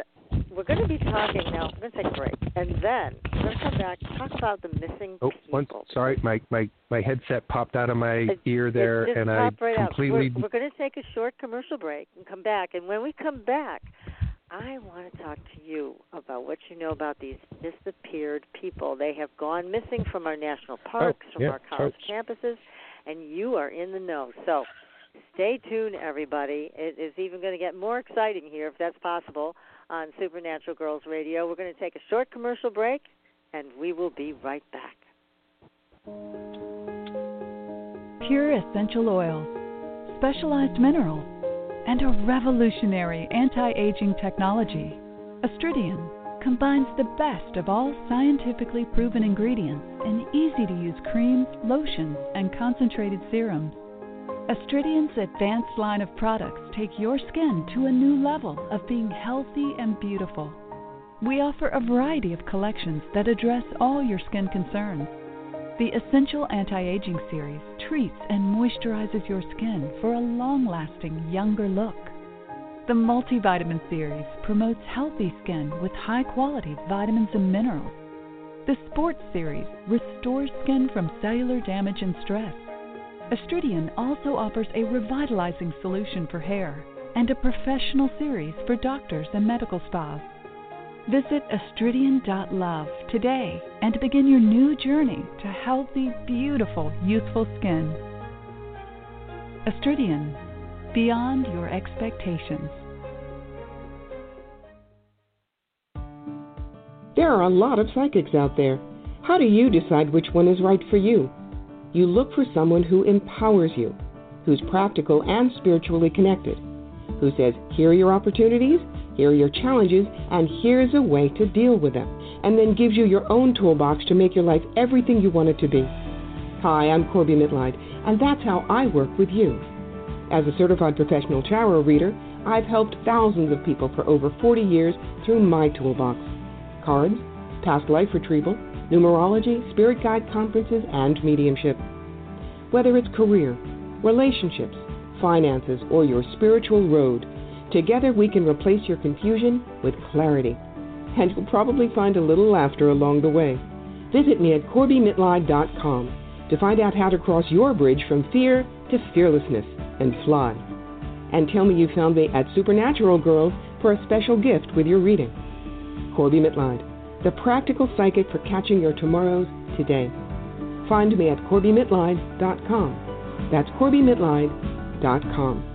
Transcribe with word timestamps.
we're 0.54 0.64
going 0.64 0.80
to 0.80 0.88
be 0.88 0.98
talking 0.98 1.42
now. 1.52 1.70
We're 1.74 1.88
going 1.88 1.92
to 1.92 2.02
take 2.02 2.06
a 2.06 2.16
break, 2.16 2.34
and 2.56 2.70
then 2.82 3.16
we're 3.34 3.42
going 3.42 3.58
to 3.58 3.62
come 3.62 3.78
back 3.78 3.98
talk 4.18 4.30
about 4.36 4.62
the 4.62 4.68
missing 4.68 5.18
oh, 5.22 5.30
people. 5.30 5.50
One, 5.50 5.66
sorry, 5.92 6.20
my, 6.22 6.40
my 6.50 6.68
my 6.90 7.00
headset 7.00 7.46
popped 7.48 7.76
out 7.76 7.90
of 7.90 7.96
my 7.96 8.14
it, 8.14 8.40
ear 8.44 8.70
there, 8.70 9.04
and 9.04 9.30
I 9.30 9.50
right 9.60 9.76
completely. 9.76 10.26
Out. 10.26 10.36
We're, 10.36 10.42
we're 10.42 10.48
going 10.48 10.70
to 10.70 10.76
take 10.76 10.96
a 10.96 11.02
short 11.14 11.34
commercial 11.38 11.78
break 11.78 12.08
and 12.16 12.26
come 12.26 12.42
back. 12.42 12.74
And 12.74 12.86
when 12.86 13.02
we 13.02 13.12
come 13.12 13.42
back, 13.44 13.82
I 14.50 14.78
want 14.78 15.10
to 15.12 15.22
talk 15.22 15.38
to 15.38 15.62
you 15.64 15.96
about 16.12 16.44
what 16.44 16.58
you 16.68 16.78
know 16.78 16.90
about 16.90 17.18
these 17.18 17.38
disappeared 17.62 18.44
people. 18.60 18.96
They 18.96 19.14
have 19.14 19.30
gone 19.38 19.70
missing 19.70 20.04
from 20.10 20.26
our 20.26 20.36
national 20.36 20.78
oh, 20.86 20.90
parks, 20.90 21.26
oh, 21.30 21.32
from 21.32 21.42
yeah, 21.42 21.48
our 21.48 21.60
college 21.68 21.94
so, 22.06 22.12
campuses, 22.12 22.56
and 23.06 23.30
you 23.30 23.54
are 23.54 23.68
in 23.68 23.92
the 23.92 24.00
know. 24.00 24.32
So 24.44 24.64
stay 25.34 25.58
tuned, 25.68 25.94
everybody. 25.94 26.70
It 26.74 26.98
is 27.00 27.12
even 27.16 27.40
going 27.40 27.54
to 27.54 27.58
get 27.58 27.74
more 27.74 27.98
exciting 27.98 28.48
here, 28.50 28.68
if 28.68 28.74
that's 28.78 28.98
possible, 28.98 29.56
on 29.90 30.08
Supernatural 30.18 30.76
Girlz 30.76 31.06
Radio. 31.06 31.48
We're 31.48 31.56
going 31.56 31.72
to 31.72 31.80
take 31.80 31.96
a 31.96 32.00
short 32.10 32.30
commercial 32.30 32.70
break, 32.70 33.02
and 33.52 33.68
we 33.80 33.92
will 33.92 34.10
be 34.10 34.32
right 34.42 34.62
back. 34.72 34.96
Pure 38.26 38.52
essential 38.52 39.08
oils, 39.08 39.46
specialized 40.18 40.80
minerals, 40.80 41.26
and 41.86 42.00
a 42.02 42.24
revolutionary 42.24 43.28
anti 43.30 43.72
aging 43.72 44.14
technology. 44.22 44.96
Astridian 45.42 46.08
combines 46.42 46.86
the 46.96 47.04
best 47.18 47.56
of 47.56 47.68
all 47.68 47.94
scientifically 48.08 48.84
proven 48.94 49.22
ingredients 49.22 49.84
in 50.04 50.26
easy 50.32 50.66
to 50.66 50.74
use 50.74 50.94
creams, 51.10 51.46
lotions, 51.64 52.16
and 52.34 52.56
concentrated 52.58 53.20
serums 53.30 53.74
Astridian's 54.48 55.16
advanced 55.16 55.78
line 55.78 56.00
of 56.00 56.16
products 56.16 56.60
take 56.76 56.90
your 56.98 57.16
skin 57.28 57.64
to 57.72 57.86
a 57.86 57.92
new 57.92 58.22
level 58.24 58.58
of 58.72 58.86
being 58.88 59.08
healthy 59.08 59.72
and 59.78 59.98
beautiful. 60.00 60.52
We 61.22 61.40
offer 61.40 61.68
a 61.68 61.78
variety 61.78 62.32
of 62.32 62.44
collections 62.46 63.02
that 63.14 63.28
address 63.28 63.62
all 63.78 64.02
your 64.02 64.18
skin 64.28 64.48
concerns. 64.48 65.06
The 65.78 65.92
Essential 65.94 66.48
Anti 66.50 66.80
Aging 66.80 67.20
Series 67.30 67.60
treats 67.88 68.18
and 68.30 68.42
moisturizes 68.42 69.28
your 69.28 69.42
skin 69.56 69.92
for 70.00 70.14
a 70.14 70.20
long 70.20 70.66
lasting, 70.66 71.30
younger 71.30 71.68
look. 71.68 71.94
The 72.88 72.94
Multivitamin 72.94 73.80
Series 73.88 74.26
promotes 74.42 74.82
healthy 74.92 75.32
skin 75.44 75.70
with 75.80 75.92
high 75.92 76.24
quality 76.24 76.76
vitamins 76.88 77.28
and 77.32 77.52
minerals. 77.52 77.92
The 78.66 78.76
Sports 78.90 79.22
Series 79.32 79.66
restores 79.86 80.50
skin 80.64 80.90
from 80.92 81.12
cellular 81.22 81.60
damage 81.60 82.02
and 82.02 82.16
stress. 82.24 82.54
Astridian 83.32 83.90
also 83.96 84.36
offers 84.36 84.66
a 84.74 84.84
revitalizing 84.84 85.72
solution 85.80 86.28
for 86.30 86.38
hair 86.38 86.84
and 87.16 87.30
a 87.30 87.34
professional 87.34 88.10
series 88.18 88.52
for 88.66 88.76
doctors 88.76 89.26
and 89.32 89.46
medical 89.46 89.80
spas. 89.86 90.20
Visit 91.10 91.42
astridian.love 91.48 92.86
today 93.10 93.62
and 93.80 93.98
begin 94.02 94.26
your 94.28 94.38
new 94.38 94.76
journey 94.76 95.24
to 95.40 95.46
healthy, 95.46 96.10
beautiful, 96.26 96.92
youthful 97.02 97.46
skin. 97.58 97.94
Astridian, 99.66 100.36
beyond 100.92 101.46
your 101.46 101.70
expectations. 101.70 102.68
There 107.16 107.32
are 107.32 107.42
a 107.42 107.48
lot 107.48 107.78
of 107.78 107.88
psychics 107.94 108.34
out 108.34 108.58
there. 108.58 108.78
How 109.22 109.38
do 109.38 109.44
you 109.44 109.70
decide 109.70 110.10
which 110.10 110.26
one 110.32 110.48
is 110.48 110.60
right 110.60 110.80
for 110.90 110.98
you? 110.98 111.30
You 111.92 112.06
look 112.06 112.34
for 112.34 112.46
someone 112.54 112.82
who 112.82 113.02
empowers 113.02 113.70
you, 113.76 113.94
who's 114.46 114.62
practical 114.70 115.22
and 115.28 115.52
spiritually 115.58 116.08
connected, 116.08 116.56
who 117.20 117.30
says, 117.36 117.52
Here 117.72 117.90
are 117.90 117.94
your 117.94 118.14
opportunities, 118.14 118.80
here 119.14 119.30
are 119.30 119.34
your 119.34 119.50
challenges, 119.50 120.06
and 120.30 120.48
here's 120.62 120.94
a 120.94 121.02
way 121.02 121.28
to 121.28 121.44
deal 121.44 121.78
with 121.78 121.92
them, 121.92 122.08
and 122.44 122.58
then 122.58 122.74
gives 122.74 122.96
you 122.96 123.04
your 123.04 123.30
own 123.30 123.54
toolbox 123.54 124.06
to 124.06 124.14
make 124.14 124.34
your 124.34 124.44
life 124.44 124.62
everything 124.74 125.20
you 125.20 125.30
want 125.30 125.50
it 125.50 125.58
to 125.58 125.68
be. 125.68 125.82
Hi, 126.62 126.88
I'm 126.88 127.12
Corbie 127.12 127.34
Mitleid, 127.34 127.76
and 128.06 128.18
that's 128.18 128.42
how 128.42 128.64
I 128.70 128.86
work 128.86 129.10
with 129.18 129.28
you. 129.28 129.60
As 130.32 130.46
a 130.46 130.56
certified 130.56 130.96
professional 130.96 131.42
tarot 131.42 131.82
reader, 131.82 132.16
I've 132.46 132.64
helped 132.64 132.96
thousands 133.04 133.52
of 133.52 133.66
people 133.66 133.90
for 133.94 134.06
over 134.08 134.34
40 134.40 134.62
years 134.62 134.94
through 135.26 135.40
my 135.40 135.68
toolbox 135.68 136.18
cards, 136.86 137.14
past 137.62 137.90
life 137.90 138.08
retrieval, 138.14 138.56
numerology, 138.92 139.68
spirit 139.72 140.02
guide 140.02 140.30
conferences, 140.32 140.84
and 140.92 141.22
mediumship. 141.24 141.76
Whether 142.70 142.96
it's 142.96 143.08
career, 143.16 143.56
relationships, 144.04 144.76
finances, 145.20 145.80
or 145.90 146.04
your 146.04 146.22
spiritual 146.36 146.88
road, 146.88 147.26
together 147.72 148.12
we 148.12 148.28
can 148.28 148.46
replace 148.46 148.86
your 148.86 148.98
confusion 148.98 149.64
with 149.82 149.94
clarity. 150.10 150.56
And 151.18 151.30
you'll 151.30 151.46
probably 151.46 151.90
find 151.94 152.16
a 152.16 152.20
little 152.20 152.50
laughter 152.50 152.90
along 152.90 153.22
the 153.22 153.28
way. 153.28 153.58
Visit 154.12 154.40
me 154.40 154.52
at 154.52 154.66
CorbieMitleid.com 154.68 156.48
to 156.50 156.58
find 156.58 156.80
out 156.80 156.94
how 156.94 157.08
to 157.08 157.18
cross 157.18 157.44
your 157.48 157.72
bridge 157.72 158.04
from 158.08 158.30
fear 158.30 158.62
to 158.90 159.10
fearlessness 159.14 159.64
and 160.00 160.14
fly. 160.26 160.52
And 161.32 161.48
tell 161.48 161.64
me 161.64 161.74
you 161.74 161.88
found 161.94 162.16
me 162.16 162.28
at 162.34 162.46
Supernatural 162.54 163.20
Girlz 163.20 163.56
for 163.80 163.92
a 163.92 164.04
special 164.04 164.36
gift 164.40 164.66
with 164.76 164.86
your 164.86 164.98
reading. 164.98 165.32
Corbie 166.14 166.40
Mitleid, 166.40 166.91
the 167.24 167.32
practical 167.42 167.88
psychic 167.96 168.30
for 168.30 168.38
catching 168.40 168.80
your 168.80 168.92
tomorrows 168.94 169.46
today. 169.76 170.10
Find 170.88 171.16
me 171.16 171.28
at 171.28 171.38
CorbieMitleid.com. 171.38 173.48
That's 173.52 173.68
CorbieMitleid.com. 173.70 175.68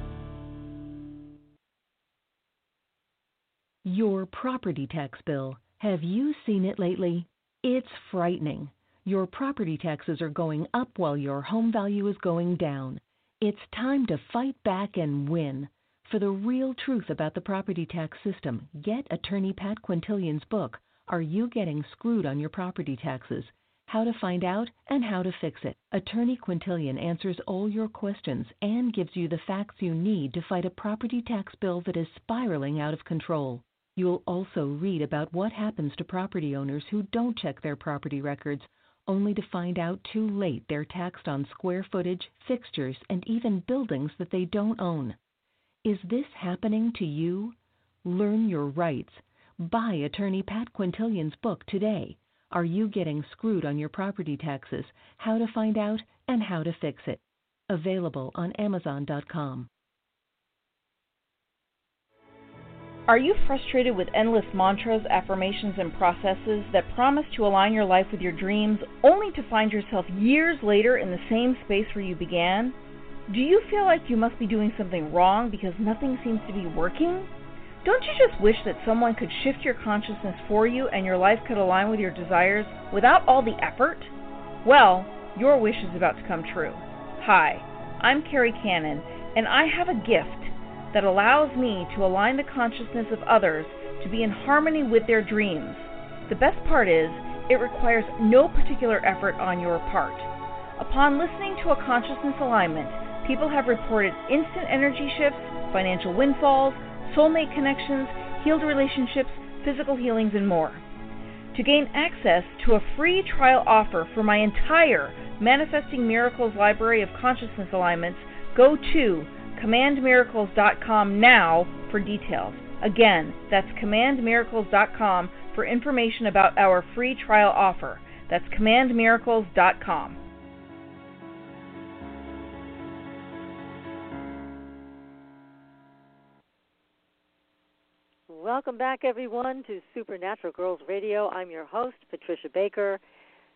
Your 3.84 4.26
property 4.26 4.88
tax 4.88 5.20
bill. 5.26 5.58
Have 5.78 6.04
you 6.04 6.34
seen 6.46 6.66
it 6.66 6.78
lately? 6.78 7.26
It's 7.64 7.88
frightening. 8.12 8.70
Your 9.06 9.26
property 9.26 9.78
taxes 9.78 10.22
are 10.22 10.30
going 10.30 10.68
up 10.74 10.90
while 10.98 11.16
your 11.16 11.42
home 11.42 11.72
value 11.72 12.06
is 12.08 12.18
going 12.22 12.58
down. 12.58 13.00
It's 13.40 13.58
time 13.74 14.06
to 14.08 14.20
fight 14.34 14.56
back 14.66 14.98
and 14.98 15.30
win. 15.30 15.70
For 16.12 16.20
the 16.20 16.30
real 16.30 16.74
truth 16.74 17.10
about 17.10 17.34
the 17.34 17.42
property 17.42 17.86
tax 17.86 18.18
system, 18.24 18.68
get 18.82 19.08
attorney 19.12 19.54
Pat 19.54 19.82
Quintilian's 19.82 20.44
book, 20.50 20.78
Are 21.10 21.22
You 21.22 21.48
Getting 21.48 21.86
Screwed 21.94 22.26
on 22.26 22.38
Your 22.38 22.50
Property 22.50 22.98
Taxes? 22.98 23.46
How 23.86 24.04
to 24.04 24.12
Find 24.20 24.44
Out 24.44 24.70
and 24.90 25.06
How 25.06 25.24
to 25.24 25.32
Fix 25.40 25.62
It. 25.64 25.78
Attorney 25.94 26.36
Quintilian 26.36 26.98
answers 26.98 27.40
all 27.48 27.70
your 27.70 27.88
questions 27.88 28.46
and 28.62 28.94
gives 28.94 29.16
you 29.16 29.30
the 29.30 29.40
facts 29.48 29.76
you 29.80 29.96
need 29.96 30.34
to 30.34 30.42
fight 30.50 30.66
a 30.66 30.70
property 30.70 31.22
tax 31.22 31.56
bill 31.62 31.80
that 31.86 31.96
is 31.96 32.10
spiraling 32.18 32.82
out 32.82 32.94
of 32.94 33.06
control. 33.06 33.62
You'll 33.96 34.22
also 34.28 34.66
read 34.68 35.02
about 35.02 35.32
what 35.32 35.54
happens 35.54 35.94
to 35.96 36.04
property 36.04 36.58
owners 36.58 36.84
who 36.92 37.04
don't 37.04 37.38
check 37.38 37.62
their 37.62 37.78
property 37.78 38.20
records, 38.20 38.64
only 39.08 39.34
to 39.34 39.50
find 39.50 39.80
out 39.80 40.06
too 40.12 40.28
late 40.28 40.66
they're 40.68 40.84
taxed 40.84 41.30
on 41.30 41.48
square 41.52 41.86
footage, 41.90 42.30
fixtures, 42.50 42.98
and 43.10 43.26
even 43.28 43.64
buildings 43.66 44.12
that 44.18 44.30
they 44.30 44.44
don't 44.44 44.82
own. 44.82 45.16
Is 45.86 46.00
this 46.04 46.28
happening 46.36 46.92
to 46.98 47.06
you? 47.06 47.54
Learn 48.04 48.50
your 48.50 48.66
rights. 48.66 49.14
Buy 49.60 49.96
attorney 50.06 50.44
Pat 50.44 50.72
Quintilian's 50.72 51.34
book 51.42 51.66
today. 51.66 52.16
Are 52.52 52.64
you 52.64 52.88
getting 52.88 53.26
screwed 53.32 53.66
on 53.66 53.80
your 53.80 53.90
property 53.90 54.38
taxes? 54.38 54.86
How 55.18 55.40
to 55.40 55.48
find 55.52 55.80
out 55.80 56.00
and 56.28 56.44
how 56.44 56.62
to 56.62 56.76
fix 56.80 57.02
it. 57.08 57.20
Available 57.68 58.32
on 58.36 58.52
Amazon.com. 58.54 59.68
Are 63.08 63.18
you 63.18 63.34
frustrated 63.48 63.96
with 63.96 64.10
endless 64.14 64.46
mantras, 64.54 65.02
affirmations, 65.10 65.74
and 65.80 65.92
processes 65.98 66.64
that 66.72 66.94
promise 66.94 67.26
to 67.36 67.48
align 67.48 67.74
your 67.74 67.86
life 67.86 68.06
with 68.12 68.22
your 68.22 68.34
dreams 68.34 68.78
only 69.04 69.32
to 69.32 69.50
find 69.50 69.72
yourself 69.72 70.06
years 70.20 70.60
later 70.62 70.98
in 70.98 71.10
the 71.10 71.18
same 71.32 71.58
space 71.66 71.88
where 71.96 72.06
you 72.06 72.16
began? 72.16 72.72
Do 73.34 73.40
you 73.40 73.62
feel 73.72 73.86
like 73.86 74.02
you 74.08 74.18
must 74.18 74.38
be 74.38 74.46
doing 74.46 74.72
something 74.78 75.12
wrong 75.12 75.50
because 75.50 75.74
nothing 75.80 76.20
seems 76.24 76.42
to 76.46 76.54
be 76.54 76.68
working? 76.68 77.28
Don't 77.88 78.04
you 78.04 78.28
just 78.28 78.42
wish 78.42 78.58
that 78.66 78.76
someone 78.86 79.16
could 79.16 79.32
shift 79.46 79.60
your 79.64 79.74
consciousness 79.74 80.36
for 80.50 80.68
you 80.68 80.90
and 80.90 81.06
your 81.06 81.16
life 81.16 81.40
could 81.48 81.56
align 81.58 81.90
with 81.90 82.02
your 82.02 82.12
desires 82.12 82.66
without 82.94 83.26
all 83.30 83.42
the 83.42 83.56
effort? 83.64 83.98
Well, 84.66 85.06
your 85.40 85.58
wish 85.58 85.78
is 85.78 85.96
about 85.96 86.18
to 86.18 86.28
come 86.28 86.44
true. 86.54 86.74
Hi, 87.24 87.64
I'm 88.02 88.24
Carrie 88.30 88.52
Cannon, 88.62 89.02
and 89.38 89.48
I 89.48 89.68
have 89.72 89.88
a 89.88 90.04
gift 90.04 90.52
that 90.94 91.06
allows 91.06 91.56
me 91.56 91.88
to 91.96 92.04
align 92.04 92.36
the 92.36 92.44
consciousness 92.44 93.08
of 93.10 93.24
others 93.24 93.66
to 94.04 94.10
be 94.10 94.22
in 94.22 94.32
harmony 94.32 94.84
with 94.84 95.08
their 95.08 95.24
dreams. 95.24 95.72
The 96.28 96.36
best 96.36 96.60
part 96.68 96.90
is, 96.90 97.08
it 97.50 97.64
requires 97.64 98.04
no 98.20 98.50
particular 98.50 99.00
effort 99.06 99.36
on 99.36 99.62
your 99.62 99.80
part. 99.96 100.20
Upon 100.82 101.18
listening 101.18 101.56
to 101.64 101.72
a 101.72 101.86
consciousness 101.88 102.36
alignment, 102.42 102.92
people 103.28 103.48
have 103.48 103.72
reported 103.72 104.12
instant 104.30 104.68
energy 104.68 105.08
shifts, 105.18 105.40
financial 105.72 106.14
windfalls, 106.14 106.74
soulmate 107.16 107.54
connections, 107.54 108.08
healed 108.44 108.64
relationships, 108.64 109.30
physical 109.64 109.96
healings, 109.96 110.32
and 110.34 110.48
more. 110.48 110.72
To 111.56 111.64
gain 111.64 111.90
access 111.94 112.44
to 112.66 112.76
a 112.76 112.82
free 112.96 113.24
trial 113.38 113.64
offer 113.66 114.08
for 114.14 114.24
my 114.24 114.38
entire 114.38 115.14
Manifesting 115.40 116.08
Miracles 116.08 116.54
library 116.58 117.02
of 117.02 117.10
consciousness 117.20 117.68
alignments, 117.74 118.20
go 118.56 118.76
to 118.94 119.26
commandmiracles.com 119.64 121.20
now 121.20 121.68
for 121.92 122.00
details. 122.00 122.54
Again, 122.84 123.34
that's 123.50 123.68
commandmiracles.com 123.84 125.30
for 125.56 125.66
information 125.66 126.28
about 126.28 126.58
our 126.58 126.86
free 126.94 127.16
trial 127.26 127.52
offer. 127.52 128.00
That's 128.30 128.46
commandmiracles.com. 128.50 130.27
Welcome 138.48 138.78
back, 138.78 139.04
everyone, 139.04 139.66
to 139.68 139.82
Supernatural 139.94 140.54
Girlz 140.54 140.80
Radio. 140.88 141.28
I'm 141.32 141.52
your 141.52 141.66
host, 141.66 141.98
Patricia 142.10 142.48
Baker, 142.48 142.98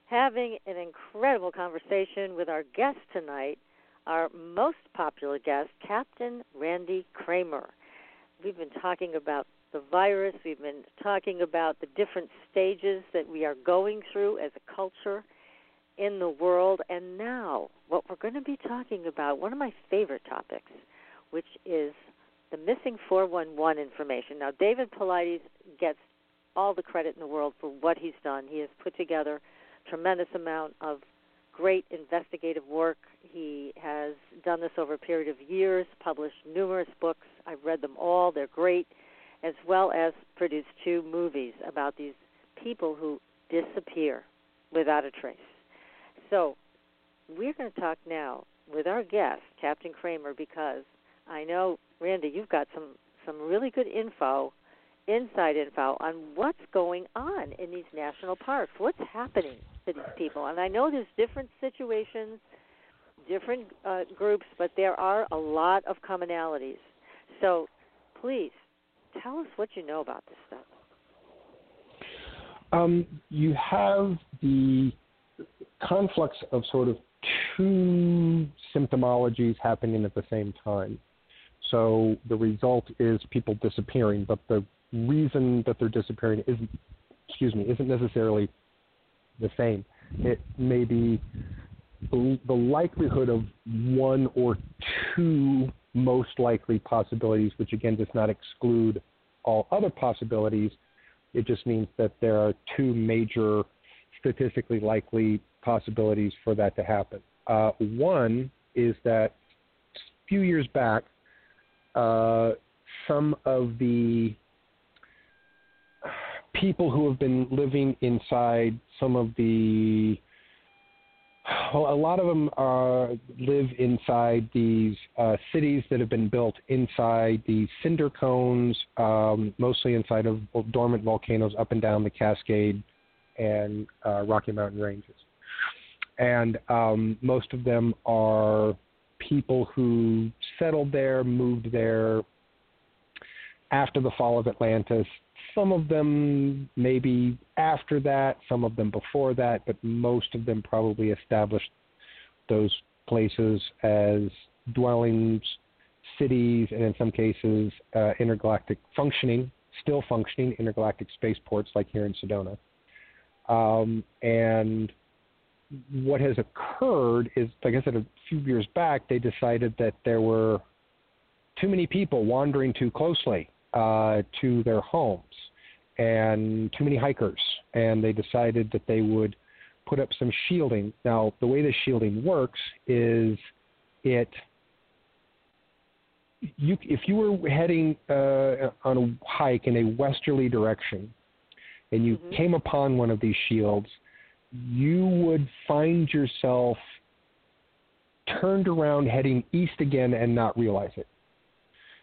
having 0.07 0.57
an 0.67 0.75
incredible 0.75 1.49
conversation 1.49 2.35
with 2.35 2.49
our 2.49 2.63
guest 2.75 2.97
tonight, 3.13 3.57
our 4.05 4.27
most 4.35 4.79
popular 4.93 5.39
guest, 5.39 5.69
Captain 5.81 6.43
Randy 6.53 7.05
Cramer. 7.13 7.69
We've 8.43 8.57
been 8.57 8.81
talking 8.81 9.15
about 9.15 9.47
the 9.71 9.81
virus, 9.89 10.35
we've 10.43 10.61
been 10.61 10.83
talking 11.01 11.41
about 11.41 11.79
the 11.79 11.87
different 11.95 12.29
stages 12.51 13.01
that 13.13 13.29
we 13.29 13.45
are 13.45 13.55
going 13.65 14.01
through 14.11 14.39
as 14.39 14.51
a 14.57 14.75
culture 14.75 15.23
in 15.97 16.19
the 16.19 16.27
world, 16.29 16.81
and 16.89 17.17
now 17.17 17.69
what 17.87 18.03
we're 18.09 18.17
going 18.17 18.33
to 18.33 18.41
be 18.41 18.57
talking 18.67 19.07
about, 19.07 19.39
one 19.39 19.53
of 19.53 19.57
my 19.57 19.71
favorite 19.89 20.23
topics, 20.27 20.73
which 21.29 21.47
is 21.65 21.93
the 22.51 22.57
missing 22.57 22.97
411 23.07 23.81
information. 23.81 24.39
Now, 24.39 24.51
David 24.59 24.91
Paulides 24.91 25.41
gets 25.79 25.97
all 26.55 26.73
the 26.73 26.83
credit 26.83 27.15
in 27.15 27.21
the 27.21 27.27
world 27.27 27.53
for 27.59 27.71
what 27.79 27.97
he's 27.97 28.13
done. 28.23 28.45
He 28.49 28.59
has 28.59 28.69
put 28.83 28.95
together 28.97 29.39
a 29.85 29.89
tremendous 29.89 30.27
amount 30.35 30.75
of 30.81 30.99
great 31.53 31.85
investigative 31.91 32.65
work. 32.67 32.97
He 33.21 33.73
has 33.81 34.13
done 34.43 34.61
this 34.61 34.71
over 34.77 34.95
a 34.95 34.97
period 34.97 35.29
of 35.29 35.49
years, 35.49 35.85
published 36.03 36.35
numerous 36.47 36.89
books. 36.99 37.27
I've 37.47 37.63
read 37.63 37.81
them 37.81 37.95
all, 37.97 38.31
they're 38.31 38.47
great, 38.47 38.87
as 39.43 39.53
well 39.67 39.91
as 39.91 40.13
produced 40.35 40.67
two 40.83 41.03
movies 41.09 41.53
about 41.67 41.95
these 41.97 42.13
people 42.61 42.95
who 42.99 43.19
disappear 43.49 44.23
without 44.73 45.05
a 45.05 45.11
trace. 45.11 45.37
So, 46.29 46.55
we're 47.29 47.53
going 47.53 47.71
to 47.71 47.79
talk 47.79 47.97
now 48.07 48.43
with 48.73 48.87
our 48.87 49.03
guest, 49.03 49.41
Captain 49.59 49.91
Cramer, 49.93 50.33
because 50.33 50.83
I 51.31 51.45
know, 51.45 51.79
Randy, 51.99 52.31
you've 52.33 52.49
got 52.49 52.67
some 52.73 52.95
some 53.25 53.39
really 53.39 53.69
good 53.69 53.87
info, 53.87 54.51
inside 55.07 55.55
info 55.55 55.95
on 55.99 56.15
what's 56.35 56.57
going 56.73 57.05
on 57.15 57.53
in 57.59 57.71
these 57.71 57.85
national 57.95 58.35
parks. 58.35 58.71
What's 58.77 58.97
happening 59.13 59.57
to 59.85 59.93
these 59.93 60.03
people? 60.17 60.47
And 60.47 60.59
I 60.59 60.67
know 60.67 60.89
there's 60.89 61.07
different 61.17 61.49
situations, 61.59 62.39
different 63.29 63.67
uh, 63.85 64.01
groups, 64.17 64.45
but 64.57 64.71
there 64.75 64.99
are 64.99 65.27
a 65.31 65.37
lot 65.37 65.85
of 65.85 65.97
commonalities. 66.07 66.79
So, 67.39 67.67
please 68.19 68.51
tell 69.21 69.39
us 69.39 69.47
what 69.55 69.69
you 69.75 69.85
know 69.85 70.01
about 70.01 70.23
this 70.27 70.37
stuff. 70.47 70.65
Um, 72.73 73.05
you 73.29 73.53
have 73.53 74.17
the 74.41 74.91
conflux 75.87 76.35
of 76.51 76.63
sort 76.71 76.87
of 76.87 76.97
two 77.55 78.47
symptomologies 78.75 79.55
happening 79.61 80.05
at 80.05 80.15
the 80.15 80.23
same 80.29 80.53
time. 80.63 80.97
So 81.71 82.17
the 82.27 82.35
result 82.35 82.85
is 82.99 83.19
people 83.29 83.57
disappearing, 83.61 84.25
but 84.25 84.39
the 84.47 84.63
reason 84.93 85.63
that 85.65 85.77
they're 85.79 85.89
disappearing 85.89 86.43
isn't, 86.47 86.69
excuse 87.29 87.55
me, 87.55 87.63
isn't 87.63 87.87
necessarily 87.87 88.49
the 89.39 89.49
same. 89.57 89.85
It 90.19 90.39
may 90.57 90.83
be 90.83 91.21
the 92.11 92.53
likelihood 92.53 93.29
of 93.29 93.43
one 93.65 94.27
or 94.35 94.57
two 95.15 95.71
most 95.93 96.39
likely 96.39 96.79
possibilities, 96.79 97.51
which 97.57 97.73
again 97.73 97.95
does 97.95 98.07
not 98.13 98.29
exclude 98.29 99.01
all 99.43 99.67
other 99.71 99.89
possibilities. 99.89 100.71
It 101.33 101.47
just 101.47 101.65
means 101.65 101.87
that 101.97 102.11
there 102.21 102.37
are 102.37 102.53
two 102.75 102.93
major 102.93 103.63
statistically 104.19 104.79
likely 104.79 105.41
possibilities 105.61 106.33
for 106.43 106.53
that 106.55 106.75
to 106.75 106.83
happen. 106.83 107.21
Uh, 107.47 107.71
one 107.79 108.51
is 108.75 108.95
that 109.03 109.35
a 109.95 109.99
few 110.27 110.41
years 110.41 110.67
back, 110.73 111.03
uh, 111.95 112.51
some 113.07 113.35
of 113.45 113.77
the 113.79 114.33
people 116.53 116.91
who 116.91 117.09
have 117.09 117.19
been 117.19 117.47
living 117.49 117.95
inside 118.01 118.79
some 118.99 119.15
of 119.15 119.29
the 119.37 120.17
well, 121.73 121.91
a 121.91 121.95
lot 121.95 122.19
of 122.19 122.27
them 122.27 122.49
are, 122.57 123.09
live 123.39 123.67
inside 123.79 124.47
these 124.53 124.95
uh, 125.17 125.37
cities 125.53 125.83
that 125.89 125.99
have 125.99 126.09
been 126.09 126.29
built 126.29 126.55
inside 126.67 127.41
these 127.47 127.67
cinder 127.81 128.09
cones, 128.09 128.77
um, 128.97 129.53
mostly 129.57 129.95
inside 129.95 130.25
of 130.25 130.39
dormant 130.71 131.03
volcanoes 131.03 131.53
up 131.57 131.71
and 131.71 131.81
down 131.81 132.03
the 132.03 132.09
Cascade 132.09 132.81
and 133.39 133.87
uh, 134.05 134.23
Rocky 134.23 134.51
Mountain 134.51 134.79
ranges. 134.79 135.15
And 136.19 136.59
um, 136.69 137.17
most 137.21 137.51
of 137.53 137.63
them 137.63 137.95
are 138.05 138.75
people 139.27 139.65
who 139.73 140.29
settled 140.59 140.91
there, 140.91 141.23
moved 141.23 141.71
there 141.71 142.21
after 143.71 144.01
the 144.01 144.11
fall 144.17 144.39
of 144.39 144.47
Atlantis. 144.47 145.05
Some 145.55 145.71
of 145.71 145.87
them 145.87 146.69
maybe 146.75 147.37
after 147.57 147.99
that, 148.01 148.37
some 148.47 148.63
of 148.63 148.75
them 148.75 148.91
before 148.91 149.33
that, 149.35 149.65
but 149.65 149.75
most 149.81 150.33
of 150.35 150.45
them 150.45 150.61
probably 150.61 151.09
established 151.09 151.71
those 152.49 152.73
places 153.07 153.61
as 153.83 154.23
dwellings, 154.73 155.41
cities, 156.19 156.67
and 156.71 156.83
in 156.83 156.95
some 156.97 157.11
cases, 157.11 157.71
uh, 157.95 158.11
intergalactic 158.19 158.77
functioning, 158.95 159.51
still 159.81 160.03
functioning 160.07 160.55
intergalactic 160.59 161.07
spaceports 161.15 161.69
like 161.75 161.87
here 161.91 162.05
in 162.05 162.13
Sedona. 162.13 162.57
Um, 163.49 164.03
and 164.21 164.91
what 165.91 166.21
has 166.21 166.35
occurred 166.37 167.29
is, 167.35 167.49
like 167.63 167.75
I 167.75 167.81
said, 167.83 167.95
a 167.95 168.05
few 168.29 168.39
years 168.39 168.67
back, 168.75 169.07
they 169.09 169.19
decided 169.19 169.73
that 169.79 169.93
there 170.03 170.21
were 170.21 170.59
too 171.59 171.67
many 171.67 171.87
people 171.87 172.25
wandering 172.25 172.73
too 172.73 172.91
closely 172.91 173.49
uh, 173.73 174.21
to 174.41 174.63
their 174.63 174.81
homes 174.81 175.23
and 175.97 176.73
too 176.77 176.83
many 176.83 176.95
hikers, 176.97 177.39
and 177.73 178.03
they 178.03 178.11
decided 178.13 178.69
that 178.71 178.81
they 178.87 179.01
would 179.01 179.35
put 179.85 179.99
up 179.99 180.09
some 180.17 180.31
shielding. 180.47 180.93
Now, 181.05 181.33
the 181.39 181.47
way 181.47 181.61
the 181.61 181.73
shielding 181.85 182.23
works 182.23 182.59
is 182.87 183.37
it 184.03 184.29
you 186.57 186.77
if 186.81 187.01
you 187.07 187.15
were 187.15 187.49
heading 187.49 187.95
uh, 188.09 188.71
on 188.83 188.97
a 188.97 189.27
hike 189.27 189.67
in 189.67 189.77
a 189.77 189.83
westerly 189.95 190.49
direction 190.49 191.13
and 191.91 192.05
you 192.05 192.17
mm-hmm. 192.17 192.35
came 192.35 192.53
upon 192.53 192.97
one 192.97 193.11
of 193.11 193.19
these 193.19 193.35
shields, 193.47 193.87
you 194.51 195.05
would 195.05 195.47
find 195.67 196.09
yourself 196.09 196.77
turned 198.39 198.67
around 198.67 199.07
heading 199.07 199.43
east 199.51 199.79
again 199.79 200.13
and 200.13 200.33
not 200.33 200.57
realize 200.57 200.91
it. 200.95 201.07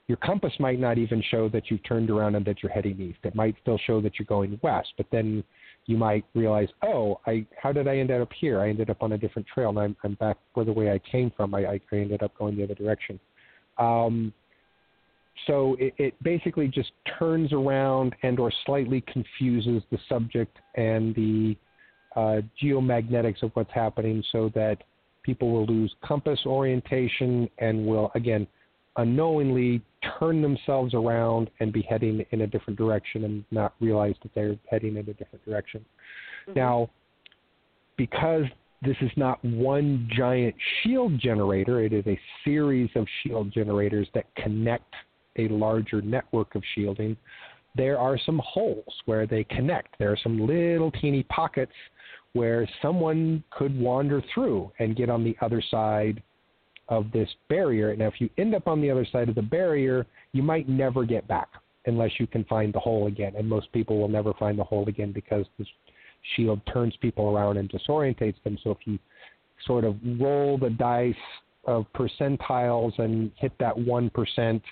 Your 0.08 0.16
compass 0.16 0.52
might 0.58 0.80
not 0.80 0.96
even 0.96 1.22
show 1.30 1.50
that 1.50 1.70
you've 1.70 1.84
turned 1.84 2.08
around 2.08 2.34
and 2.34 2.44
that 2.46 2.62
you're 2.62 2.72
heading 2.72 2.98
east. 2.98 3.18
It 3.24 3.34
might 3.34 3.54
still 3.60 3.78
show 3.86 4.00
that 4.00 4.18
you're 4.18 4.26
going 4.26 4.58
west, 4.62 4.88
but 4.96 5.06
then 5.12 5.44
you 5.84 5.98
might 5.98 6.24
realize, 6.34 6.68
oh, 6.82 7.20
I 7.26 7.44
how 7.60 7.72
did 7.72 7.86
I 7.86 7.98
end 7.98 8.10
up 8.10 8.30
here? 8.38 8.60
I 8.60 8.70
ended 8.70 8.88
up 8.88 9.02
on 9.02 9.12
a 9.12 9.18
different 9.18 9.46
trail, 9.52 9.68
and 9.68 9.78
I'm, 9.78 9.96
I'm 10.04 10.14
back 10.14 10.38
where 10.54 10.64
the 10.64 10.72
way 10.72 10.90
I 10.90 10.98
came 10.98 11.30
from. 11.36 11.54
I, 11.54 11.66
I 11.66 11.80
ended 11.92 12.22
up 12.22 12.36
going 12.38 12.56
the 12.56 12.64
other 12.64 12.74
direction. 12.74 13.20
Um, 13.76 14.32
so 15.46 15.76
it, 15.78 15.94
it 15.98 16.22
basically 16.22 16.68
just 16.68 16.90
turns 17.18 17.52
around 17.52 18.14
and 18.22 18.40
or 18.40 18.52
slightly 18.64 19.02
confuses 19.12 19.82
the 19.90 19.98
subject 20.08 20.56
and 20.74 21.14
the 21.14 21.56
uh, 22.18 22.40
geomagnetics 22.60 23.44
of 23.44 23.52
what's 23.54 23.72
happening 23.72 24.24
so 24.32 24.50
that 24.52 24.78
people 25.22 25.52
will 25.52 25.66
lose 25.66 25.94
compass 26.04 26.40
orientation 26.46 27.48
and 27.58 27.86
will, 27.86 28.10
again, 28.16 28.44
unknowingly 28.96 29.80
turn 30.18 30.42
themselves 30.42 30.94
around 30.94 31.48
and 31.60 31.72
be 31.72 31.82
heading 31.82 32.24
in 32.32 32.40
a 32.40 32.46
different 32.46 32.76
direction 32.76 33.24
and 33.24 33.44
not 33.52 33.72
realize 33.80 34.16
that 34.22 34.34
they're 34.34 34.56
heading 34.68 34.96
in 34.96 35.08
a 35.08 35.12
different 35.12 35.44
direction. 35.44 35.84
Mm-hmm. 36.48 36.58
Now, 36.58 36.90
because 37.96 38.44
this 38.82 38.96
is 39.00 39.10
not 39.16 39.44
one 39.44 40.08
giant 40.16 40.56
shield 40.82 41.20
generator, 41.20 41.84
it 41.84 41.92
is 41.92 42.04
a 42.08 42.18
series 42.44 42.90
of 42.96 43.06
shield 43.22 43.52
generators 43.52 44.08
that 44.14 44.24
connect 44.34 44.92
a 45.36 45.46
larger 45.48 46.02
network 46.02 46.56
of 46.56 46.64
shielding. 46.74 47.16
There 47.76 47.96
are 47.96 48.18
some 48.26 48.40
holes 48.44 48.92
where 49.04 49.24
they 49.24 49.44
connect. 49.44 50.00
There 50.00 50.10
are 50.10 50.18
some 50.20 50.44
little 50.44 50.90
teeny 50.90 51.22
pockets 51.24 51.72
where 52.38 52.68
someone 52.80 53.42
could 53.50 53.76
wander 53.76 54.22
through 54.32 54.70
and 54.78 54.94
get 54.94 55.10
on 55.10 55.24
the 55.24 55.36
other 55.40 55.60
side 55.72 56.22
of 56.88 57.10
this 57.10 57.28
barrier. 57.48 57.96
Now, 57.96 58.06
if 58.06 58.20
you 58.20 58.30
end 58.38 58.54
up 58.54 58.68
on 58.68 58.80
the 58.80 58.88
other 58.92 59.04
side 59.10 59.28
of 59.28 59.34
the 59.34 59.42
barrier, 59.42 60.06
you 60.30 60.44
might 60.44 60.68
never 60.68 61.04
get 61.04 61.26
back 61.26 61.48
unless 61.86 62.12
you 62.20 62.28
can 62.28 62.44
find 62.44 62.72
the 62.72 62.78
hole 62.78 63.08
again. 63.08 63.34
And 63.36 63.48
most 63.48 63.72
people 63.72 63.98
will 63.98 64.08
never 64.08 64.32
find 64.34 64.56
the 64.56 64.62
hole 64.62 64.86
again 64.86 65.10
because 65.10 65.46
the 65.58 65.66
shield 66.36 66.60
turns 66.72 66.94
people 67.00 67.28
around 67.34 67.56
and 67.56 67.68
disorientates 67.68 68.40
them. 68.44 68.56
So 68.62 68.70
if 68.70 68.78
you 68.84 69.00
sort 69.66 69.82
of 69.82 69.96
roll 70.20 70.58
the 70.58 70.70
dice 70.70 71.14
of 71.66 71.86
percentiles 71.92 72.96
and 73.00 73.32
hit 73.34 73.50
that 73.58 73.74
1% 73.74 74.62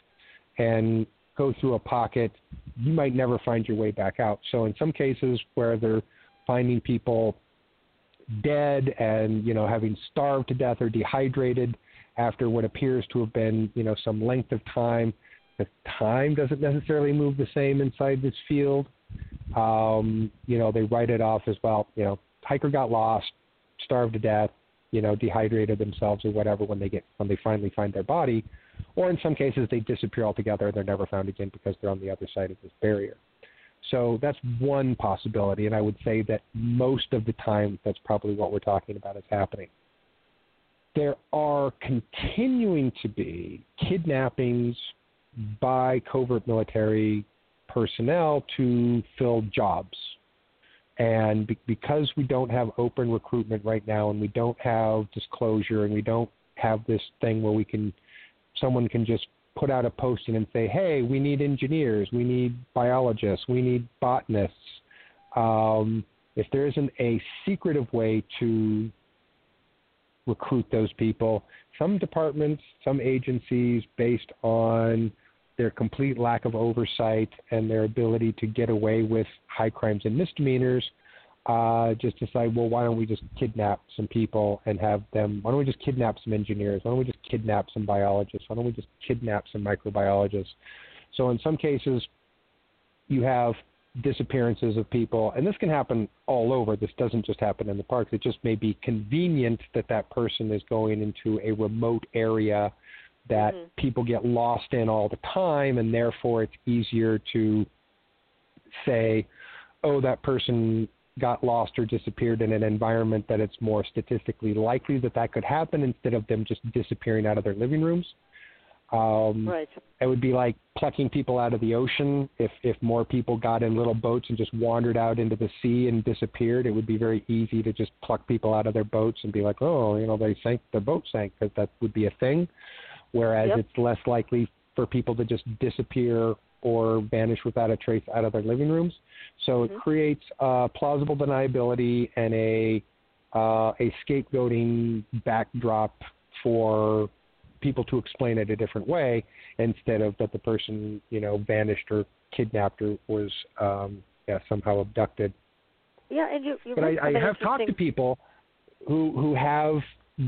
and 0.58 1.06
go 1.36 1.52
through 1.60 1.74
a 1.74 1.80
pocket, 1.80 2.30
you 2.76 2.92
might 2.92 3.14
never 3.14 3.40
find 3.44 3.66
your 3.66 3.76
way 3.76 3.90
back 3.90 4.20
out. 4.20 4.38
So 4.52 4.66
in 4.66 4.74
some 4.78 4.92
cases 4.92 5.40
where 5.54 5.76
they're 5.76 6.02
finding 6.46 6.80
people 6.80 7.36
dead 8.42 8.94
and 8.98 9.44
you 9.46 9.54
know 9.54 9.66
having 9.66 9.96
starved 10.10 10.48
to 10.48 10.54
death 10.54 10.78
or 10.80 10.88
dehydrated 10.88 11.76
after 12.18 12.48
what 12.48 12.64
appears 12.64 13.04
to 13.12 13.20
have 13.20 13.32
been 13.32 13.70
you 13.74 13.84
know 13.84 13.94
some 14.04 14.24
length 14.24 14.52
of 14.52 14.60
time. 14.72 15.12
The 15.58 15.66
time 15.98 16.34
doesn't 16.34 16.60
necessarily 16.60 17.12
move 17.12 17.36
the 17.36 17.46
same 17.54 17.80
inside 17.80 18.20
this 18.20 18.34
field. 18.48 18.86
Um, 19.56 20.30
you 20.46 20.58
know 20.58 20.72
they 20.72 20.82
write 20.82 21.10
it 21.10 21.20
off 21.20 21.42
as 21.46 21.56
well. 21.62 21.86
You 21.94 22.04
know 22.04 22.18
hiker 22.44 22.68
got 22.68 22.90
lost, 22.90 23.26
starved 23.84 24.14
to 24.14 24.18
death, 24.18 24.50
you 24.90 25.00
know 25.00 25.14
dehydrated 25.14 25.78
themselves 25.78 26.24
or 26.24 26.30
whatever 26.32 26.64
when 26.64 26.78
they 26.78 26.88
get 26.88 27.04
when 27.18 27.28
they 27.28 27.38
finally 27.42 27.72
find 27.76 27.92
their 27.92 28.02
body, 28.02 28.44
or 28.96 29.08
in 29.08 29.18
some 29.22 29.34
cases 29.34 29.68
they 29.70 29.80
disappear 29.80 30.24
altogether 30.24 30.66
and 30.66 30.74
they're 30.74 30.84
never 30.84 31.06
found 31.06 31.28
again 31.28 31.50
because 31.52 31.76
they're 31.80 31.90
on 31.90 32.00
the 32.00 32.10
other 32.10 32.26
side 32.34 32.50
of 32.50 32.56
this 32.62 32.72
barrier. 32.82 33.16
So 33.90 34.18
that's 34.20 34.38
one 34.58 34.96
possibility, 34.96 35.66
and 35.66 35.74
I 35.74 35.80
would 35.80 35.96
say 36.04 36.22
that 36.22 36.42
most 36.54 37.12
of 37.12 37.24
the 37.24 37.34
time 37.34 37.78
that's 37.84 37.98
probably 38.04 38.34
what 38.34 38.52
we're 38.52 38.58
talking 38.58 38.96
about 38.96 39.16
is 39.16 39.22
happening. 39.30 39.68
There 40.94 41.14
are 41.32 41.72
continuing 41.80 42.90
to 43.02 43.08
be 43.08 43.64
kidnappings 43.88 44.76
by 45.60 46.00
covert 46.10 46.46
military 46.46 47.24
personnel 47.68 48.44
to 48.56 49.02
fill 49.18 49.42
jobs. 49.54 49.96
And 50.98 51.46
be- 51.46 51.58
because 51.66 52.10
we 52.16 52.22
don't 52.24 52.50
have 52.50 52.70
open 52.78 53.12
recruitment 53.12 53.64
right 53.64 53.86
now, 53.86 54.10
and 54.10 54.20
we 54.20 54.28
don't 54.28 54.58
have 54.60 55.10
disclosure, 55.12 55.84
and 55.84 55.92
we 55.92 56.00
don't 56.00 56.30
have 56.54 56.80
this 56.86 57.02
thing 57.20 57.42
where 57.42 57.52
we 57.52 57.64
can, 57.64 57.92
someone 58.58 58.88
can 58.88 59.04
just 59.04 59.26
put 59.56 59.70
out 59.70 59.84
a 59.84 59.90
posting 59.90 60.36
and 60.36 60.46
say, 60.52 60.66
"Hey, 60.66 61.02
we 61.02 61.18
need 61.18 61.40
engineers, 61.40 62.08
we 62.12 62.24
need 62.24 62.56
biologists, 62.74 63.48
we 63.48 63.62
need 63.62 63.88
botanists." 64.00 64.56
Um, 65.34 66.04
if 66.36 66.46
there 66.50 66.66
isn't 66.66 66.90
a 67.00 67.20
secretive 67.44 67.92
way 67.92 68.22
to 68.38 68.90
recruit 70.26 70.66
those 70.70 70.92
people, 70.94 71.44
some 71.78 71.98
departments, 71.98 72.62
some 72.84 73.00
agencies, 73.00 73.82
based 73.96 74.30
on 74.42 75.10
their 75.56 75.70
complete 75.70 76.18
lack 76.18 76.44
of 76.44 76.54
oversight 76.54 77.30
and 77.50 77.70
their 77.70 77.84
ability 77.84 78.32
to 78.32 78.46
get 78.46 78.68
away 78.68 79.02
with 79.02 79.26
high 79.46 79.70
crimes 79.70 80.02
and 80.04 80.16
misdemeanors, 80.16 80.84
uh, 81.46 81.94
just 81.94 82.18
decide, 82.18 82.54
well, 82.54 82.68
why 82.68 82.84
don't 82.84 82.96
we 82.96 83.06
just 83.06 83.22
kidnap 83.38 83.80
some 83.96 84.08
people 84.08 84.60
and 84.66 84.80
have 84.80 85.02
them? 85.12 85.38
Why 85.42 85.52
don't 85.52 85.58
we 85.58 85.64
just 85.64 85.78
kidnap 85.78 86.16
some 86.22 86.32
engineers? 86.32 86.80
Why 86.82 86.90
don't 86.90 86.98
we 86.98 87.04
just 87.04 87.15
kidnap 87.28 87.66
some 87.72 87.84
biologists? 87.84 88.48
Why 88.48 88.56
don't 88.56 88.64
we 88.64 88.72
just 88.72 88.88
kidnap 89.06 89.44
some 89.52 89.62
microbiologists? 89.62 90.54
So 91.14 91.30
in 91.30 91.38
some 91.40 91.56
cases, 91.56 92.06
you 93.08 93.22
have 93.22 93.54
disappearances 94.02 94.76
of 94.76 94.88
people, 94.90 95.32
and 95.36 95.46
this 95.46 95.56
can 95.58 95.70
happen 95.70 96.08
all 96.26 96.52
over. 96.52 96.76
This 96.76 96.90
doesn't 96.98 97.24
just 97.24 97.40
happen 97.40 97.68
in 97.68 97.78
the 97.78 97.84
parks. 97.84 98.12
It 98.12 98.22
just 98.22 98.38
may 98.44 98.54
be 98.54 98.76
convenient 98.82 99.60
that 99.74 99.86
that 99.88 100.10
person 100.10 100.52
is 100.52 100.62
going 100.68 101.00
into 101.00 101.40
a 101.42 101.52
remote 101.52 102.04
area 102.14 102.72
that 103.28 103.54
Mhm. 103.54 103.70
people 103.76 104.04
get 104.04 104.24
lost 104.24 104.72
in 104.72 104.88
all 104.88 105.08
the 105.08 105.16
time, 105.16 105.78
and 105.78 105.92
therefore 105.92 106.42
it's 106.42 106.56
easier 106.66 107.18
to 107.32 107.66
say, 108.84 109.26
oh, 109.82 110.00
that 110.00 110.20
person 110.22 110.88
got 111.18 111.42
lost 111.42 111.72
or 111.78 111.86
disappeared 111.86 112.42
in 112.42 112.52
an 112.52 112.62
environment 112.62 113.24
that 113.28 113.40
it's 113.40 113.56
more 113.60 113.84
statistically 113.84 114.54
likely 114.54 114.98
that 114.98 115.14
that 115.14 115.32
could 115.32 115.44
happen 115.44 115.82
instead 115.82 116.14
of 116.14 116.26
them 116.26 116.44
just 116.46 116.60
disappearing 116.72 117.26
out 117.26 117.38
of 117.38 117.44
their 117.44 117.54
living 117.54 117.82
rooms. 117.82 118.06
Um, 118.92 119.48
Right. 119.48 119.68
it 120.00 120.06
would 120.06 120.20
be 120.20 120.32
like 120.32 120.54
plucking 120.78 121.10
people 121.10 121.38
out 121.38 121.52
of 121.52 121.60
the 121.60 121.74
ocean. 121.74 122.28
If 122.38 122.52
if 122.62 122.80
more 122.82 123.04
people 123.04 123.36
got 123.36 123.64
in 123.64 123.74
little 123.74 123.94
boats 123.94 124.28
and 124.28 124.38
just 124.38 124.54
wandered 124.54 124.96
out 124.96 125.18
into 125.18 125.34
the 125.34 125.50
sea 125.60 125.88
and 125.88 126.04
disappeared, 126.04 126.66
it 126.66 126.70
would 126.70 126.86
be 126.86 126.96
very 126.96 127.24
easy 127.26 127.62
to 127.64 127.72
just 127.72 127.90
pluck 128.02 128.26
people 128.28 128.54
out 128.54 128.66
of 128.68 128.74
their 128.74 128.84
boats 128.84 129.18
and 129.24 129.32
be 129.32 129.40
like, 129.40 129.60
oh, 129.60 129.96
you 129.96 130.06
know, 130.06 130.16
they 130.16 130.36
sank, 130.42 130.60
their 130.70 130.80
boat 130.80 131.02
sank, 131.10 131.32
because 131.38 131.52
that 131.56 131.70
would 131.80 131.92
be 131.94 132.06
a 132.06 132.10
thing. 132.20 132.46
Whereas 133.12 133.48
Yep. 133.48 133.58
it's 133.58 133.78
less 133.78 133.98
likely 134.06 134.48
for 134.76 134.86
people 134.86 135.16
to 135.16 135.24
just 135.24 135.42
disappear 135.58 136.34
or 136.66 137.00
vanish 137.12 137.38
without 137.44 137.70
a 137.70 137.76
trace 137.76 138.02
out 138.12 138.24
of 138.24 138.32
their 138.32 138.42
living 138.42 138.68
rooms. 138.68 138.92
So 139.44 139.62
it 139.64 139.70
Mhm. 139.70 139.80
creates 139.80 140.24
uh, 140.40 140.66
plausible 140.68 141.16
deniability 141.16 142.10
and 142.16 142.34
a 142.34 142.82
uh, 143.34 143.72
a 143.84 143.94
scapegoating 144.02 145.04
backdrop 145.24 145.94
for 146.42 147.10
people 147.60 147.84
to 147.84 147.98
explain 147.98 148.38
it 148.38 148.48
a 148.50 148.56
different 148.56 148.86
way 148.88 149.22
instead 149.58 150.00
of 150.00 150.16
that 150.18 150.32
the 150.32 150.38
person 150.38 151.00
you 151.10 151.20
know 151.20 151.38
vanished 151.38 151.88
or 151.90 152.04
kidnapped 152.36 152.82
or 152.82 152.98
was 153.06 153.30
um, 153.60 154.02
yeah, 154.26 154.38
somehow 154.48 154.78
abducted. 154.80 155.32
Yeah, 156.08 156.34
and 156.34 156.44
you. 156.44 156.56
you 156.64 156.74
But 156.74 156.84
I, 156.84 156.96
I 157.08 157.12
have 157.26 157.38
talked 157.38 157.66
to 157.66 157.72
people 157.72 158.18
who 158.88 159.12
who 159.20 159.34
have 159.34 159.78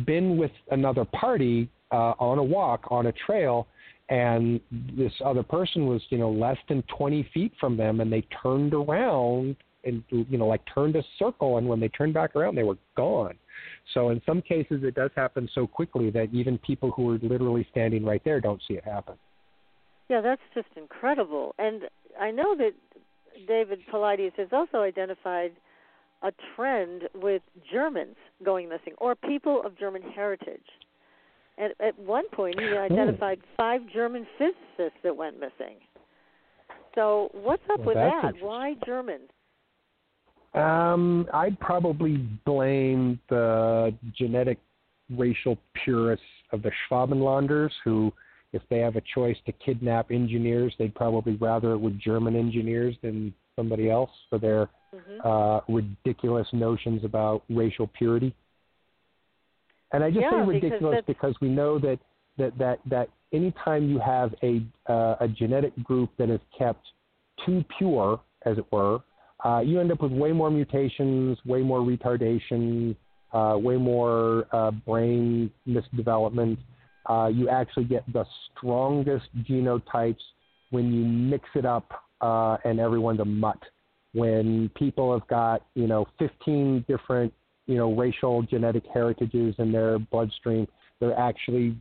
been 0.05 0.36
with 0.36 0.55
another 0.70 1.05
party 1.05 1.68
uh, 1.91 2.14
on 2.18 2.39
a 2.39 2.43
walk 2.43 2.80
on 2.91 3.07
a 3.07 3.12
trail, 3.26 3.66
and 4.09 4.61
this 4.96 5.12
other 5.24 5.42
person 5.42 5.86
was 5.86 6.02
you 6.11 6.18
know 6.18 6.30
less 6.30 6.59
than 6.68 6.82
20 6.96 7.28
feet 7.34 7.52
from 7.61 7.76
them, 7.76 8.00
and 8.00 8.12
they 8.12 8.22
turned 8.42 8.74
around 8.74 9.56
and 9.84 10.02
you 10.11 10.38
know 10.38 10.46
like 10.46 10.62
turned 10.72 10.96
a 10.96 11.02
circle, 11.18 11.59
and 11.59 11.68
when 11.68 11.80
they 11.80 11.88
turned 11.88 12.14
back 12.14 12.34
around, 12.36 12.54
they 12.54 12.62
were 12.62 12.78
gone. 12.96 13.34
So 13.94 14.11
in 14.11 14.20
some 14.26 14.42
cases, 14.42 14.82
it 14.82 14.94
does 14.94 15.11
happen 15.16 15.48
so 15.54 15.66
quickly 15.66 16.11
that 16.11 16.28
even 16.32 16.59
people 16.59 16.90
who 16.90 17.11
are 17.11 17.18
literally 17.18 17.66
standing 17.70 18.04
right 18.04 18.22
there 18.24 18.40
don't 18.40 18.61
see 18.68 18.74
it 18.74 18.84
happen. 18.84 19.14
Yeah, 20.09 20.20
that's 20.20 20.42
just 20.54 20.68
incredible. 20.76 21.54
And 21.59 21.82
I 22.18 22.30
know 22.30 22.56
that 22.56 22.72
David 23.46 23.80
Paulides 23.92 24.32
has 24.36 24.48
also 24.52 24.78
identified 24.78 25.52
a 26.22 26.32
trend 26.56 27.02
with 27.14 27.42
Germans 27.72 28.16
going 28.44 28.68
missing 28.68 28.94
or 28.98 29.14
people 29.14 29.62
of 29.64 29.78
German 29.78 30.02
heritage. 30.02 30.61
And 31.59 31.72
at 31.80 31.98
one 31.98 32.28
point, 32.30 32.61
he 32.61 32.76
identified 32.76 33.40
five 33.56 33.80
German 33.92 34.26
physicists 34.38 34.98
that 35.02 35.16
went 35.16 35.40
missing. 35.40 35.76
So, 36.94 37.30
what's 37.32 37.62
up 37.72 37.80
Well, 37.80 37.88
with 37.88 37.96
that? 37.96 38.32
Why 38.40 38.74
Germans? 38.86 39.28
Um, 40.54 41.26
I'd 41.34 41.59
probably 41.61 42.16
blame 42.44 43.20
the 43.28 43.94
genetic 44.16 44.59
racial 45.16 45.59
purists 45.84 46.24
of 46.52 46.62
the 46.62 46.70
Schwabenlanders 46.88 47.70
who, 47.84 48.12
if 48.52 48.62
they 48.70 48.78
have 48.78 48.96
a 48.96 49.02
choice 49.14 49.36
to 49.46 49.52
kidnap 49.52 50.11
engineers, 50.11 50.74
they'd 50.78 50.94
probably 50.94 51.36
rather 51.36 51.72
it 51.72 51.78
with 51.78 51.98
German 52.00 52.34
engineers 52.36 52.96
than 53.02 53.34
somebody 53.56 53.90
else 53.90 54.11
for 54.30 54.38
their 54.38 54.68
hmm 54.92 55.20
uh, 55.24 55.61
ridiculous 55.68 56.46
notions 56.52 57.04
about 57.04 57.42
racial 57.50 57.88
purity. 57.88 58.34
And 59.93 60.05
I 60.05 60.11
just 60.11 60.20
Yeah, 60.22 60.30
say 60.30 60.47
ridiculous 60.47 60.97
that's- 60.97 61.05
because 61.07 61.34
we 61.41 61.49
know 61.49 61.78
that 61.78 61.99
that 62.36 62.57
that 62.59 62.78
that 62.86 63.09
anytime 63.32 63.89
you 63.89 63.99
have 63.99 64.34
a 64.43 64.62
uh, 64.86 65.16
a 65.20 65.28
genetic 65.28 65.74
group 65.82 66.11
that 66.18 66.30
is 66.30 66.41
kept 66.57 66.84
too 67.45 67.64
pure, 67.76 68.20
as 68.45 68.59
it 68.59 68.64
were, 68.72 69.01
uh, 69.45 69.61
you 69.64 69.80
end 69.80 69.93
up 69.93 70.03
with 70.03 70.12
way 70.12 70.32
more 70.32 70.51
mutations, 70.51 71.39
way 71.45 71.62
more 71.62 71.80
retardation, 71.80 72.97
uh, 73.32 73.57
way 73.59 73.76
more 73.76 74.47
uh, 74.53 74.70
brain 74.70 75.51
misdevelopment. 75.66 76.59
Uh, 77.09 77.30
you 77.32 77.49
actually 77.49 77.84
get 77.84 78.05
the 78.12 78.24
strongest 78.51 79.26
genotypes 79.49 80.20
when 80.70 80.93
you 80.93 81.05
mix 81.05 81.49
it 81.55 81.64
up 81.64 81.91
uh, 82.20 82.57
and 82.64 82.78
everyone's 82.78 83.20
a 83.20 83.24
mutt. 83.24 83.59
When 84.12 84.70
people 84.74 85.12
have 85.12 85.26
got 85.28 85.62
you 85.74 85.86
know 85.86 86.07
15 86.18 86.84
different 86.89 87.32
you 87.68 87.76
know 87.76 87.94
racial 87.94 88.42
genetic 88.42 88.82
heritages 88.92 89.54
in 89.58 89.70
their 89.70 89.98
bloodstream, 89.98 90.66
they're 90.98 91.18
actually 91.18 91.76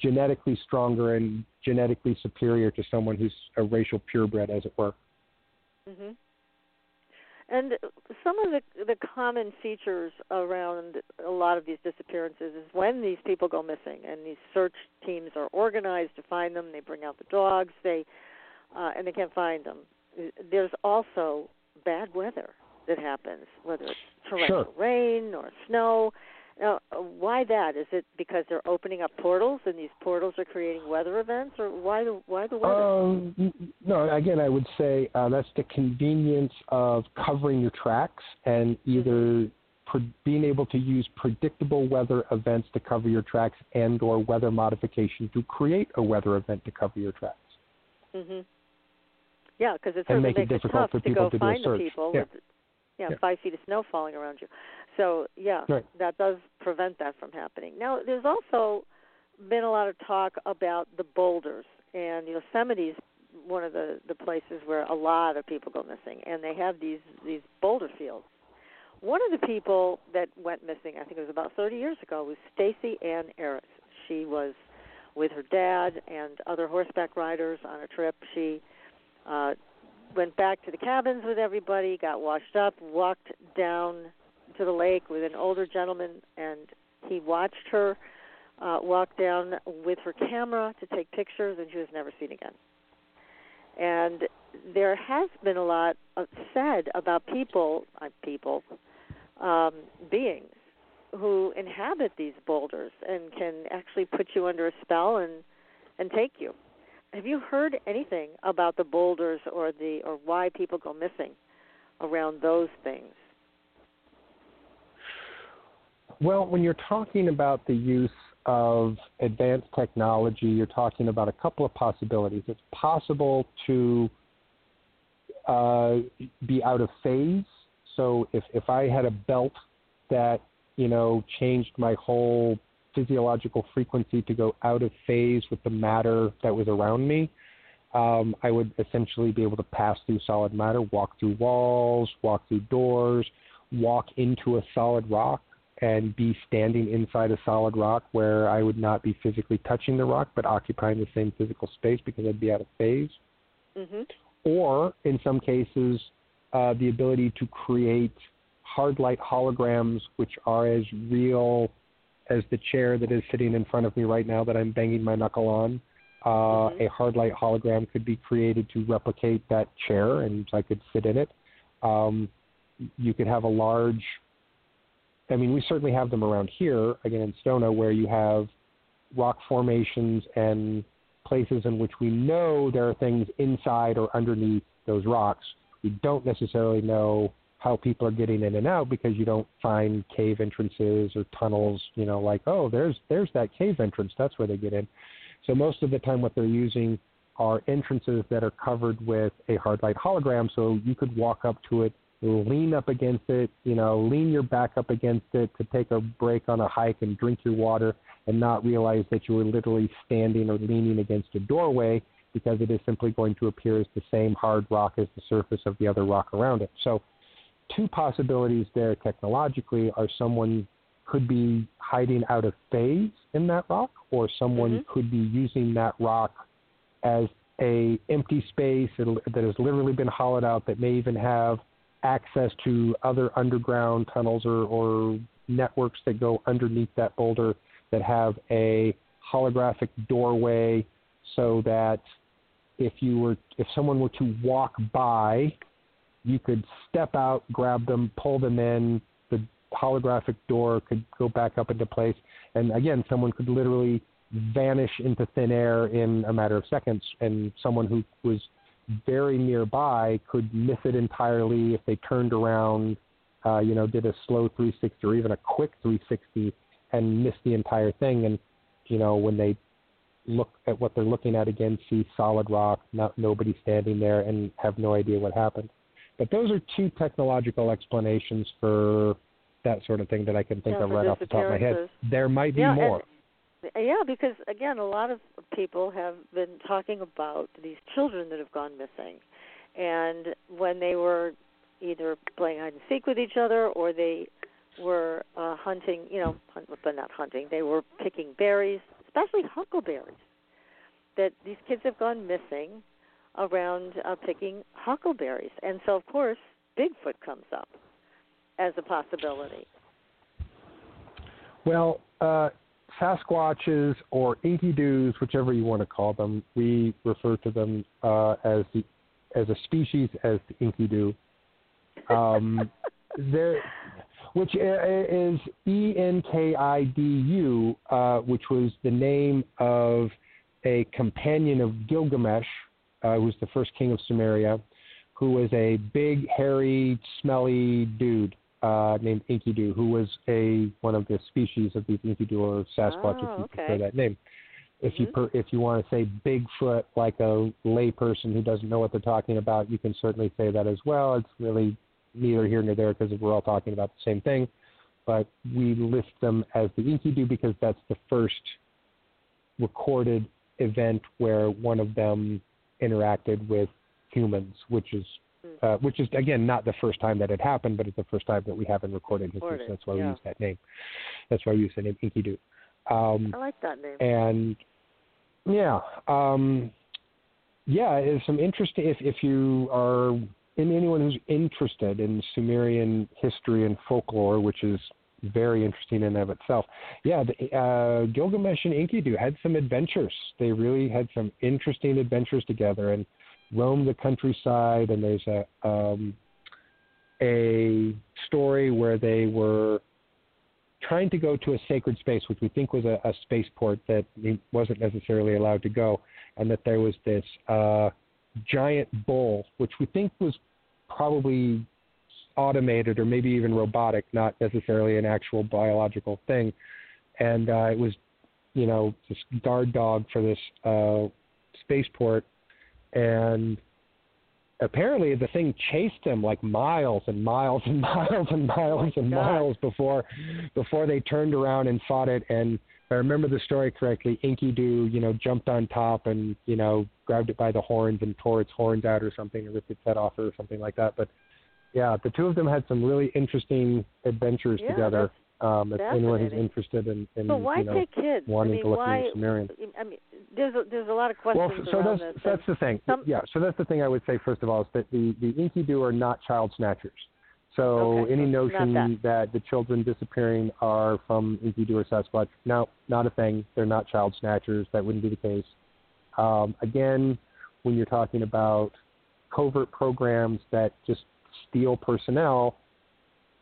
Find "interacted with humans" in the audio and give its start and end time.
362.84-364.54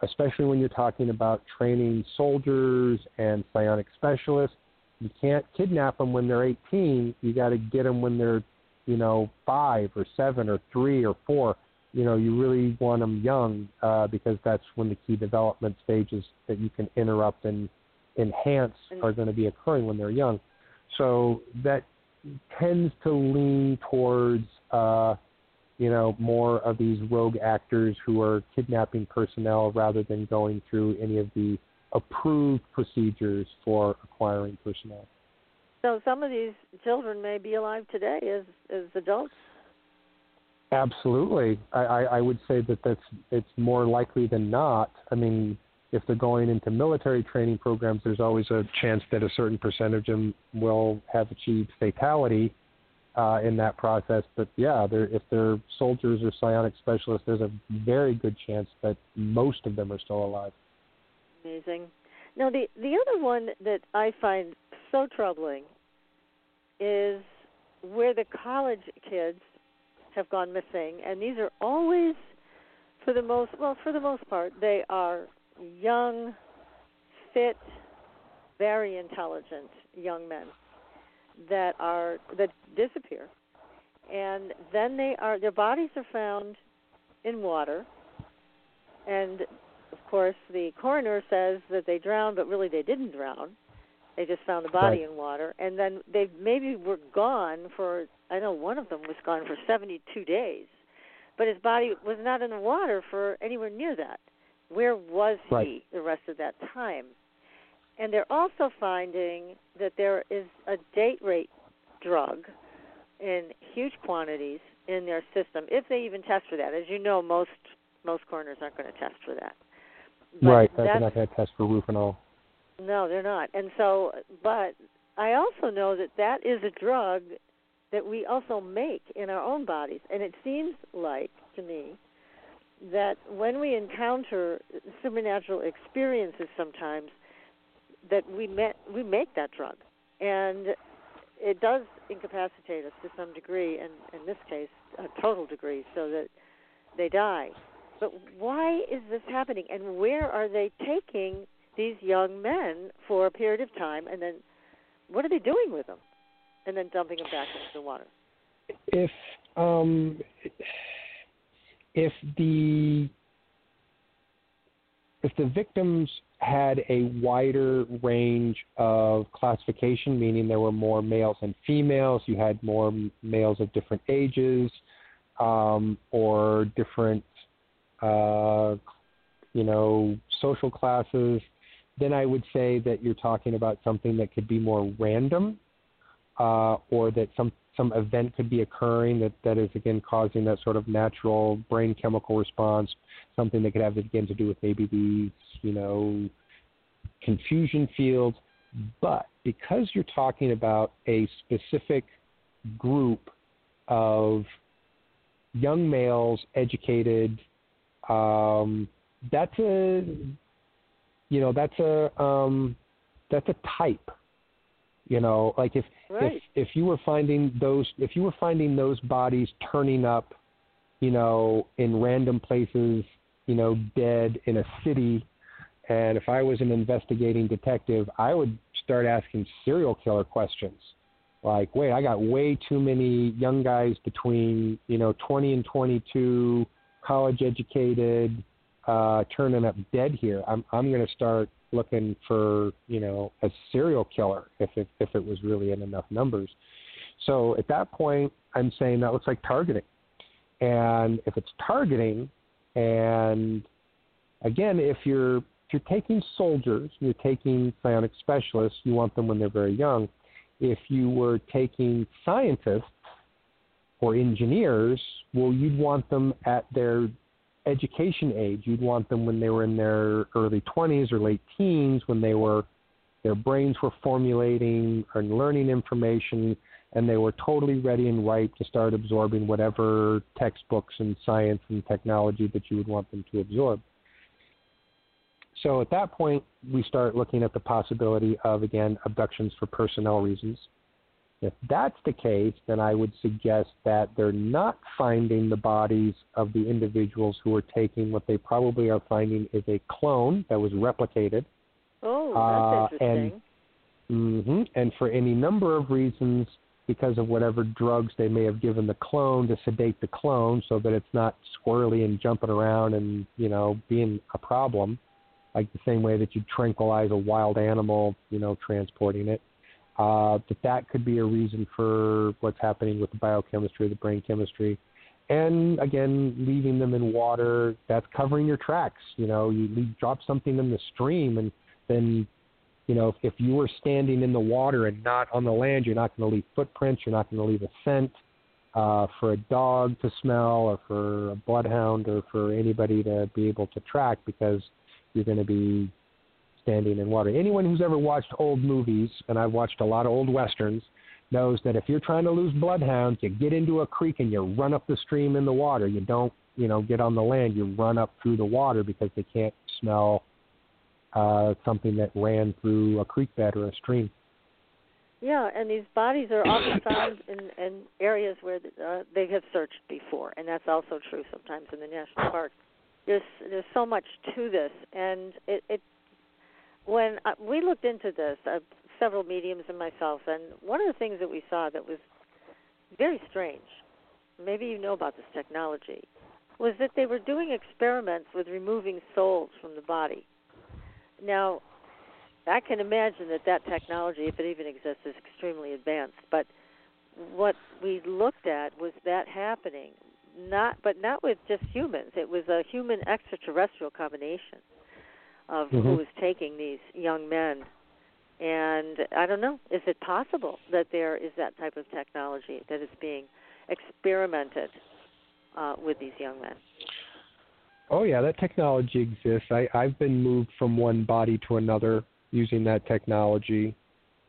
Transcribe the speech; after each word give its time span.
especially 0.03 0.45
when 0.45 0.59
you're 0.59 0.69
talking 0.69 1.11
about 1.11 1.43
training 1.59 2.05
soldiers 2.17 3.01
and 3.19 3.45
psionic 3.53 3.87
specialists, 3.97 4.57
you 5.01 5.11
can't 5.21 5.45
kidnap 5.57 5.99
them 5.99 6.13
when 6.13 6.29
they're 6.29 6.45
18. 6.45 7.15
You 7.21 7.33
got 7.33 7.51
to 7.51 7.59
get 7.59 7.85
them 7.85 8.01
when 8.01 8.19
they're, 8.19 8.43
you 8.87 8.97
know, 8.97 9.31
five 9.45 9.91
or 9.97 10.07
seven 10.17 10.49
or 10.49 10.61
three 10.73 11.05
or 11.05 11.17
four. 11.27 11.57
You 11.93 12.05
know, 12.05 12.17
you 12.17 12.41
really 12.41 12.77
want 12.81 13.01
them 13.01 13.21
young 13.23 13.69
uh, 13.83 14.07
because 14.07 14.39
that's 14.45 14.63
when 14.77 14.89
the 14.89 14.97
key 15.07 15.17
development 15.17 15.77
stages 15.85 16.25
that 16.47 16.59
you 16.59 16.71
can 16.71 16.89
interrupt 16.97 17.45
and 17.45 17.69
enhance 18.17 18.75
are 19.03 19.13
going 19.13 19.27
to 19.27 19.35
be 19.35 19.47
occurring 19.47 19.87
when 19.87 19.99
they're 19.99 20.11
young. 20.11 20.41
So 20.99 21.43
that 21.65 21.85
tends 22.61 22.93
to 23.03 23.13
lean 23.13 23.79
towards, 23.91 24.47
uh, 24.71 25.17
you 25.83 25.91
know, 25.91 26.15
more 26.21 26.61
of 26.61 26.79
these 26.79 27.01
rogue 27.11 27.35
actors 27.43 27.97
who 28.07 28.23
are 28.23 28.41
kidnapping 28.55 29.05
personnel 29.07 29.73
rather 29.73 30.05
than 30.05 30.27
going 30.27 30.63
through 30.71 30.97
any 31.01 31.19
of 31.19 31.29
the 31.35 31.59
approved 31.93 32.63
procedures 32.73 33.49
for 33.65 33.97
acquiring 34.05 34.57
personnel. 34.63 35.09
So 35.83 36.01
some 36.05 36.23
of 36.23 36.31
these 36.31 36.53
children 36.85 37.21
may 37.21 37.39
be 37.39 37.55
alive 37.55 37.85
today 37.91 38.21
as 38.23 38.45
as 38.73 38.85
adults. 38.95 39.35
Absolutely, 40.71 41.59
I, 41.73 41.81
I, 41.81 42.03
I 42.03 42.21
would 42.21 42.39
say 42.47 42.61
that 42.61 42.79
that's 42.85 43.01
it's 43.33 43.51
more 43.57 43.85
likely 43.85 44.29
than 44.29 44.49
not. 44.49 44.93
I 45.11 45.17
mean, 45.17 45.59
if 45.91 46.05
they're 46.07 46.15
going 46.15 46.49
into 46.49 46.71
military 46.71 47.25
training 47.25 47.59
programs, 47.59 48.03
there's 48.05 48.21
always 48.21 48.49
a 48.53 48.63
chance 48.81 49.03
that 49.11 49.25
a 49.25 49.29
certain 49.37 49.59
percentage 49.59 50.09
of 50.09 50.19
them 50.19 50.35
will 50.55 51.03
have 51.13 51.29
achieved 51.33 51.71
fatality 51.81 52.55
uh, 53.17 53.41
in 53.43 53.57
that 53.57 53.77
process. 53.77 54.23
But 54.37 54.49
yeah, 54.57 54.87
they're, 54.91 55.09
if 55.09 55.23
they're 55.31 55.59
soldiers 55.79 56.21
or 56.23 56.33
psionic 56.39 56.75
specialists, 56.81 57.25
there's 57.27 57.41
a 57.41 57.51
very 57.85 58.15
good 58.15 58.37
chance 58.47 58.69
that 58.83 58.97
most 59.17 59.67
of 59.67 59.77
them 59.77 59.93
are 59.93 59.99
still 59.99 60.25
alive. 60.25 60.53
Amazing. 61.45 61.87
Now 62.37 62.49
the 62.49 62.67
the 62.77 62.97
other 63.01 63.23
one 63.23 63.49
that 63.63 63.81
I 63.95 64.13
find 64.21 64.55
so 64.91 65.07
troubling 65.15 65.65
is 66.81 67.23
where 67.83 68.15
the 68.15 68.25
college 68.43 68.81
kids 69.09 69.41
have 70.15 70.29
gone 70.31 70.53
missing, 70.53 71.01
and 71.05 71.21
these 71.21 71.37
are 71.39 71.51
always, 71.61 72.15
for 73.05 73.13
the 73.13 73.23
most 73.23 73.51
well, 73.61 73.77
for 73.83 73.93
the 73.93 74.01
most 74.01 74.27
part, 74.31 74.53
they 74.61 74.83
are 74.89 75.23
young, 75.61 76.35
fit, 77.35 77.57
very 78.59 78.97
intelligent 78.97 79.71
young 79.95 80.27
men 80.27 80.47
that 81.49 81.75
are 81.79 82.19
that 82.37 82.51
disappear, 82.77 83.29
and 84.13 84.53
then 84.73 84.97
they 84.97 85.17
are 85.19 85.39
their 85.39 85.53
bodies 85.53 85.91
are 85.97 86.07
found 86.13 86.57
in 87.25 87.43
water, 87.43 87.85
and 89.07 89.43
of 89.93 89.99
course 90.11 90.37
the 90.53 90.73
coroner 90.81 91.23
says 91.31 91.61
that 91.71 91.87
they 91.87 91.99
drowned, 91.99 92.37
but 92.37 92.47
really 92.49 92.69
they 92.69 92.83
didn't 92.83 93.13
drown. 93.13 93.51
They 94.17 94.27
just 94.27 94.43
found 94.43 94.65
the 94.65 94.71
body 94.71 95.01
Right. 95.01 95.11
in 95.11 95.17
water, 95.17 95.55
and 95.59 95.79
then 95.79 96.03
they 96.13 96.29
maybe 96.39 96.77
were 96.77 96.99
gone 97.15 97.71
for. 97.77 98.07
I 98.31 98.39
know 98.41 98.53
one 98.53 98.79
of 98.79 98.89
them 98.89 99.01
was 99.03 99.17
gone 99.25 99.47
for 99.47 99.57
72 99.67 100.25
days, 100.25 100.67
but 101.39 101.49
his 101.49 101.59
body 101.59 101.95
was 102.05 102.19
not 102.21 102.43
in 102.43 102.51
the 102.51 102.59
water 102.59 103.03
for 103.11 103.39
anywhere 103.41 103.71
near 103.71 103.97
that. 103.97 104.21
Where 104.69 104.97
was 104.97 105.39
he 105.49 105.85
the 105.93 106.01
rest 106.01 106.23
of 106.29 106.37
that 106.39 106.55
time? 106.75 107.07
And 107.99 108.13
they're 108.13 108.31
also 108.31 108.71
finding 108.81 109.57
that 109.79 109.93
there 109.97 110.25
is 110.31 110.45
a 110.67 110.77
date 110.95 111.19
rape 111.23 111.51
drug 112.01 112.47
in 113.21 113.51
huge 113.75 113.93
quantities 114.05 114.61
in 114.89 115.07
their 115.07 115.23
system, 115.33 115.65
if 115.71 115.85
they 115.89 116.03
even 116.03 116.23
test 116.23 116.45
for 116.51 116.57
that. 116.57 116.75
As 116.75 116.85
you 116.89 116.99
know, 116.99 117.23
most 117.23 117.51
most 118.05 118.25
coroners 118.29 118.59
aren't 118.61 118.77
going 118.77 118.93
to 118.93 118.99
test 118.99 119.15
for 119.25 119.35
that. 119.35 119.55
But 120.41 120.49
right, 120.49 120.77
they're 120.77 120.99
not 120.99 121.15
going 121.15 121.29
to 121.29 121.35
test 121.35 121.53
for 121.57 121.65
rufinol. 121.67 122.17
no, 122.81 123.09
they're 123.09 123.23
not. 123.23 123.49
And 123.55 123.71
so, 123.77 124.11
but 124.43 124.75
I 125.17 125.35
also 125.35 125.73
know 125.73 125.97
that 125.97 126.11
that 126.17 126.45
is 126.45 126.61
a 126.65 126.71
drug 126.81 127.23
that 127.93 128.05
we 128.05 128.27
also 128.27 128.61
make 128.61 129.03
in 129.15 129.31
our 129.31 129.43
own 129.43 129.65
bodies. 129.65 130.01
And 130.13 130.23
it 130.23 130.35
seems 130.43 130.75
like 130.93 131.31
to 131.55 131.63
me 131.63 131.93
that 132.91 133.17
when 133.31 133.61
we 133.61 133.77
encounter 133.77 134.61
supernatural 135.03 135.61
experiences 135.61 136.49
sometimes 136.57 137.11
that 138.11 138.29
we 138.31 138.47
met, 138.47 138.77
we 138.93 139.03
make 139.03 139.35
that 139.35 139.51
drug. 139.53 139.77
And 140.21 140.69
it 141.41 141.61
does 141.61 141.83
incapacitate 142.09 142.85
us 142.85 142.93
to 143.03 143.09
some 143.17 143.33
degree 143.35 143.79
and 143.79 143.91
in 144.13 144.27
this 144.27 144.37
case 144.49 144.69
a 144.99 145.21
total 145.21 145.47
degree 145.47 145.85
so 145.95 146.09
that 146.09 146.29
they 146.97 147.09
die. 147.09 147.49
But 147.99 148.13
why 148.39 148.81
is 148.91 149.01
this 149.11 149.23
happening 149.29 149.65
and 149.71 149.97
where 149.97 150.31
are 150.31 150.49
they 150.49 150.71
taking 150.87 151.47
these 151.77 151.97
young 152.01 152.43
men 152.43 152.91
for 153.09 153.27
a 153.27 153.31
period 153.31 153.61
of 153.61 153.75
time 153.77 154.07
and 154.07 154.21
then 154.21 154.35
what 155.09 155.25
are 155.25 155.29
they 155.29 155.39
doing 155.39 155.71
with 155.71 155.87
them 155.87 155.99
and 156.67 156.77
then 156.77 156.91
dumping 156.93 157.19
them 157.19 157.27
back 157.33 157.49
into 157.55 157.73
the 157.75 157.81
water 157.81 158.05
if 158.89 159.11
um 159.57 160.19
if 161.95 162.13
the 162.37 163.09
if 165.23 165.33
the 165.37 165.47
victims 165.47 166.11
had 166.43 166.85
a 166.89 167.05
wider 167.23 167.85
range 168.03 168.57
of 168.77 169.31
classification, 169.33 170.19
meaning 170.19 170.49
there 170.49 170.59
were 170.59 170.73
more 170.73 171.01
males 171.01 171.37
and 171.41 171.55
females, 171.67 172.21
you 172.27 172.37
had 172.37 172.61
more 172.63 172.93
males 173.23 173.61
of 173.61 173.73
different 173.73 174.03
ages, 174.09 174.71
um, 175.39 175.97
or 176.11 176.67
different, 176.77 177.25
uh, 178.03 178.75
you 179.53 179.63
know, 179.63 180.19
social 180.41 180.71
classes, 180.71 181.41
then 181.99 182.13
I 182.13 182.27
would 182.27 182.43
say 182.53 182.81
that 182.81 183.03
you're 183.03 183.15
talking 183.15 183.55
about 183.55 183.79
something 183.85 184.17
that 184.17 184.35
could 184.35 184.49
be 184.49 184.59
more 184.59 184.93
random, 184.99 185.61
uh, 186.41 186.77
or 186.91 187.13
that 187.13 187.29
some 187.37 187.53
some 187.77 187.93
event 187.95 188.37
could 188.37 188.51
be 188.51 188.63
occurring 188.63 189.21
that, 189.21 189.33
that 189.45 189.59
is 189.59 189.71
again 189.75 190.01
causing 190.09 190.45
that 190.45 190.59
sort 190.63 190.77
of 190.77 190.87
natural 190.89 191.57
brain 191.71 191.95
chemical 191.95 192.37
response, 192.37 192.95
something 193.35 193.63
that 193.63 193.73
could 193.73 193.83
have 193.83 193.97
again 193.97 194.27
to 194.27 194.35
do 194.35 194.47
with 194.47 194.57
maybe 194.63 194.87
these, 194.87 195.31
you 195.63 195.73
know, 195.73 196.29
confusion 197.23 197.89
fields. 197.97 198.37
But 199.01 199.27
because 199.45 199.91
you're 199.95 200.05
talking 200.15 200.53
about 200.53 200.93
a 201.07 201.29
specific 201.45 202.05
group 202.79 203.31
of 203.89 204.45
young 205.55 205.89
males, 205.89 206.41
educated, 206.55 207.39
um, 208.09 208.89
that's 209.31 209.59
a, 209.59 210.05
you 211.29 211.41
know, 211.41 211.53
that's 211.53 211.79
a, 211.79 212.23
um, 212.23 212.77
that's 213.31 213.49
a 213.49 213.55
type 213.79 214.11
You 215.09 215.21
know, 215.21 215.55
like 215.59 215.77
if 215.77 215.85
right. 216.13 216.35
if 216.55 216.69
if 216.69 216.69
you 216.75 216.85
were 216.85 216.99
finding 217.05 217.53
those 217.61 217.87
if 217.99 218.15
you 218.15 218.23
were 218.23 218.35
finding 218.39 218.77
those 218.77 219.01
bodies 219.01 219.49
turning 219.71 220.05
up, 220.05 220.35
you 221.01 221.11
know, 221.11 221.67
in 221.79 222.01
random 222.01 222.41
places, 222.41 223.05
you 223.47 223.55
know, 223.55 223.77
dead 223.97 224.39
in 224.47 224.59
a 224.59 224.65
city, 224.85 225.27
and 225.89 226.17
if 226.17 226.29
I 226.29 226.43
was 226.43 226.61
an 226.61 226.71
investigating 226.71 227.47
detective, 227.49 228.09
I 228.19 228.35
would 228.35 228.57
start 228.85 229.07
asking 229.07 229.47
serial 229.65 229.95
killer 229.95 230.25
questions. 230.25 230.81
Like, 231.43 231.75
wait, 231.75 231.91
I 231.93 232.03
got 232.03 232.23
way 232.23 232.57
too 232.69 232.81
many 232.81 233.31
young 233.31 233.65
guys 233.65 233.97
between, 234.05 234.79
you 234.87 234.97
know, 234.97 235.13
20 235.27 235.55
and 235.55 235.65
22, 235.65 236.65
college 237.05 237.43
educated, 237.43 238.43
uh, 238.87 239.25
turning 239.37 239.65
up 239.65 239.77
dead 239.93 240.19
here. 240.21 240.43
I'm 240.47 240.65
I'm 240.73 240.91
going 240.91 241.05
to 241.07 241.13
start 241.13 241.49
looking 241.73 242.17
for 242.27 242.73
you 242.89 243.01
know 243.01 243.33
a 243.43 243.51
serial 243.71 244.05
killer 244.05 244.49
if 244.59 244.71
it 244.77 244.89
if 245.01 245.09
it 245.15 245.25
was 245.25 245.43
really 245.43 245.73
in 245.73 245.83
enough 245.83 246.05
numbers. 246.11 246.51
So 247.27 247.57
at 247.57 247.69
that 247.69 247.91
point, 247.93 248.33
I'm 248.55 248.73
saying 248.79 249.01
that 249.01 249.13
looks 249.13 249.27
like 249.27 249.41
targeting, 249.47 249.83
and 250.61 251.21
if 251.27 251.37
it's 251.37 251.51
targeting, 251.65 252.29
and 252.75 253.63
again, 254.43 254.79
if 254.79 254.99
you're 255.05 255.39
if 255.39 255.45
you're 255.73 256.01
taking 256.01 256.23
soldiers, 256.37 256.91
you're 257.01 257.15
taking 257.15 257.73
psionic 257.83 258.11
specialists, 258.21 258.79
you 258.85 258.95
want 258.95 259.15
them 259.15 259.29
when 259.29 259.39
they're 259.39 259.49
very 259.49 259.73
young. 259.73 260.09
If 260.61 260.79
you 260.89 261.09
were 261.09 261.39
taking 261.53 262.07
scientists 262.25 262.83
or 264.01 264.15
engineers, 264.15 265.01
well, 265.33 265.53
you'd 265.53 265.79
want 265.79 266.09
them 266.11 266.35
at 266.45 266.67
their 266.75 267.09
education 267.67 268.33
age. 268.37 268.63
You'd 268.65 268.81
want 268.81 269.09
them 269.09 269.27
when 269.27 269.41
they 269.41 269.51
were 269.51 269.65
in 269.65 269.77
their 269.77 270.27
early 270.35 270.63
20s 270.77 271.13
or 271.13 271.19
late 271.19 271.41
teens, 271.57 272.03
when 272.07 272.21
they 272.21 272.35
were 272.35 272.65
their 273.23 273.35
brains 273.37 273.77
were 273.83 273.93
formulating 274.03 275.05
and 275.15 275.39
learning 275.39 275.69
information, 275.69 276.57
and 276.95 277.09
they 277.09 277.17
were 277.17 277.33
totally 277.45 277.79
ready 277.79 278.09
and 278.09 278.27
ripe 278.27 278.55
to 278.57 278.65
start 278.65 278.95
absorbing 278.95 279.47
whatever 279.47 280.23
textbooks 280.37 280.95
and 280.99 281.17
science 281.25 281.61
and 281.69 281.87
technology 281.87 282.49
that 282.53 282.63
you 282.69 282.77
would 282.77 282.89
want 282.89 283.09
them 283.11 283.25
to 283.31 283.41
absorb. 283.41 283.81
So 285.63 285.81
at 285.81 285.91
that 285.91 286.11
point, 286.11 286.43
we 286.73 286.83
start 286.83 287.15
looking 287.15 287.45
at 287.45 287.53
the 287.53 287.61
possibility 287.61 288.37
of, 288.43 288.65
again, 288.65 288.99
abductions 289.05 289.53
for 289.59 289.67
personnel 289.67 290.21
reasons. 290.21 290.59
If 291.43 291.53
that's 291.69 291.97
the 292.07 292.13
case, 292.13 292.55
then 292.69 292.79
I 292.79 292.95
would 292.95 293.13
suggest 293.21 293.71
that 293.85 294.11
they're 294.17 294.31
not 294.31 294.79
finding 294.97 295.49
the 295.49 295.57
bodies 295.57 296.15
of 296.35 296.53
the 296.53 296.71
individuals 296.71 297.37
who 297.43 297.55
are 297.57 297.63
taking 297.63 298.13
what 298.13 298.29
they 298.29 298.39
probably 298.39 298.91
are 298.91 299.03
finding 299.09 299.49
is 299.53 299.65
a 299.67 299.81
clone 299.89 300.45
that 300.49 300.59
was 300.59 300.73
replicated. 300.73 301.45
Oh, 302.05 302.33
Uh, 302.33 302.89
that's 302.91 303.03
interesting. 303.03 303.43
hmm 304.09 304.63
And 304.77 304.93
for 304.99 305.11
any 305.11 305.35
number 305.35 305.77
of 305.77 305.91
reasons, 305.91 306.47
because 306.87 307.19
of 307.19 307.27
whatever 307.27 307.65
drugs 307.65 308.13
they 308.19 308.29
may 308.29 308.45
have 308.45 308.61
given 308.61 308.87
the 308.87 308.95
clone 308.95 309.49
to 309.49 309.57
sedate 309.65 310.01
the 310.01 310.09
clone 310.09 310.63
so 310.69 310.79
that 310.79 310.93
it's 310.93 311.13
not 311.13 311.37
squirrely 311.59 312.05
and 312.05 312.21
jumping 312.21 312.51
around 312.51 312.95
and, 312.95 313.27
you 313.37 313.49
know, 313.49 313.81
being 313.89 314.21
a 314.35 314.39
problem, 314.39 314.97
like 315.57 315.73
the 315.73 315.79
same 315.85 316.03
way 316.03 316.17
that 316.19 316.37
you 316.37 316.45
tranquilize 316.55 317.11
a 317.11 317.17
wild 317.17 317.59
animal, 317.59 318.15
you 318.31 318.39
know, 318.39 318.57
transporting 318.65 319.27
it 319.27 319.41
uh, 319.99 320.39
that 320.49 320.63
that 320.63 320.89
could 320.89 321.05
be 321.05 321.19
a 321.19 321.25
reason 321.25 321.67
for 321.77 322.35
what's 322.41 322.59
happening 322.61 323.01
with 323.01 323.11
the 323.11 323.19
biochemistry, 323.19 323.89
the 323.89 323.95
brain 323.97 324.23
chemistry. 324.27 324.79
And 325.29 325.79
again, 325.81 326.35
leaving 326.39 326.79
them 326.79 326.95
in 326.95 327.13
water, 327.13 327.77
that's 327.89 328.07
covering 328.15 328.47
your 328.47 328.57
tracks. 328.57 329.03
You 329.17 329.27
know, 329.27 329.51
you 329.51 329.69
leave, 329.75 329.99
drop 329.99 330.19
something 330.27 330.59
in 330.59 330.71
the 330.71 330.79
stream, 330.93 331.39
and 331.39 331.53
then, 331.89 332.27
you 332.87 332.95
know, 332.95 333.09
if, 333.09 333.15
if 333.23 333.35
you 333.39 333.55
were 333.55 333.69
standing 333.81 334.23
in 334.23 334.33
the 334.33 334.41
water 334.41 334.87
and 334.87 335.03
not 335.05 335.29
on 335.33 335.45
the 335.45 335.53
land, 335.53 335.87
you're 335.87 335.95
not 335.95 336.17
going 336.17 336.31
to 336.31 336.37
leave 336.37 336.45
footprints, 336.55 337.03
you're 337.07 337.15
not 337.15 337.31
going 337.31 337.41
to 337.41 337.51
leave 337.51 337.63
a 337.63 337.71
scent 337.85 338.11
uh, 338.75 339.07
for 339.21 339.33
a 339.33 339.37
dog 339.37 339.99
to 340.01 340.11
smell, 340.21 340.63
or 340.63 340.81
for 340.89 341.31
a 341.31 341.37
bloodhound, 341.37 342.09
or 342.09 342.23
for 342.33 342.53
anybody 342.53 343.03
to 343.03 343.31
be 343.35 343.49
able 343.49 343.67
to 343.69 343.81
track 343.81 344.19
because 344.27 344.63
you're 345.15 345.25
going 345.25 345.39
to 345.39 345.45
be 345.45 345.91
standing 346.63 346.99
in 346.99 347.09
water. 347.09 347.31
Anyone 347.31 347.65
who's 347.65 347.81
ever 347.81 347.99
watched 347.99 348.33
old 348.39 348.63
movies, 348.63 349.11
and 349.29 349.39
I've 349.39 349.53
watched 349.53 349.81
a 349.81 349.85
lot 349.85 350.07
of 350.07 350.13
old 350.13 350.29
westerns, 350.29 350.83
knows 351.31 351.59
that 351.65 351.77
if 351.77 351.85
you're 351.87 352.01
trying 352.01 352.25
to 352.25 352.31
lose 352.31 352.53
bloodhounds, 352.55 353.19
you 353.23 353.31
get 353.31 353.53
into 353.53 353.81
a 353.81 353.87
creek 353.87 354.17
and 354.21 354.31
you 354.31 354.45
run 354.55 354.75
up 354.75 354.87
the 354.87 354.97
stream 354.99 355.37
in 355.37 355.45
the 355.45 355.53
water. 355.53 355.87
You 355.87 356.01
don't, 356.01 356.33
you 356.57 356.69
know, 356.69 356.83
get 356.83 357.01
on 357.01 357.15
the 357.15 357.23
land. 357.23 357.57
You 357.57 357.75
run 357.75 357.99
up 357.99 358.13
through 358.23 358.37
the 358.37 358.45
water 358.45 358.85
because 358.85 359.11
they 359.17 359.25
can't 359.33 359.55
smell 359.81 360.23
uh, 361.15 361.55
something 361.65 361.97
that 361.97 362.11
ran 362.15 362.55
through 362.61 363.01
a 363.01 363.05
creek 363.05 363.35
bed 363.37 363.57
or 363.57 363.69
a 363.69 363.75
stream. 363.75 364.11
Yeah, 365.21 365.49
and 365.55 365.71
these 365.71 365.85
bodies 365.95 366.29
are 366.33 366.47
often 366.47 366.81
found 366.81 367.19
in, 367.29 367.65
in 367.65 367.83
areas 368.01 368.37
where 368.41 368.59
uh, 368.85 369.05
they 369.15 369.29
have 369.29 369.43
searched 369.53 369.81
before, 369.89 370.33
and 370.37 370.49
that's 370.49 370.67
also 370.67 370.99
true 371.11 371.23
sometimes 371.31 371.67
in 371.73 371.79
the 371.79 371.87
national 371.87 372.31
park. 372.33 372.51
There's 373.07 373.23
there's 373.49 373.65
so 373.73 373.87
much 373.87 374.05
to 374.35 374.51
this, 374.51 374.71
and 374.93 375.33
it, 375.47 375.63
it 375.69 375.81
when 376.85 377.19
uh, 377.25 377.33
we 377.41 377.61
looked 377.61 377.85
into 377.85 378.13
this, 378.13 378.39
uh, 378.47 378.59
several 378.99 379.23
mediums 379.23 379.65
and 379.69 379.79
myself, 379.79 380.21
and 380.27 380.43
one 380.61 380.81
of 380.81 380.87
the 380.87 380.99
things 380.99 381.19
that 381.21 381.31
we 381.31 381.43
saw 381.49 381.71
that 381.71 381.87
was 381.87 381.99
very 382.99 383.21
strange, 383.31 383.61
maybe 384.45 384.67
you 384.67 384.79
know 384.79 384.93
about 384.93 385.17
this 385.17 385.27
technology, 385.33 386.03
was 386.59 386.75
that 386.79 386.91
they 386.97 387.07
were 387.07 387.19
doing 387.19 387.51
experiments 387.51 388.29
with 388.35 388.47
removing 388.49 389.01
souls 389.15 389.51
from 389.61 389.75
the 389.75 389.83
body. 389.83 390.27
Now, 391.25 391.63
I 392.47 392.61
can 392.61 392.81
imagine 392.81 393.29
that 393.29 393.43
that 393.47 393.65
technology, 393.65 394.23
if 394.23 394.39
it 394.39 394.47
even 394.47 394.67
exists, 394.67 395.03
is 395.05 395.15
extremely 395.17 395.73
advanced. 395.73 396.19
But 396.31 396.47
what 397.35 397.55
we 397.83 398.03
looked 398.05 398.47
at 398.47 398.79
was 398.81 398.93
that 399.05 399.29
happening, 399.29 399.93
not 400.39 400.77
but 400.83 401.01
not 401.01 401.23
with 401.23 401.39
just 401.47 401.63
humans. 401.73 402.13
It 402.17 402.29
was 402.29 402.49
a 402.49 402.63
human 402.69 403.07
extraterrestrial 403.07 403.91
combination 403.91 404.59
of 405.49 405.71
Mhm. 405.71 405.83
who 405.83 405.97
was 405.97 406.07
taking 406.21 406.57
these 406.57 406.81
young 406.95 407.29
men. 407.29 407.65
And 408.41 409.07
I 409.17 409.27
don't 409.27 409.41
know, 409.41 409.61
is 409.71 409.83
it 409.87 410.01
possible 410.01 410.59
that 410.71 410.91
there 410.91 411.17
is 411.17 411.33
that 411.37 411.57
type 411.59 411.77
of 411.77 411.89
technology 411.91 412.63
that 412.69 412.81
is 412.81 412.89
being 413.01 413.25
experimented 413.69 414.71
uh, 415.57 415.77
with 415.79 415.99
these 415.99 416.13
young 416.19 416.41
men? 416.41 416.55
Oh 417.91 418.05
yeah, 418.05 418.21
that 418.23 418.39
technology 418.39 419.01
exists. 419.01 419.49
I, 419.51 419.69
I've 419.75 419.99
been 419.99 420.23
moved 420.23 420.49
from 420.59 420.77
one 420.77 421.05
body 421.05 421.39
to 421.49 421.59
another 421.59 422.05
using 422.31 422.65
that 422.65 422.87
technology. 422.87 423.75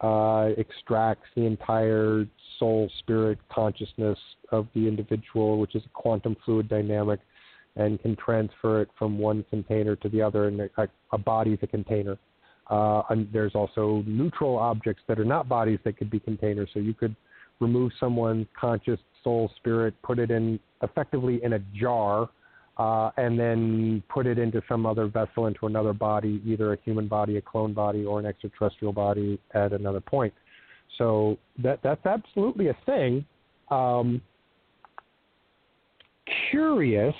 Uh, 0.01 0.49
extracts 0.57 1.29
the 1.33 1.45
entire 1.45 2.27
soul, 2.59 2.89
spirit, 2.99 3.39
consciousness 3.49 4.19
of 4.51 4.67
the 4.75 4.85
individual, 4.85 5.59
which 5.59 5.75
is 5.75 5.83
a 5.85 5.89
quantum 5.93 6.35
fluid 6.43 6.67
dynamic, 6.67 7.21
and 7.75 8.01
can 8.01 8.15
transfer 8.15 8.81
it 8.81 8.89
from 8.97 9.17
one 9.17 9.43
container 9.49 9.95
to 9.95 10.09
the 10.09 10.21
other. 10.21 10.47
And 10.47 10.61
a, 10.61 10.87
a 11.11 11.17
body 11.17 11.53
is 11.53 11.59
a 11.61 11.67
container. 11.67 12.17
Uh, 12.69 13.01
and 13.09 13.27
there's 13.33 13.55
also 13.55 14.03
neutral 14.05 14.57
objects 14.57 15.03
that 15.07 15.19
are 15.19 15.25
not 15.25 15.49
bodies 15.49 15.79
that 15.83 15.97
could 15.97 16.09
be 16.09 16.19
containers. 16.19 16.69
So 16.73 16.79
you 16.79 16.93
could 16.93 17.15
remove 17.59 17.91
someone's 17.99 18.47
conscious 18.59 18.99
soul, 19.23 19.51
spirit, 19.57 19.93
put 20.03 20.19
it 20.19 20.31
in 20.31 20.59
effectively 20.81 21.43
in 21.43 21.53
a 21.53 21.59
jar 21.79 22.29
uh, 22.77 23.11
and 23.17 23.39
then 23.39 24.03
put 24.09 24.25
it 24.25 24.39
into 24.39 24.61
some 24.67 24.85
other 24.85 25.07
vessel 25.07 25.47
into 25.47 25.67
another 25.67 25.93
body, 25.93 26.41
either 26.45 26.73
a 26.73 26.77
human 26.83 27.07
body, 27.07 27.37
a 27.37 27.41
clone 27.41 27.73
body, 27.73 28.05
or 28.05 28.19
an 28.19 28.25
extraterrestrial 28.25 28.93
body 28.93 29.39
at 29.53 29.73
another 29.73 30.01
point. 30.01 30.33
So 30.97 31.37
that 31.59 31.79
that's 31.83 32.05
absolutely 32.05 32.67
a 32.67 32.77
thing. 32.85 33.25
Um, 33.69 34.21
curious 36.49 37.15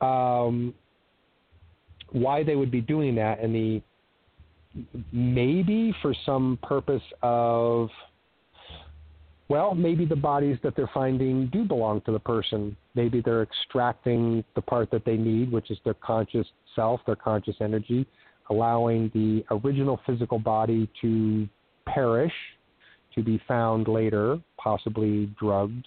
um, 0.00 0.74
why 2.10 2.42
they 2.42 2.56
would 2.56 2.70
be 2.70 2.80
doing 2.80 3.14
that, 3.16 3.40
and 3.40 3.54
the 3.54 3.82
maybe 5.12 5.94
for 6.02 6.14
some 6.24 6.58
purpose 6.62 7.02
of 7.22 7.88
well, 9.48 9.74
maybe 9.74 10.04
the 10.04 10.16
bodies 10.16 10.58
that 10.62 10.76
they're 10.76 10.90
finding 10.92 11.46
do 11.46 11.64
belong 11.64 12.02
to 12.02 12.12
the 12.12 12.18
person. 12.18 12.76
Maybe 12.94 13.22
they're 13.22 13.42
extracting 13.42 14.44
the 14.54 14.60
part 14.60 14.90
that 14.90 15.06
they 15.06 15.16
need, 15.16 15.50
which 15.50 15.70
is 15.70 15.78
their 15.84 15.94
conscious 15.94 16.46
self, 16.76 17.00
their 17.06 17.16
conscious 17.16 17.56
energy, 17.62 18.06
allowing 18.50 19.10
the 19.14 19.44
original 19.50 20.00
physical 20.04 20.38
body 20.38 20.88
to 21.00 21.48
perish, 21.86 22.32
to 23.14 23.22
be 23.22 23.40
found 23.48 23.88
later, 23.88 24.38
possibly 24.58 25.34
drugged, 25.40 25.86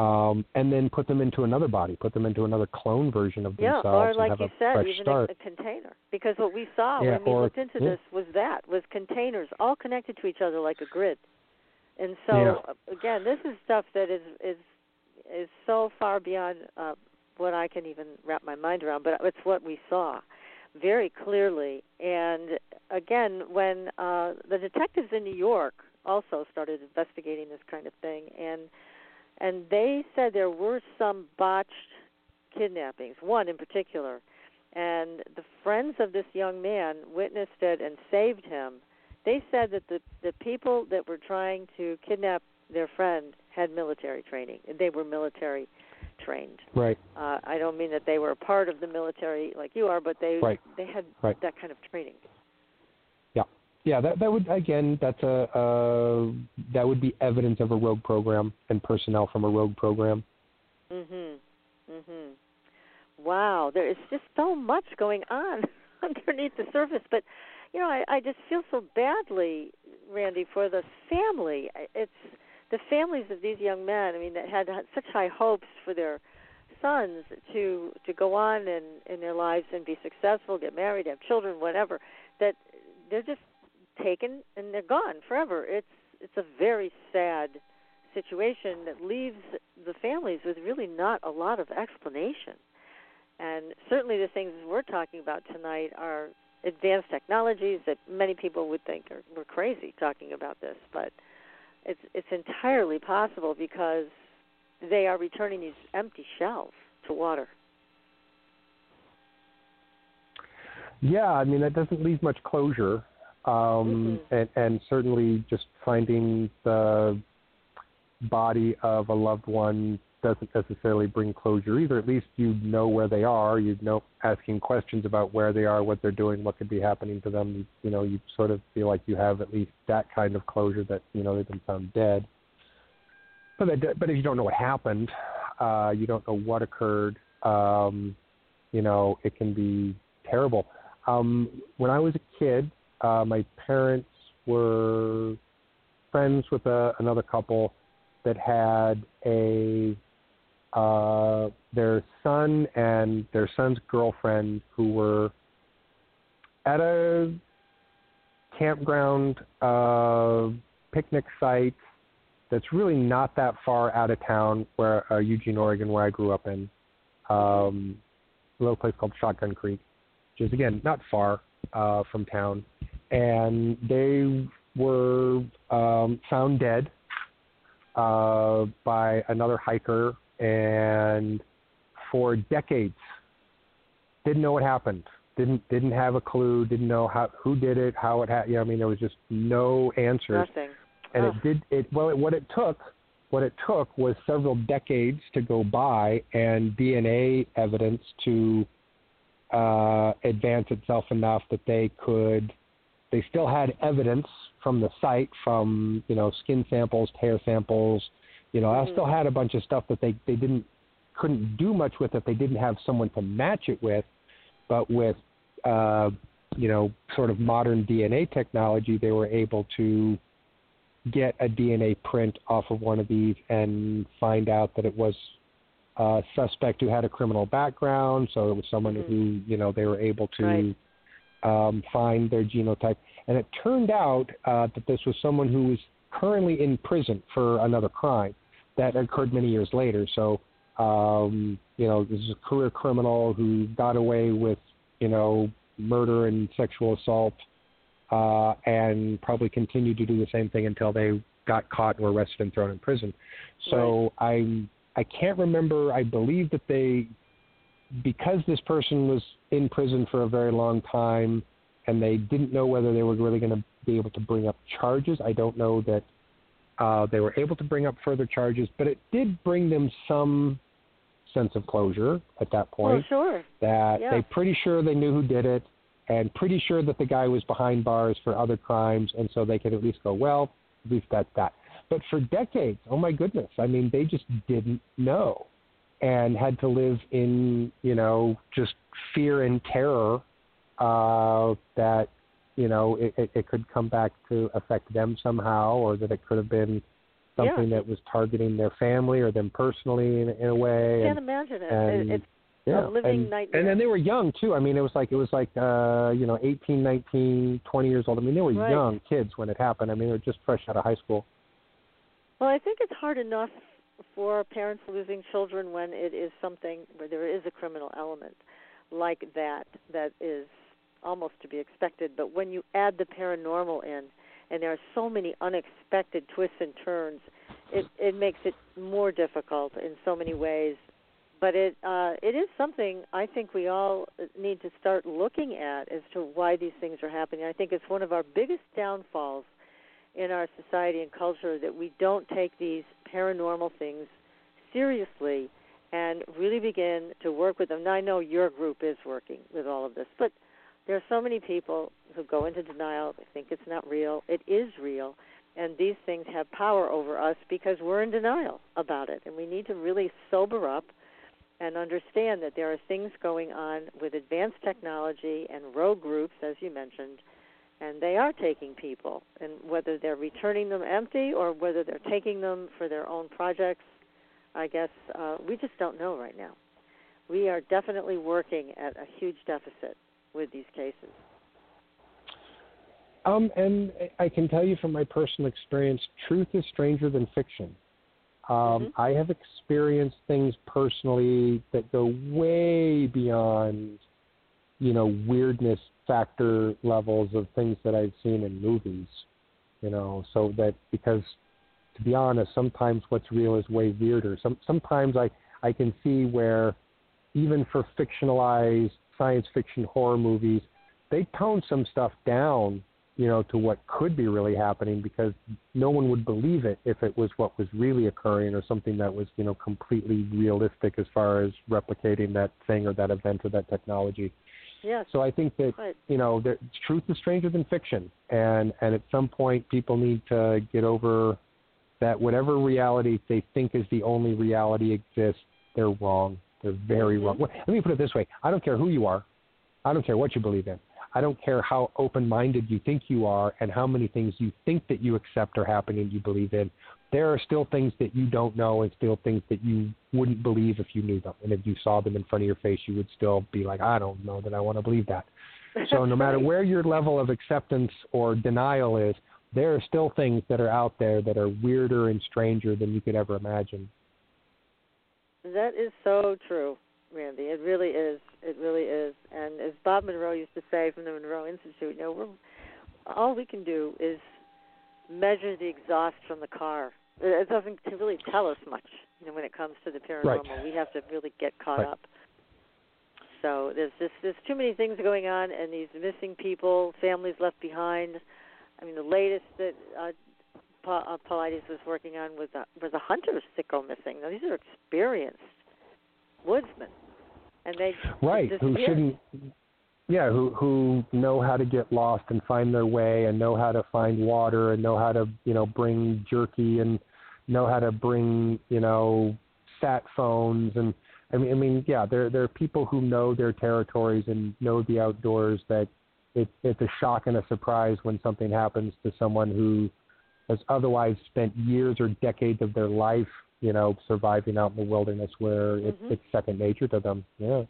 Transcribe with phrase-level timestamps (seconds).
[0.00, 3.52] um, and then put them into another body, put them into another clone version of
[3.58, 5.92] Yeah, themselves or and like have you said, even a, a container.
[6.10, 7.90] Because what we saw Yeah, when we or- looked into yeah.
[7.90, 11.18] this was that was containers all connected to each other like a grid.
[11.98, 12.72] And so Yeah.
[12.96, 14.56] again, this is stuff that is is
[15.40, 16.94] is so far beyond uh,
[17.36, 19.02] what I can even wrap my mind around.
[19.04, 20.20] But it's what we saw.
[20.80, 21.82] very clearly.
[21.98, 22.58] And
[22.90, 25.74] again, when uh, the detectives in New York
[26.06, 28.62] also started investigating this kind of thing, and
[29.40, 31.70] and they said there were some botched
[32.56, 34.20] kidnappings, one in particular,
[34.72, 38.74] and the friends of this young man witnessed it and saved him.
[39.24, 42.42] They said that the the people that were trying to kidnap
[42.72, 44.60] their friend had military training.
[44.78, 45.68] They were military
[46.24, 46.60] trained.
[46.74, 46.98] Right.
[47.16, 50.00] Uh, I don't mean that they were a part of the military like you are,
[50.00, 50.60] but they right.
[50.76, 51.40] they had right.
[51.42, 52.14] that kind of training.
[53.84, 54.00] Yeah.
[54.00, 56.32] That that would again, that's a uh,
[56.74, 60.22] that would be evidence of a rogue program and personnel from a rogue program.
[60.92, 61.36] Mhm.
[61.90, 62.32] Mhm.
[63.18, 65.64] Wow, there is just so much going on
[66.02, 67.22] underneath the surface, but
[67.72, 69.70] you know, I, I just feel so badly,
[70.10, 71.70] Randy, for the family.
[71.94, 72.10] It's
[72.70, 74.14] the families of these young men.
[74.14, 76.20] I mean, that had, such high hopes for their
[76.82, 81.20] sons to to go on in in their lives and be successful, get married, have
[81.28, 82.00] children, whatever.
[82.40, 82.54] That
[83.10, 83.40] they're just
[84.02, 85.64] taken and they're gone forever.
[85.68, 85.86] It's
[86.20, 87.50] it's a very sad
[88.12, 89.38] situation that leaves
[89.86, 92.54] the families with really not a lot of explanation.
[93.38, 96.28] And certainly the things we're talking about tonight are
[96.64, 101.12] advanced technologies that many people would think are we're crazy talking about this, but
[101.84, 104.06] it's it's entirely possible because
[104.88, 106.72] they are returning these empty shells
[107.06, 107.48] to water.
[111.00, 113.02] Yeah, I mean that doesn't leave much closure,
[113.44, 114.34] um, mm-hmm.
[114.34, 117.20] and, and certainly just finding the
[118.22, 121.98] body of a loved one doesn't necessarily bring closure either.
[121.98, 123.58] At least you know where they are.
[123.58, 127.20] You know, asking questions about where they are, what they're doing, what could be happening
[127.22, 127.56] to them.
[127.56, 130.46] You, you know, you sort of feel like you have at least that kind of
[130.46, 132.26] closure that you know they've been found dead.
[133.58, 135.10] But that, but if you don't know what happened,
[135.58, 137.18] uh, you don't know what occurred.
[137.42, 138.16] Um,
[138.72, 139.96] you know, it can be
[140.28, 140.66] terrible.
[141.06, 141.48] Um,
[141.78, 142.70] when I was a kid,
[143.00, 144.08] uh, my parents
[144.46, 145.34] were
[146.10, 147.72] friends with a, another couple
[148.24, 149.96] that had a
[150.72, 155.32] uh, their son and their son's girlfriend who were
[156.66, 157.32] at a
[158.58, 160.48] campground uh,
[160.92, 161.74] picnic site
[162.50, 166.32] that's really not that far out of town, where uh, Eugene, Oregon, where I grew
[166.32, 166.68] up in,
[167.28, 167.96] um,
[168.58, 169.80] a little place called Shotgun Creek,
[170.38, 171.40] which is again not far
[171.72, 172.64] uh, from town,
[173.10, 176.90] and they were um, found dead
[177.96, 181.40] uh, by another hiker and
[182.10, 182.94] for decades
[184.24, 185.04] didn't know what happened.
[185.36, 186.66] Didn't didn't have a clue.
[186.66, 188.52] Didn't know how who did it, how it happened.
[188.52, 190.48] Yeah, I mean there was just no answers.
[190.48, 190.70] Nothing.
[191.14, 191.92] And it did it.
[191.92, 192.78] Well, it, what it took,
[193.30, 198.64] what it took was several decades to go by and DNA evidence to
[199.52, 202.52] uh, advance itself enough that they could.
[203.12, 204.26] They still had evidence
[204.62, 208.02] from the site, from you know skin samples, hair samples,
[208.52, 208.88] you know, mm-hmm.
[208.88, 210.64] I still had a bunch of stuff that they they didn't
[211.16, 214.04] couldn't do much with if they didn't have someone to match it with,
[214.68, 215.16] but with
[215.64, 216.10] uh,
[216.56, 220.18] you know sort of modern DNA technology, they were able to
[221.12, 225.14] get a DNA print off of one of these and find out that it was
[225.96, 228.28] a suspect who had a criminal background.
[228.34, 229.12] So it was someone mm-hmm.
[229.12, 230.44] who you know they were able to.
[230.44, 230.76] Right.
[231.42, 232.96] Um, find their genotype,
[233.26, 235.78] and it turned out uh, that this was someone who was
[236.12, 238.34] currently in prison for another crime
[238.76, 240.06] that occurred many years later.
[240.14, 240.40] So,
[240.78, 244.58] um, you know, this is a career criminal who got away with,
[244.98, 247.34] you know, murder and sexual assault,
[248.10, 252.12] uh, and probably continued to do the same thing until they got caught and were
[252.12, 253.14] arrested and thrown in prison.
[253.70, 254.66] So right.
[254.96, 255.92] I I can't remember.
[255.92, 257.06] I believe that they,
[258.04, 261.42] because this person was in prison for a very long time,
[261.86, 264.56] and they didn't know whether they were really going to be able to bring up
[264.80, 265.18] charges.
[265.24, 266.04] I don't know that
[266.78, 270.58] uh, they were able to bring up further charges, but it did bring them some
[271.34, 272.94] sense of closure at that point.
[272.94, 273.44] Well, sure.
[273.60, 274.10] That yeah.
[274.10, 275.62] they pretty sure they knew who did it,
[276.08, 279.58] and pretty sure that the guy was behind bars for other crimes, and so they
[279.58, 280.50] could at least go, well,
[280.84, 281.52] at least that's that.
[281.88, 285.46] But for decades, oh my goodness, I mean, they just didn't know,
[286.02, 288.74] and had to live in you know just
[289.14, 290.20] fear and terror
[290.78, 292.08] uh, that
[292.60, 296.20] you know, it, it, it could come back to affect them somehow, or that it
[296.28, 296.82] could have been
[297.34, 297.76] something yeah.
[297.76, 301.00] that was targeting their family or them personally in, in a way.
[301.00, 301.72] I can't and, imagine it.
[301.72, 302.24] and, it's
[302.66, 303.60] yeah, a living and, nightmare.
[303.60, 304.54] And then they were young too.
[304.54, 308.04] I mean, it was like it was like uh, you know, 18, 19, 20 years
[308.06, 308.18] old.
[308.18, 308.70] I mean, they were right.
[308.70, 309.90] young kids when it happened.
[309.90, 311.24] I mean, they were just fresh out of high school.
[312.40, 313.50] Well, I think it's hard enough
[314.14, 318.36] for parents losing children when it is something where there is a criminal element
[318.90, 320.46] like that that is
[321.02, 322.12] almost to be expected.
[322.16, 324.04] But when you add the paranormal in,
[324.50, 327.20] and there are so many unexpected twists and turns,
[327.72, 330.76] it it makes it more difficult in so many ways.
[331.40, 334.06] But it uh, it is something I think we all
[334.38, 337.44] need to start looking at as to why these things are happening.
[337.44, 339.44] I think it's one of our biggest downfalls
[340.14, 344.06] in our society and culture that we don't take these paranormal things
[344.72, 345.48] seriously
[345.92, 347.84] and really begin to work with them.
[347.84, 350.32] Now, I know your group is working with all of this, but
[350.86, 353.14] there are so many people who go into denial.
[353.16, 354.22] They think it's not real.
[354.28, 355.14] It is real.
[355.56, 359.22] And these things have power over us because we're in denial about it.
[359.26, 360.84] And we need to really sober up
[361.60, 366.56] and understand that there are things going on with advanced technology and rogue groups, as
[366.60, 367.18] you mentioned,
[367.80, 369.22] and they are taking people.
[369.40, 373.84] And whether they're returning them empty or whether they're taking them for their own projects,
[374.54, 374.88] I guess
[375.18, 376.52] uh, we just don't know right now.
[377.28, 379.96] We are definitely working at a huge deficit
[380.34, 381.10] with these cases.
[383.24, 387.74] Um, and I can tell you from my personal experience, truth is stranger than fiction.
[388.48, 389.00] Um, mm-hmm.
[389.00, 393.98] I have experienced things personally that go way beyond,
[394.78, 395.78] you know, weirdness
[396.10, 399.06] factor levels of things that I've seen in movies.
[399.80, 401.22] You know, so that because,
[401.96, 404.36] to be honest, sometimes what's real is way weirder.
[404.42, 405.30] Some sometimes I
[405.62, 406.74] I can see where,
[407.34, 410.62] even for fictionalized science fiction horror movies,
[411.10, 412.82] they tone some stuff down,
[413.16, 415.32] you know, to what could be really happening because
[415.74, 419.14] no one would believe it if it was what was really occurring or something that
[419.14, 423.50] was, you know, completely realistic as far as replicating that thing or that event or
[423.50, 424.32] that technology.
[424.82, 425.06] Yes.
[425.12, 425.96] So I think that right.
[426.08, 426.42] you know,
[426.86, 431.36] truth is stranger than fiction, and and at some point people need to get over
[432.00, 435.42] that whatever reality they think is the only reality exists,
[435.76, 436.38] they're wrong.
[436.62, 437.26] They're very mm-hmm.
[437.26, 437.38] wrong.
[437.40, 439.24] Let me put it this way: I don't care who you are,
[439.84, 440.78] I don't care what you believe in.
[441.12, 444.86] I don't care how open-minded you think you are and how many things you think
[444.88, 446.70] that you accept are happening you believe in.
[447.12, 450.78] There are still things that you don't know and still things that you wouldn't believe
[450.78, 451.34] if you knew them.
[451.42, 453.80] And if you saw them in front of your face, you would still be like,
[453.80, 455.24] I don't know that I want to believe that.
[455.90, 459.14] So no matter where your level of acceptance or denial is,
[459.54, 463.00] there are still things that are out there that are weirder and stranger than you
[463.00, 463.88] could ever imagine.
[465.42, 466.76] That is so true,
[467.14, 467.44] Randy.
[467.44, 468.20] It really is.
[468.42, 469.14] It really is.
[469.32, 473.34] And as Bob Monroe used to say from the Monroe Institute, you know, we're, all
[473.34, 474.18] we can do is
[475.10, 476.92] measure the exhaust from the car.
[477.22, 478.86] It doesn't really tell us much,
[479.20, 480.48] you know, when it comes to the paranormal.
[480.48, 480.64] Right.
[480.64, 481.88] We have to really get caught right.
[481.88, 482.00] up.
[483.42, 487.60] So there's just there's too many things going on, and these missing people, families left
[487.60, 488.16] behind.
[488.80, 490.12] I mean, the latest that uh,
[490.82, 491.18] Paul, uh,
[491.68, 494.20] was working on was a, was a hunter sicko missing.
[494.22, 495.38] Now these are experienced
[496.44, 496.88] woodsmen,
[497.64, 499.16] and they right who shouldn't
[500.08, 503.72] yeah who who know how to get lost and find their way and know how
[503.72, 506.98] to find water and know how to you know bring jerky and
[507.50, 509.36] know how to bring you know
[509.80, 510.94] sat phones and
[511.32, 514.82] I mean I mean yeah there there are people who know their territories and know
[514.82, 515.88] the outdoors that
[516.34, 519.90] it, it's a shock and a surprise when something happens to someone who
[520.48, 523.26] has otherwise spent years or decades of their life,
[523.60, 525.88] you know, surviving out in the wilderness where mm-hmm.
[525.88, 527.24] it's, it's second nature to them.
[527.38, 527.62] Yeah.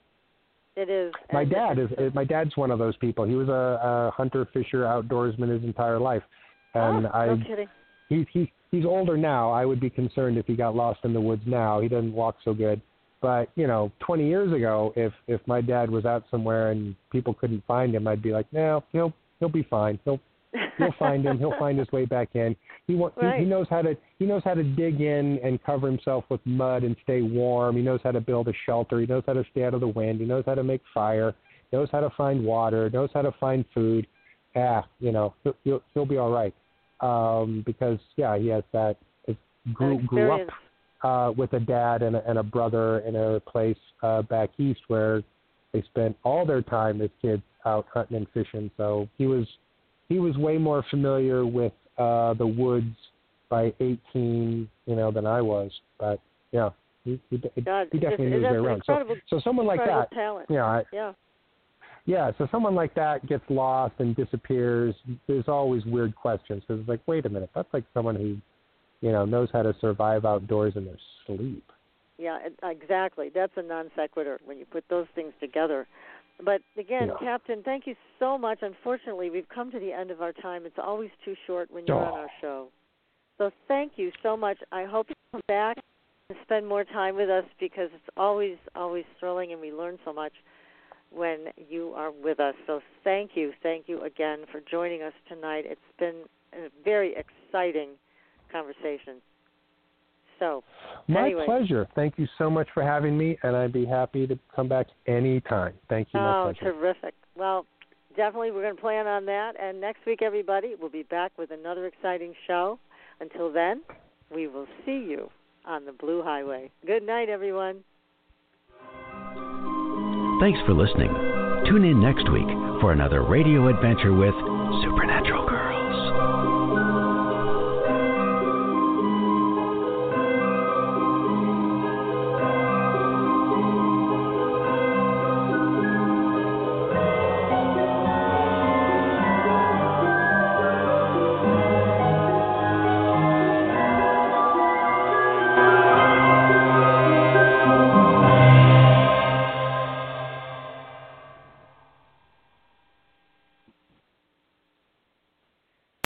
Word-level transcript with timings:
It 0.76 0.88
is. 0.88 1.12
My 1.32 1.44
dad 1.44 1.78
is. 1.78 1.88
My 2.14 2.24
dad's 2.24 2.56
one 2.56 2.70
of 2.70 2.78
those 2.78 2.96
people. 2.98 3.24
He 3.24 3.34
was 3.34 3.48
a, 3.48 3.52
a 3.52 4.10
hunter, 4.12 4.46
fisher, 4.52 4.84
outdoorsman 4.84 5.52
his 5.52 5.64
entire 5.64 5.98
life, 5.98 6.22
and 6.74 7.06
oh, 7.06 7.10
I. 7.10 7.26
No 7.26 7.36
kidding. 7.46 7.68
He's 8.10 8.26
he's 8.30 8.48
he's 8.70 8.84
older 8.84 9.16
now. 9.16 9.50
I 9.50 9.64
would 9.64 9.80
be 9.80 9.88
concerned 9.88 10.36
if 10.36 10.46
he 10.46 10.54
got 10.54 10.76
lost 10.76 11.00
in 11.04 11.14
the 11.14 11.20
woods 11.20 11.42
now. 11.46 11.80
He 11.80 11.88
doesn't 11.88 12.12
walk 12.12 12.36
so 12.44 12.52
good. 12.52 12.82
But 13.22 13.50
you 13.54 13.66
know, 13.66 13.92
20 14.00 14.26
years 14.26 14.52
ago, 14.52 14.92
if 14.96 15.12
if 15.26 15.40
my 15.46 15.60
dad 15.60 15.90
was 15.90 16.04
out 16.04 16.24
somewhere 16.30 16.70
and 16.70 16.94
people 17.10 17.32
couldn't 17.32 17.64
find 17.66 17.94
him, 17.94 18.06
I'd 18.06 18.22
be 18.22 18.32
like, 18.32 18.46
no, 18.52 18.84
he'll 18.92 19.14
he'll 19.38 19.48
be 19.48 19.66
fine. 19.70 19.98
He'll 20.04 20.20
he'll 20.78 20.94
find 20.98 21.24
him. 21.24 21.38
He'll 21.38 21.58
find 21.58 21.78
his 21.78 21.90
way 21.92 22.04
back 22.04 22.30
in. 22.34 22.56
He, 22.86 22.94
wa- 22.94 23.10
right. 23.16 23.38
he 23.38 23.44
he 23.44 23.50
knows 23.50 23.66
how 23.70 23.82
to 23.82 23.96
he 24.18 24.26
knows 24.26 24.42
how 24.44 24.54
to 24.54 24.64
dig 24.64 25.00
in 25.00 25.38
and 25.44 25.62
cover 25.62 25.86
himself 25.86 26.24
with 26.30 26.40
mud 26.44 26.82
and 26.82 26.96
stay 27.04 27.22
warm. 27.22 27.76
He 27.76 27.82
knows 27.82 28.00
how 28.02 28.10
to 28.10 28.20
build 28.20 28.48
a 28.48 28.52
shelter. 28.66 29.00
He 29.00 29.06
knows 29.06 29.22
how 29.26 29.34
to 29.34 29.44
stay 29.50 29.64
out 29.64 29.74
of 29.74 29.80
the 29.80 29.88
wind. 29.88 30.20
He 30.20 30.26
knows 30.26 30.44
how 30.46 30.54
to 30.54 30.64
make 30.64 30.82
fire. 30.92 31.34
Knows 31.72 31.88
how 31.92 32.00
to 32.00 32.10
find 32.16 32.44
water. 32.44 32.90
Knows 32.90 33.10
how 33.14 33.22
to 33.22 33.32
find 33.38 33.64
food. 33.72 34.06
Ah, 34.56 34.88
you 34.98 35.12
know, 35.12 35.34
he'll 35.44 35.56
he'll, 35.62 35.82
he'll 35.94 36.06
be 36.06 36.16
all 36.16 36.30
right. 36.30 36.54
Um, 37.00 37.62
because 37.64 37.98
yeah, 38.16 38.36
he 38.38 38.48
has 38.48 38.64
that. 38.72 38.96
It 39.26 39.36
grew 39.72 40.02
grew 40.02 40.32
up 40.32 40.48
uh, 41.02 41.32
with 41.36 41.52
a 41.54 41.60
dad 41.60 42.02
and 42.02 42.16
a, 42.16 42.28
and 42.28 42.38
a 42.38 42.42
brother 42.42 43.00
in 43.00 43.16
a 43.16 43.40
place 43.40 43.78
uh, 44.02 44.22
back 44.22 44.50
east 44.58 44.80
where 44.88 45.22
they 45.72 45.82
spent 45.82 46.16
all 46.24 46.44
their 46.44 46.62
time 46.62 47.00
as 47.00 47.10
kids 47.22 47.42
out 47.64 47.86
hunting 47.92 48.16
and 48.16 48.26
fishing. 48.34 48.70
So 48.76 49.08
he 49.16 49.26
was 49.26 49.46
he 50.08 50.18
was 50.18 50.36
way 50.36 50.58
more 50.58 50.84
familiar 50.90 51.46
with 51.46 51.72
uh, 51.98 52.34
the 52.34 52.46
woods 52.46 52.96
by 53.48 53.72
18, 53.80 54.68
you 54.86 54.96
know, 54.96 55.10
than 55.10 55.26
I 55.26 55.40
was. 55.40 55.70
But 55.98 56.20
yeah, 56.52 56.70
he, 57.04 57.20
he, 57.30 57.38
God, 57.64 57.88
he 57.92 57.98
definitely 57.98 58.30
knows 58.30 58.44
his 58.44 58.50
way 58.52 58.56
around. 58.56 58.82
So, 58.86 59.04
so 59.28 59.40
someone 59.42 59.66
like 59.66 59.80
that, 59.84 60.10
talent. 60.12 60.46
yeah, 60.50 60.64
I, 60.64 60.82
yeah, 60.92 61.12
yeah. 62.06 62.30
So 62.38 62.48
someone 62.50 62.74
like 62.74 62.94
that 62.94 63.26
gets 63.26 63.44
lost 63.48 63.94
and 63.98 64.14
disappears. 64.16 64.94
There's 65.26 65.48
always 65.48 65.84
weird 65.84 66.14
questions 66.14 66.62
because 66.66 66.80
it's 66.80 66.88
like, 66.88 67.00
wait 67.06 67.26
a 67.26 67.28
minute, 67.28 67.50
that's 67.54 67.72
like 67.72 67.84
someone 67.94 68.16
who, 68.16 68.36
you 69.00 69.12
know, 69.12 69.24
knows 69.24 69.48
how 69.52 69.62
to 69.62 69.74
survive 69.80 70.24
outdoors 70.24 70.74
in 70.76 70.84
their 70.84 70.98
sleep. 71.26 71.64
Yeah, 72.18 72.38
exactly. 72.62 73.30
That's 73.34 73.52
a 73.56 73.62
non 73.62 73.90
sequitur 73.96 74.40
when 74.44 74.58
you 74.58 74.66
put 74.66 74.84
those 74.90 75.06
things 75.14 75.32
together. 75.40 75.86
But 76.44 76.60
again, 76.78 77.08
yeah. 77.08 77.18
Captain, 77.18 77.62
thank 77.62 77.86
you 77.86 77.94
so 78.18 78.36
much. 78.38 78.58
Unfortunately, 78.62 79.30
we've 79.30 79.48
come 79.48 79.70
to 79.72 79.78
the 79.78 79.92
end 79.92 80.10
of 80.10 80.20
our 80.20 80.32
time. 80.32 80.66
It's 80.66 80.78
always 80.82 81.10
too 81.24 81.34
short 81.46 81.70
when 81.70 81.86
you're 81.86 81.96
oh. 81.96 82.12
on 82.12 82.18
our 82.18 82.30
show. 82.40 82.68
So 83.38 83.50
thank 83.68 83.92
you 83.96 84.10
so 84.22 84.36
much. 84.36 84.58
I 84.70 84.84
hope 84.84 85.06
you 85.08 85.14
come 85.32 85.40
back 85.48 85.78
and 86.28 86.38
spend 86.42 86.66
more 86.66 86.84
time 86.84 87.16
with 87.16 87.30
us 87.30 87.44
because 87.58 87.88
it's 87.94 88.16
always, 88.16 88.56
always 88.74 89.04
thrilling 89.18 89.52
and 89.52 89.60
we 89.60 89.72
learn 89.72 89.98
so 90.04 90.12
much. 90.12 90.32
When 91.10 91.46
you 91.68 91.92
are 91.96 92.10
with 92.10 92.40
us. 92.40 92.54
So 92.66 92.80
thank 93.04 93.32
you, 93.34 93.52
thank 93.62 93.88
you 93.88 94.02
again 94.02 94.40
for 94.50 94.60
joining 94.70 95.02
us 95.02 95.12
tonight. 95.28 95.64
It's 95.66 95.80
been 95.98 96.22
a 96.52 96.68
very 96.84 97.14
exciting 97.14 97.90
conversation. 98.50 99.20
So, 100.38 100.64
my 101.06 101.26
anyway. 101.26 101.44
pleasure. 101.44 101.86
Thank 101.94 102.18
you 102.18 102.26
so 102.38 102.48
much 102.48 102.66
for 102.72 102.82
having 102.82 103.16
me, 103.16 103.38
and 103.42 103.54
I'd 103.54 103.74
be 103.74 103.84
happy 103.84 104.26
to 104.26 104.38
come 104.56 104.68
back 104.68 104.86
anytime. 105.06 105.74
Thank 105.90 106.08
you. 106.14 106.20
Oh, 106.20 106.54
terrific. 106.58 107.14
Well, 107.36 107.66
definitely 108.16 108.50
we're 108.50 108.62
going 108.62 108.74
to 108.74 108.80
plan 108.80 109.06
on 109.06 109.26
that. 109.26 109.52
And 109.60 109.80
next 109.80 110.06
week, 110.06 110.22
everybody, 110.22 110.74
we'll 110.80 110.90
be 110.90 111.02
back 111.02 111.32
with 111.36 111.50
another 111.50 111.86
exciting 111.86 112.34
show. 112.46 112.78
Until 113.20 113.52
then, 113.52 113.82
we 114.34 114.46
will 114.46 114.66
see 114.86 114.92
you 114.92 115.30
on 115.66 115.84
the 115.84 115.92
Blue 115.92 116.22
Highway. 116.22 116.70
Good 116.86 117.02
night, 117.02 117.28
everyone. 117.28 117.84
Thanks 120.40 120.58
for 120.64 120.72
listening. 120.72 121.12
Tune 121.68 121.84
in 121.84 122.00
next 122.00 122.32
week 122.32 122.48
for 122.80 122.92
another 122.92 123.22
radio 123.22 123.68
adventure 123.68 124.14
with 124.14 124.34
Supernatural. 124.82 125.39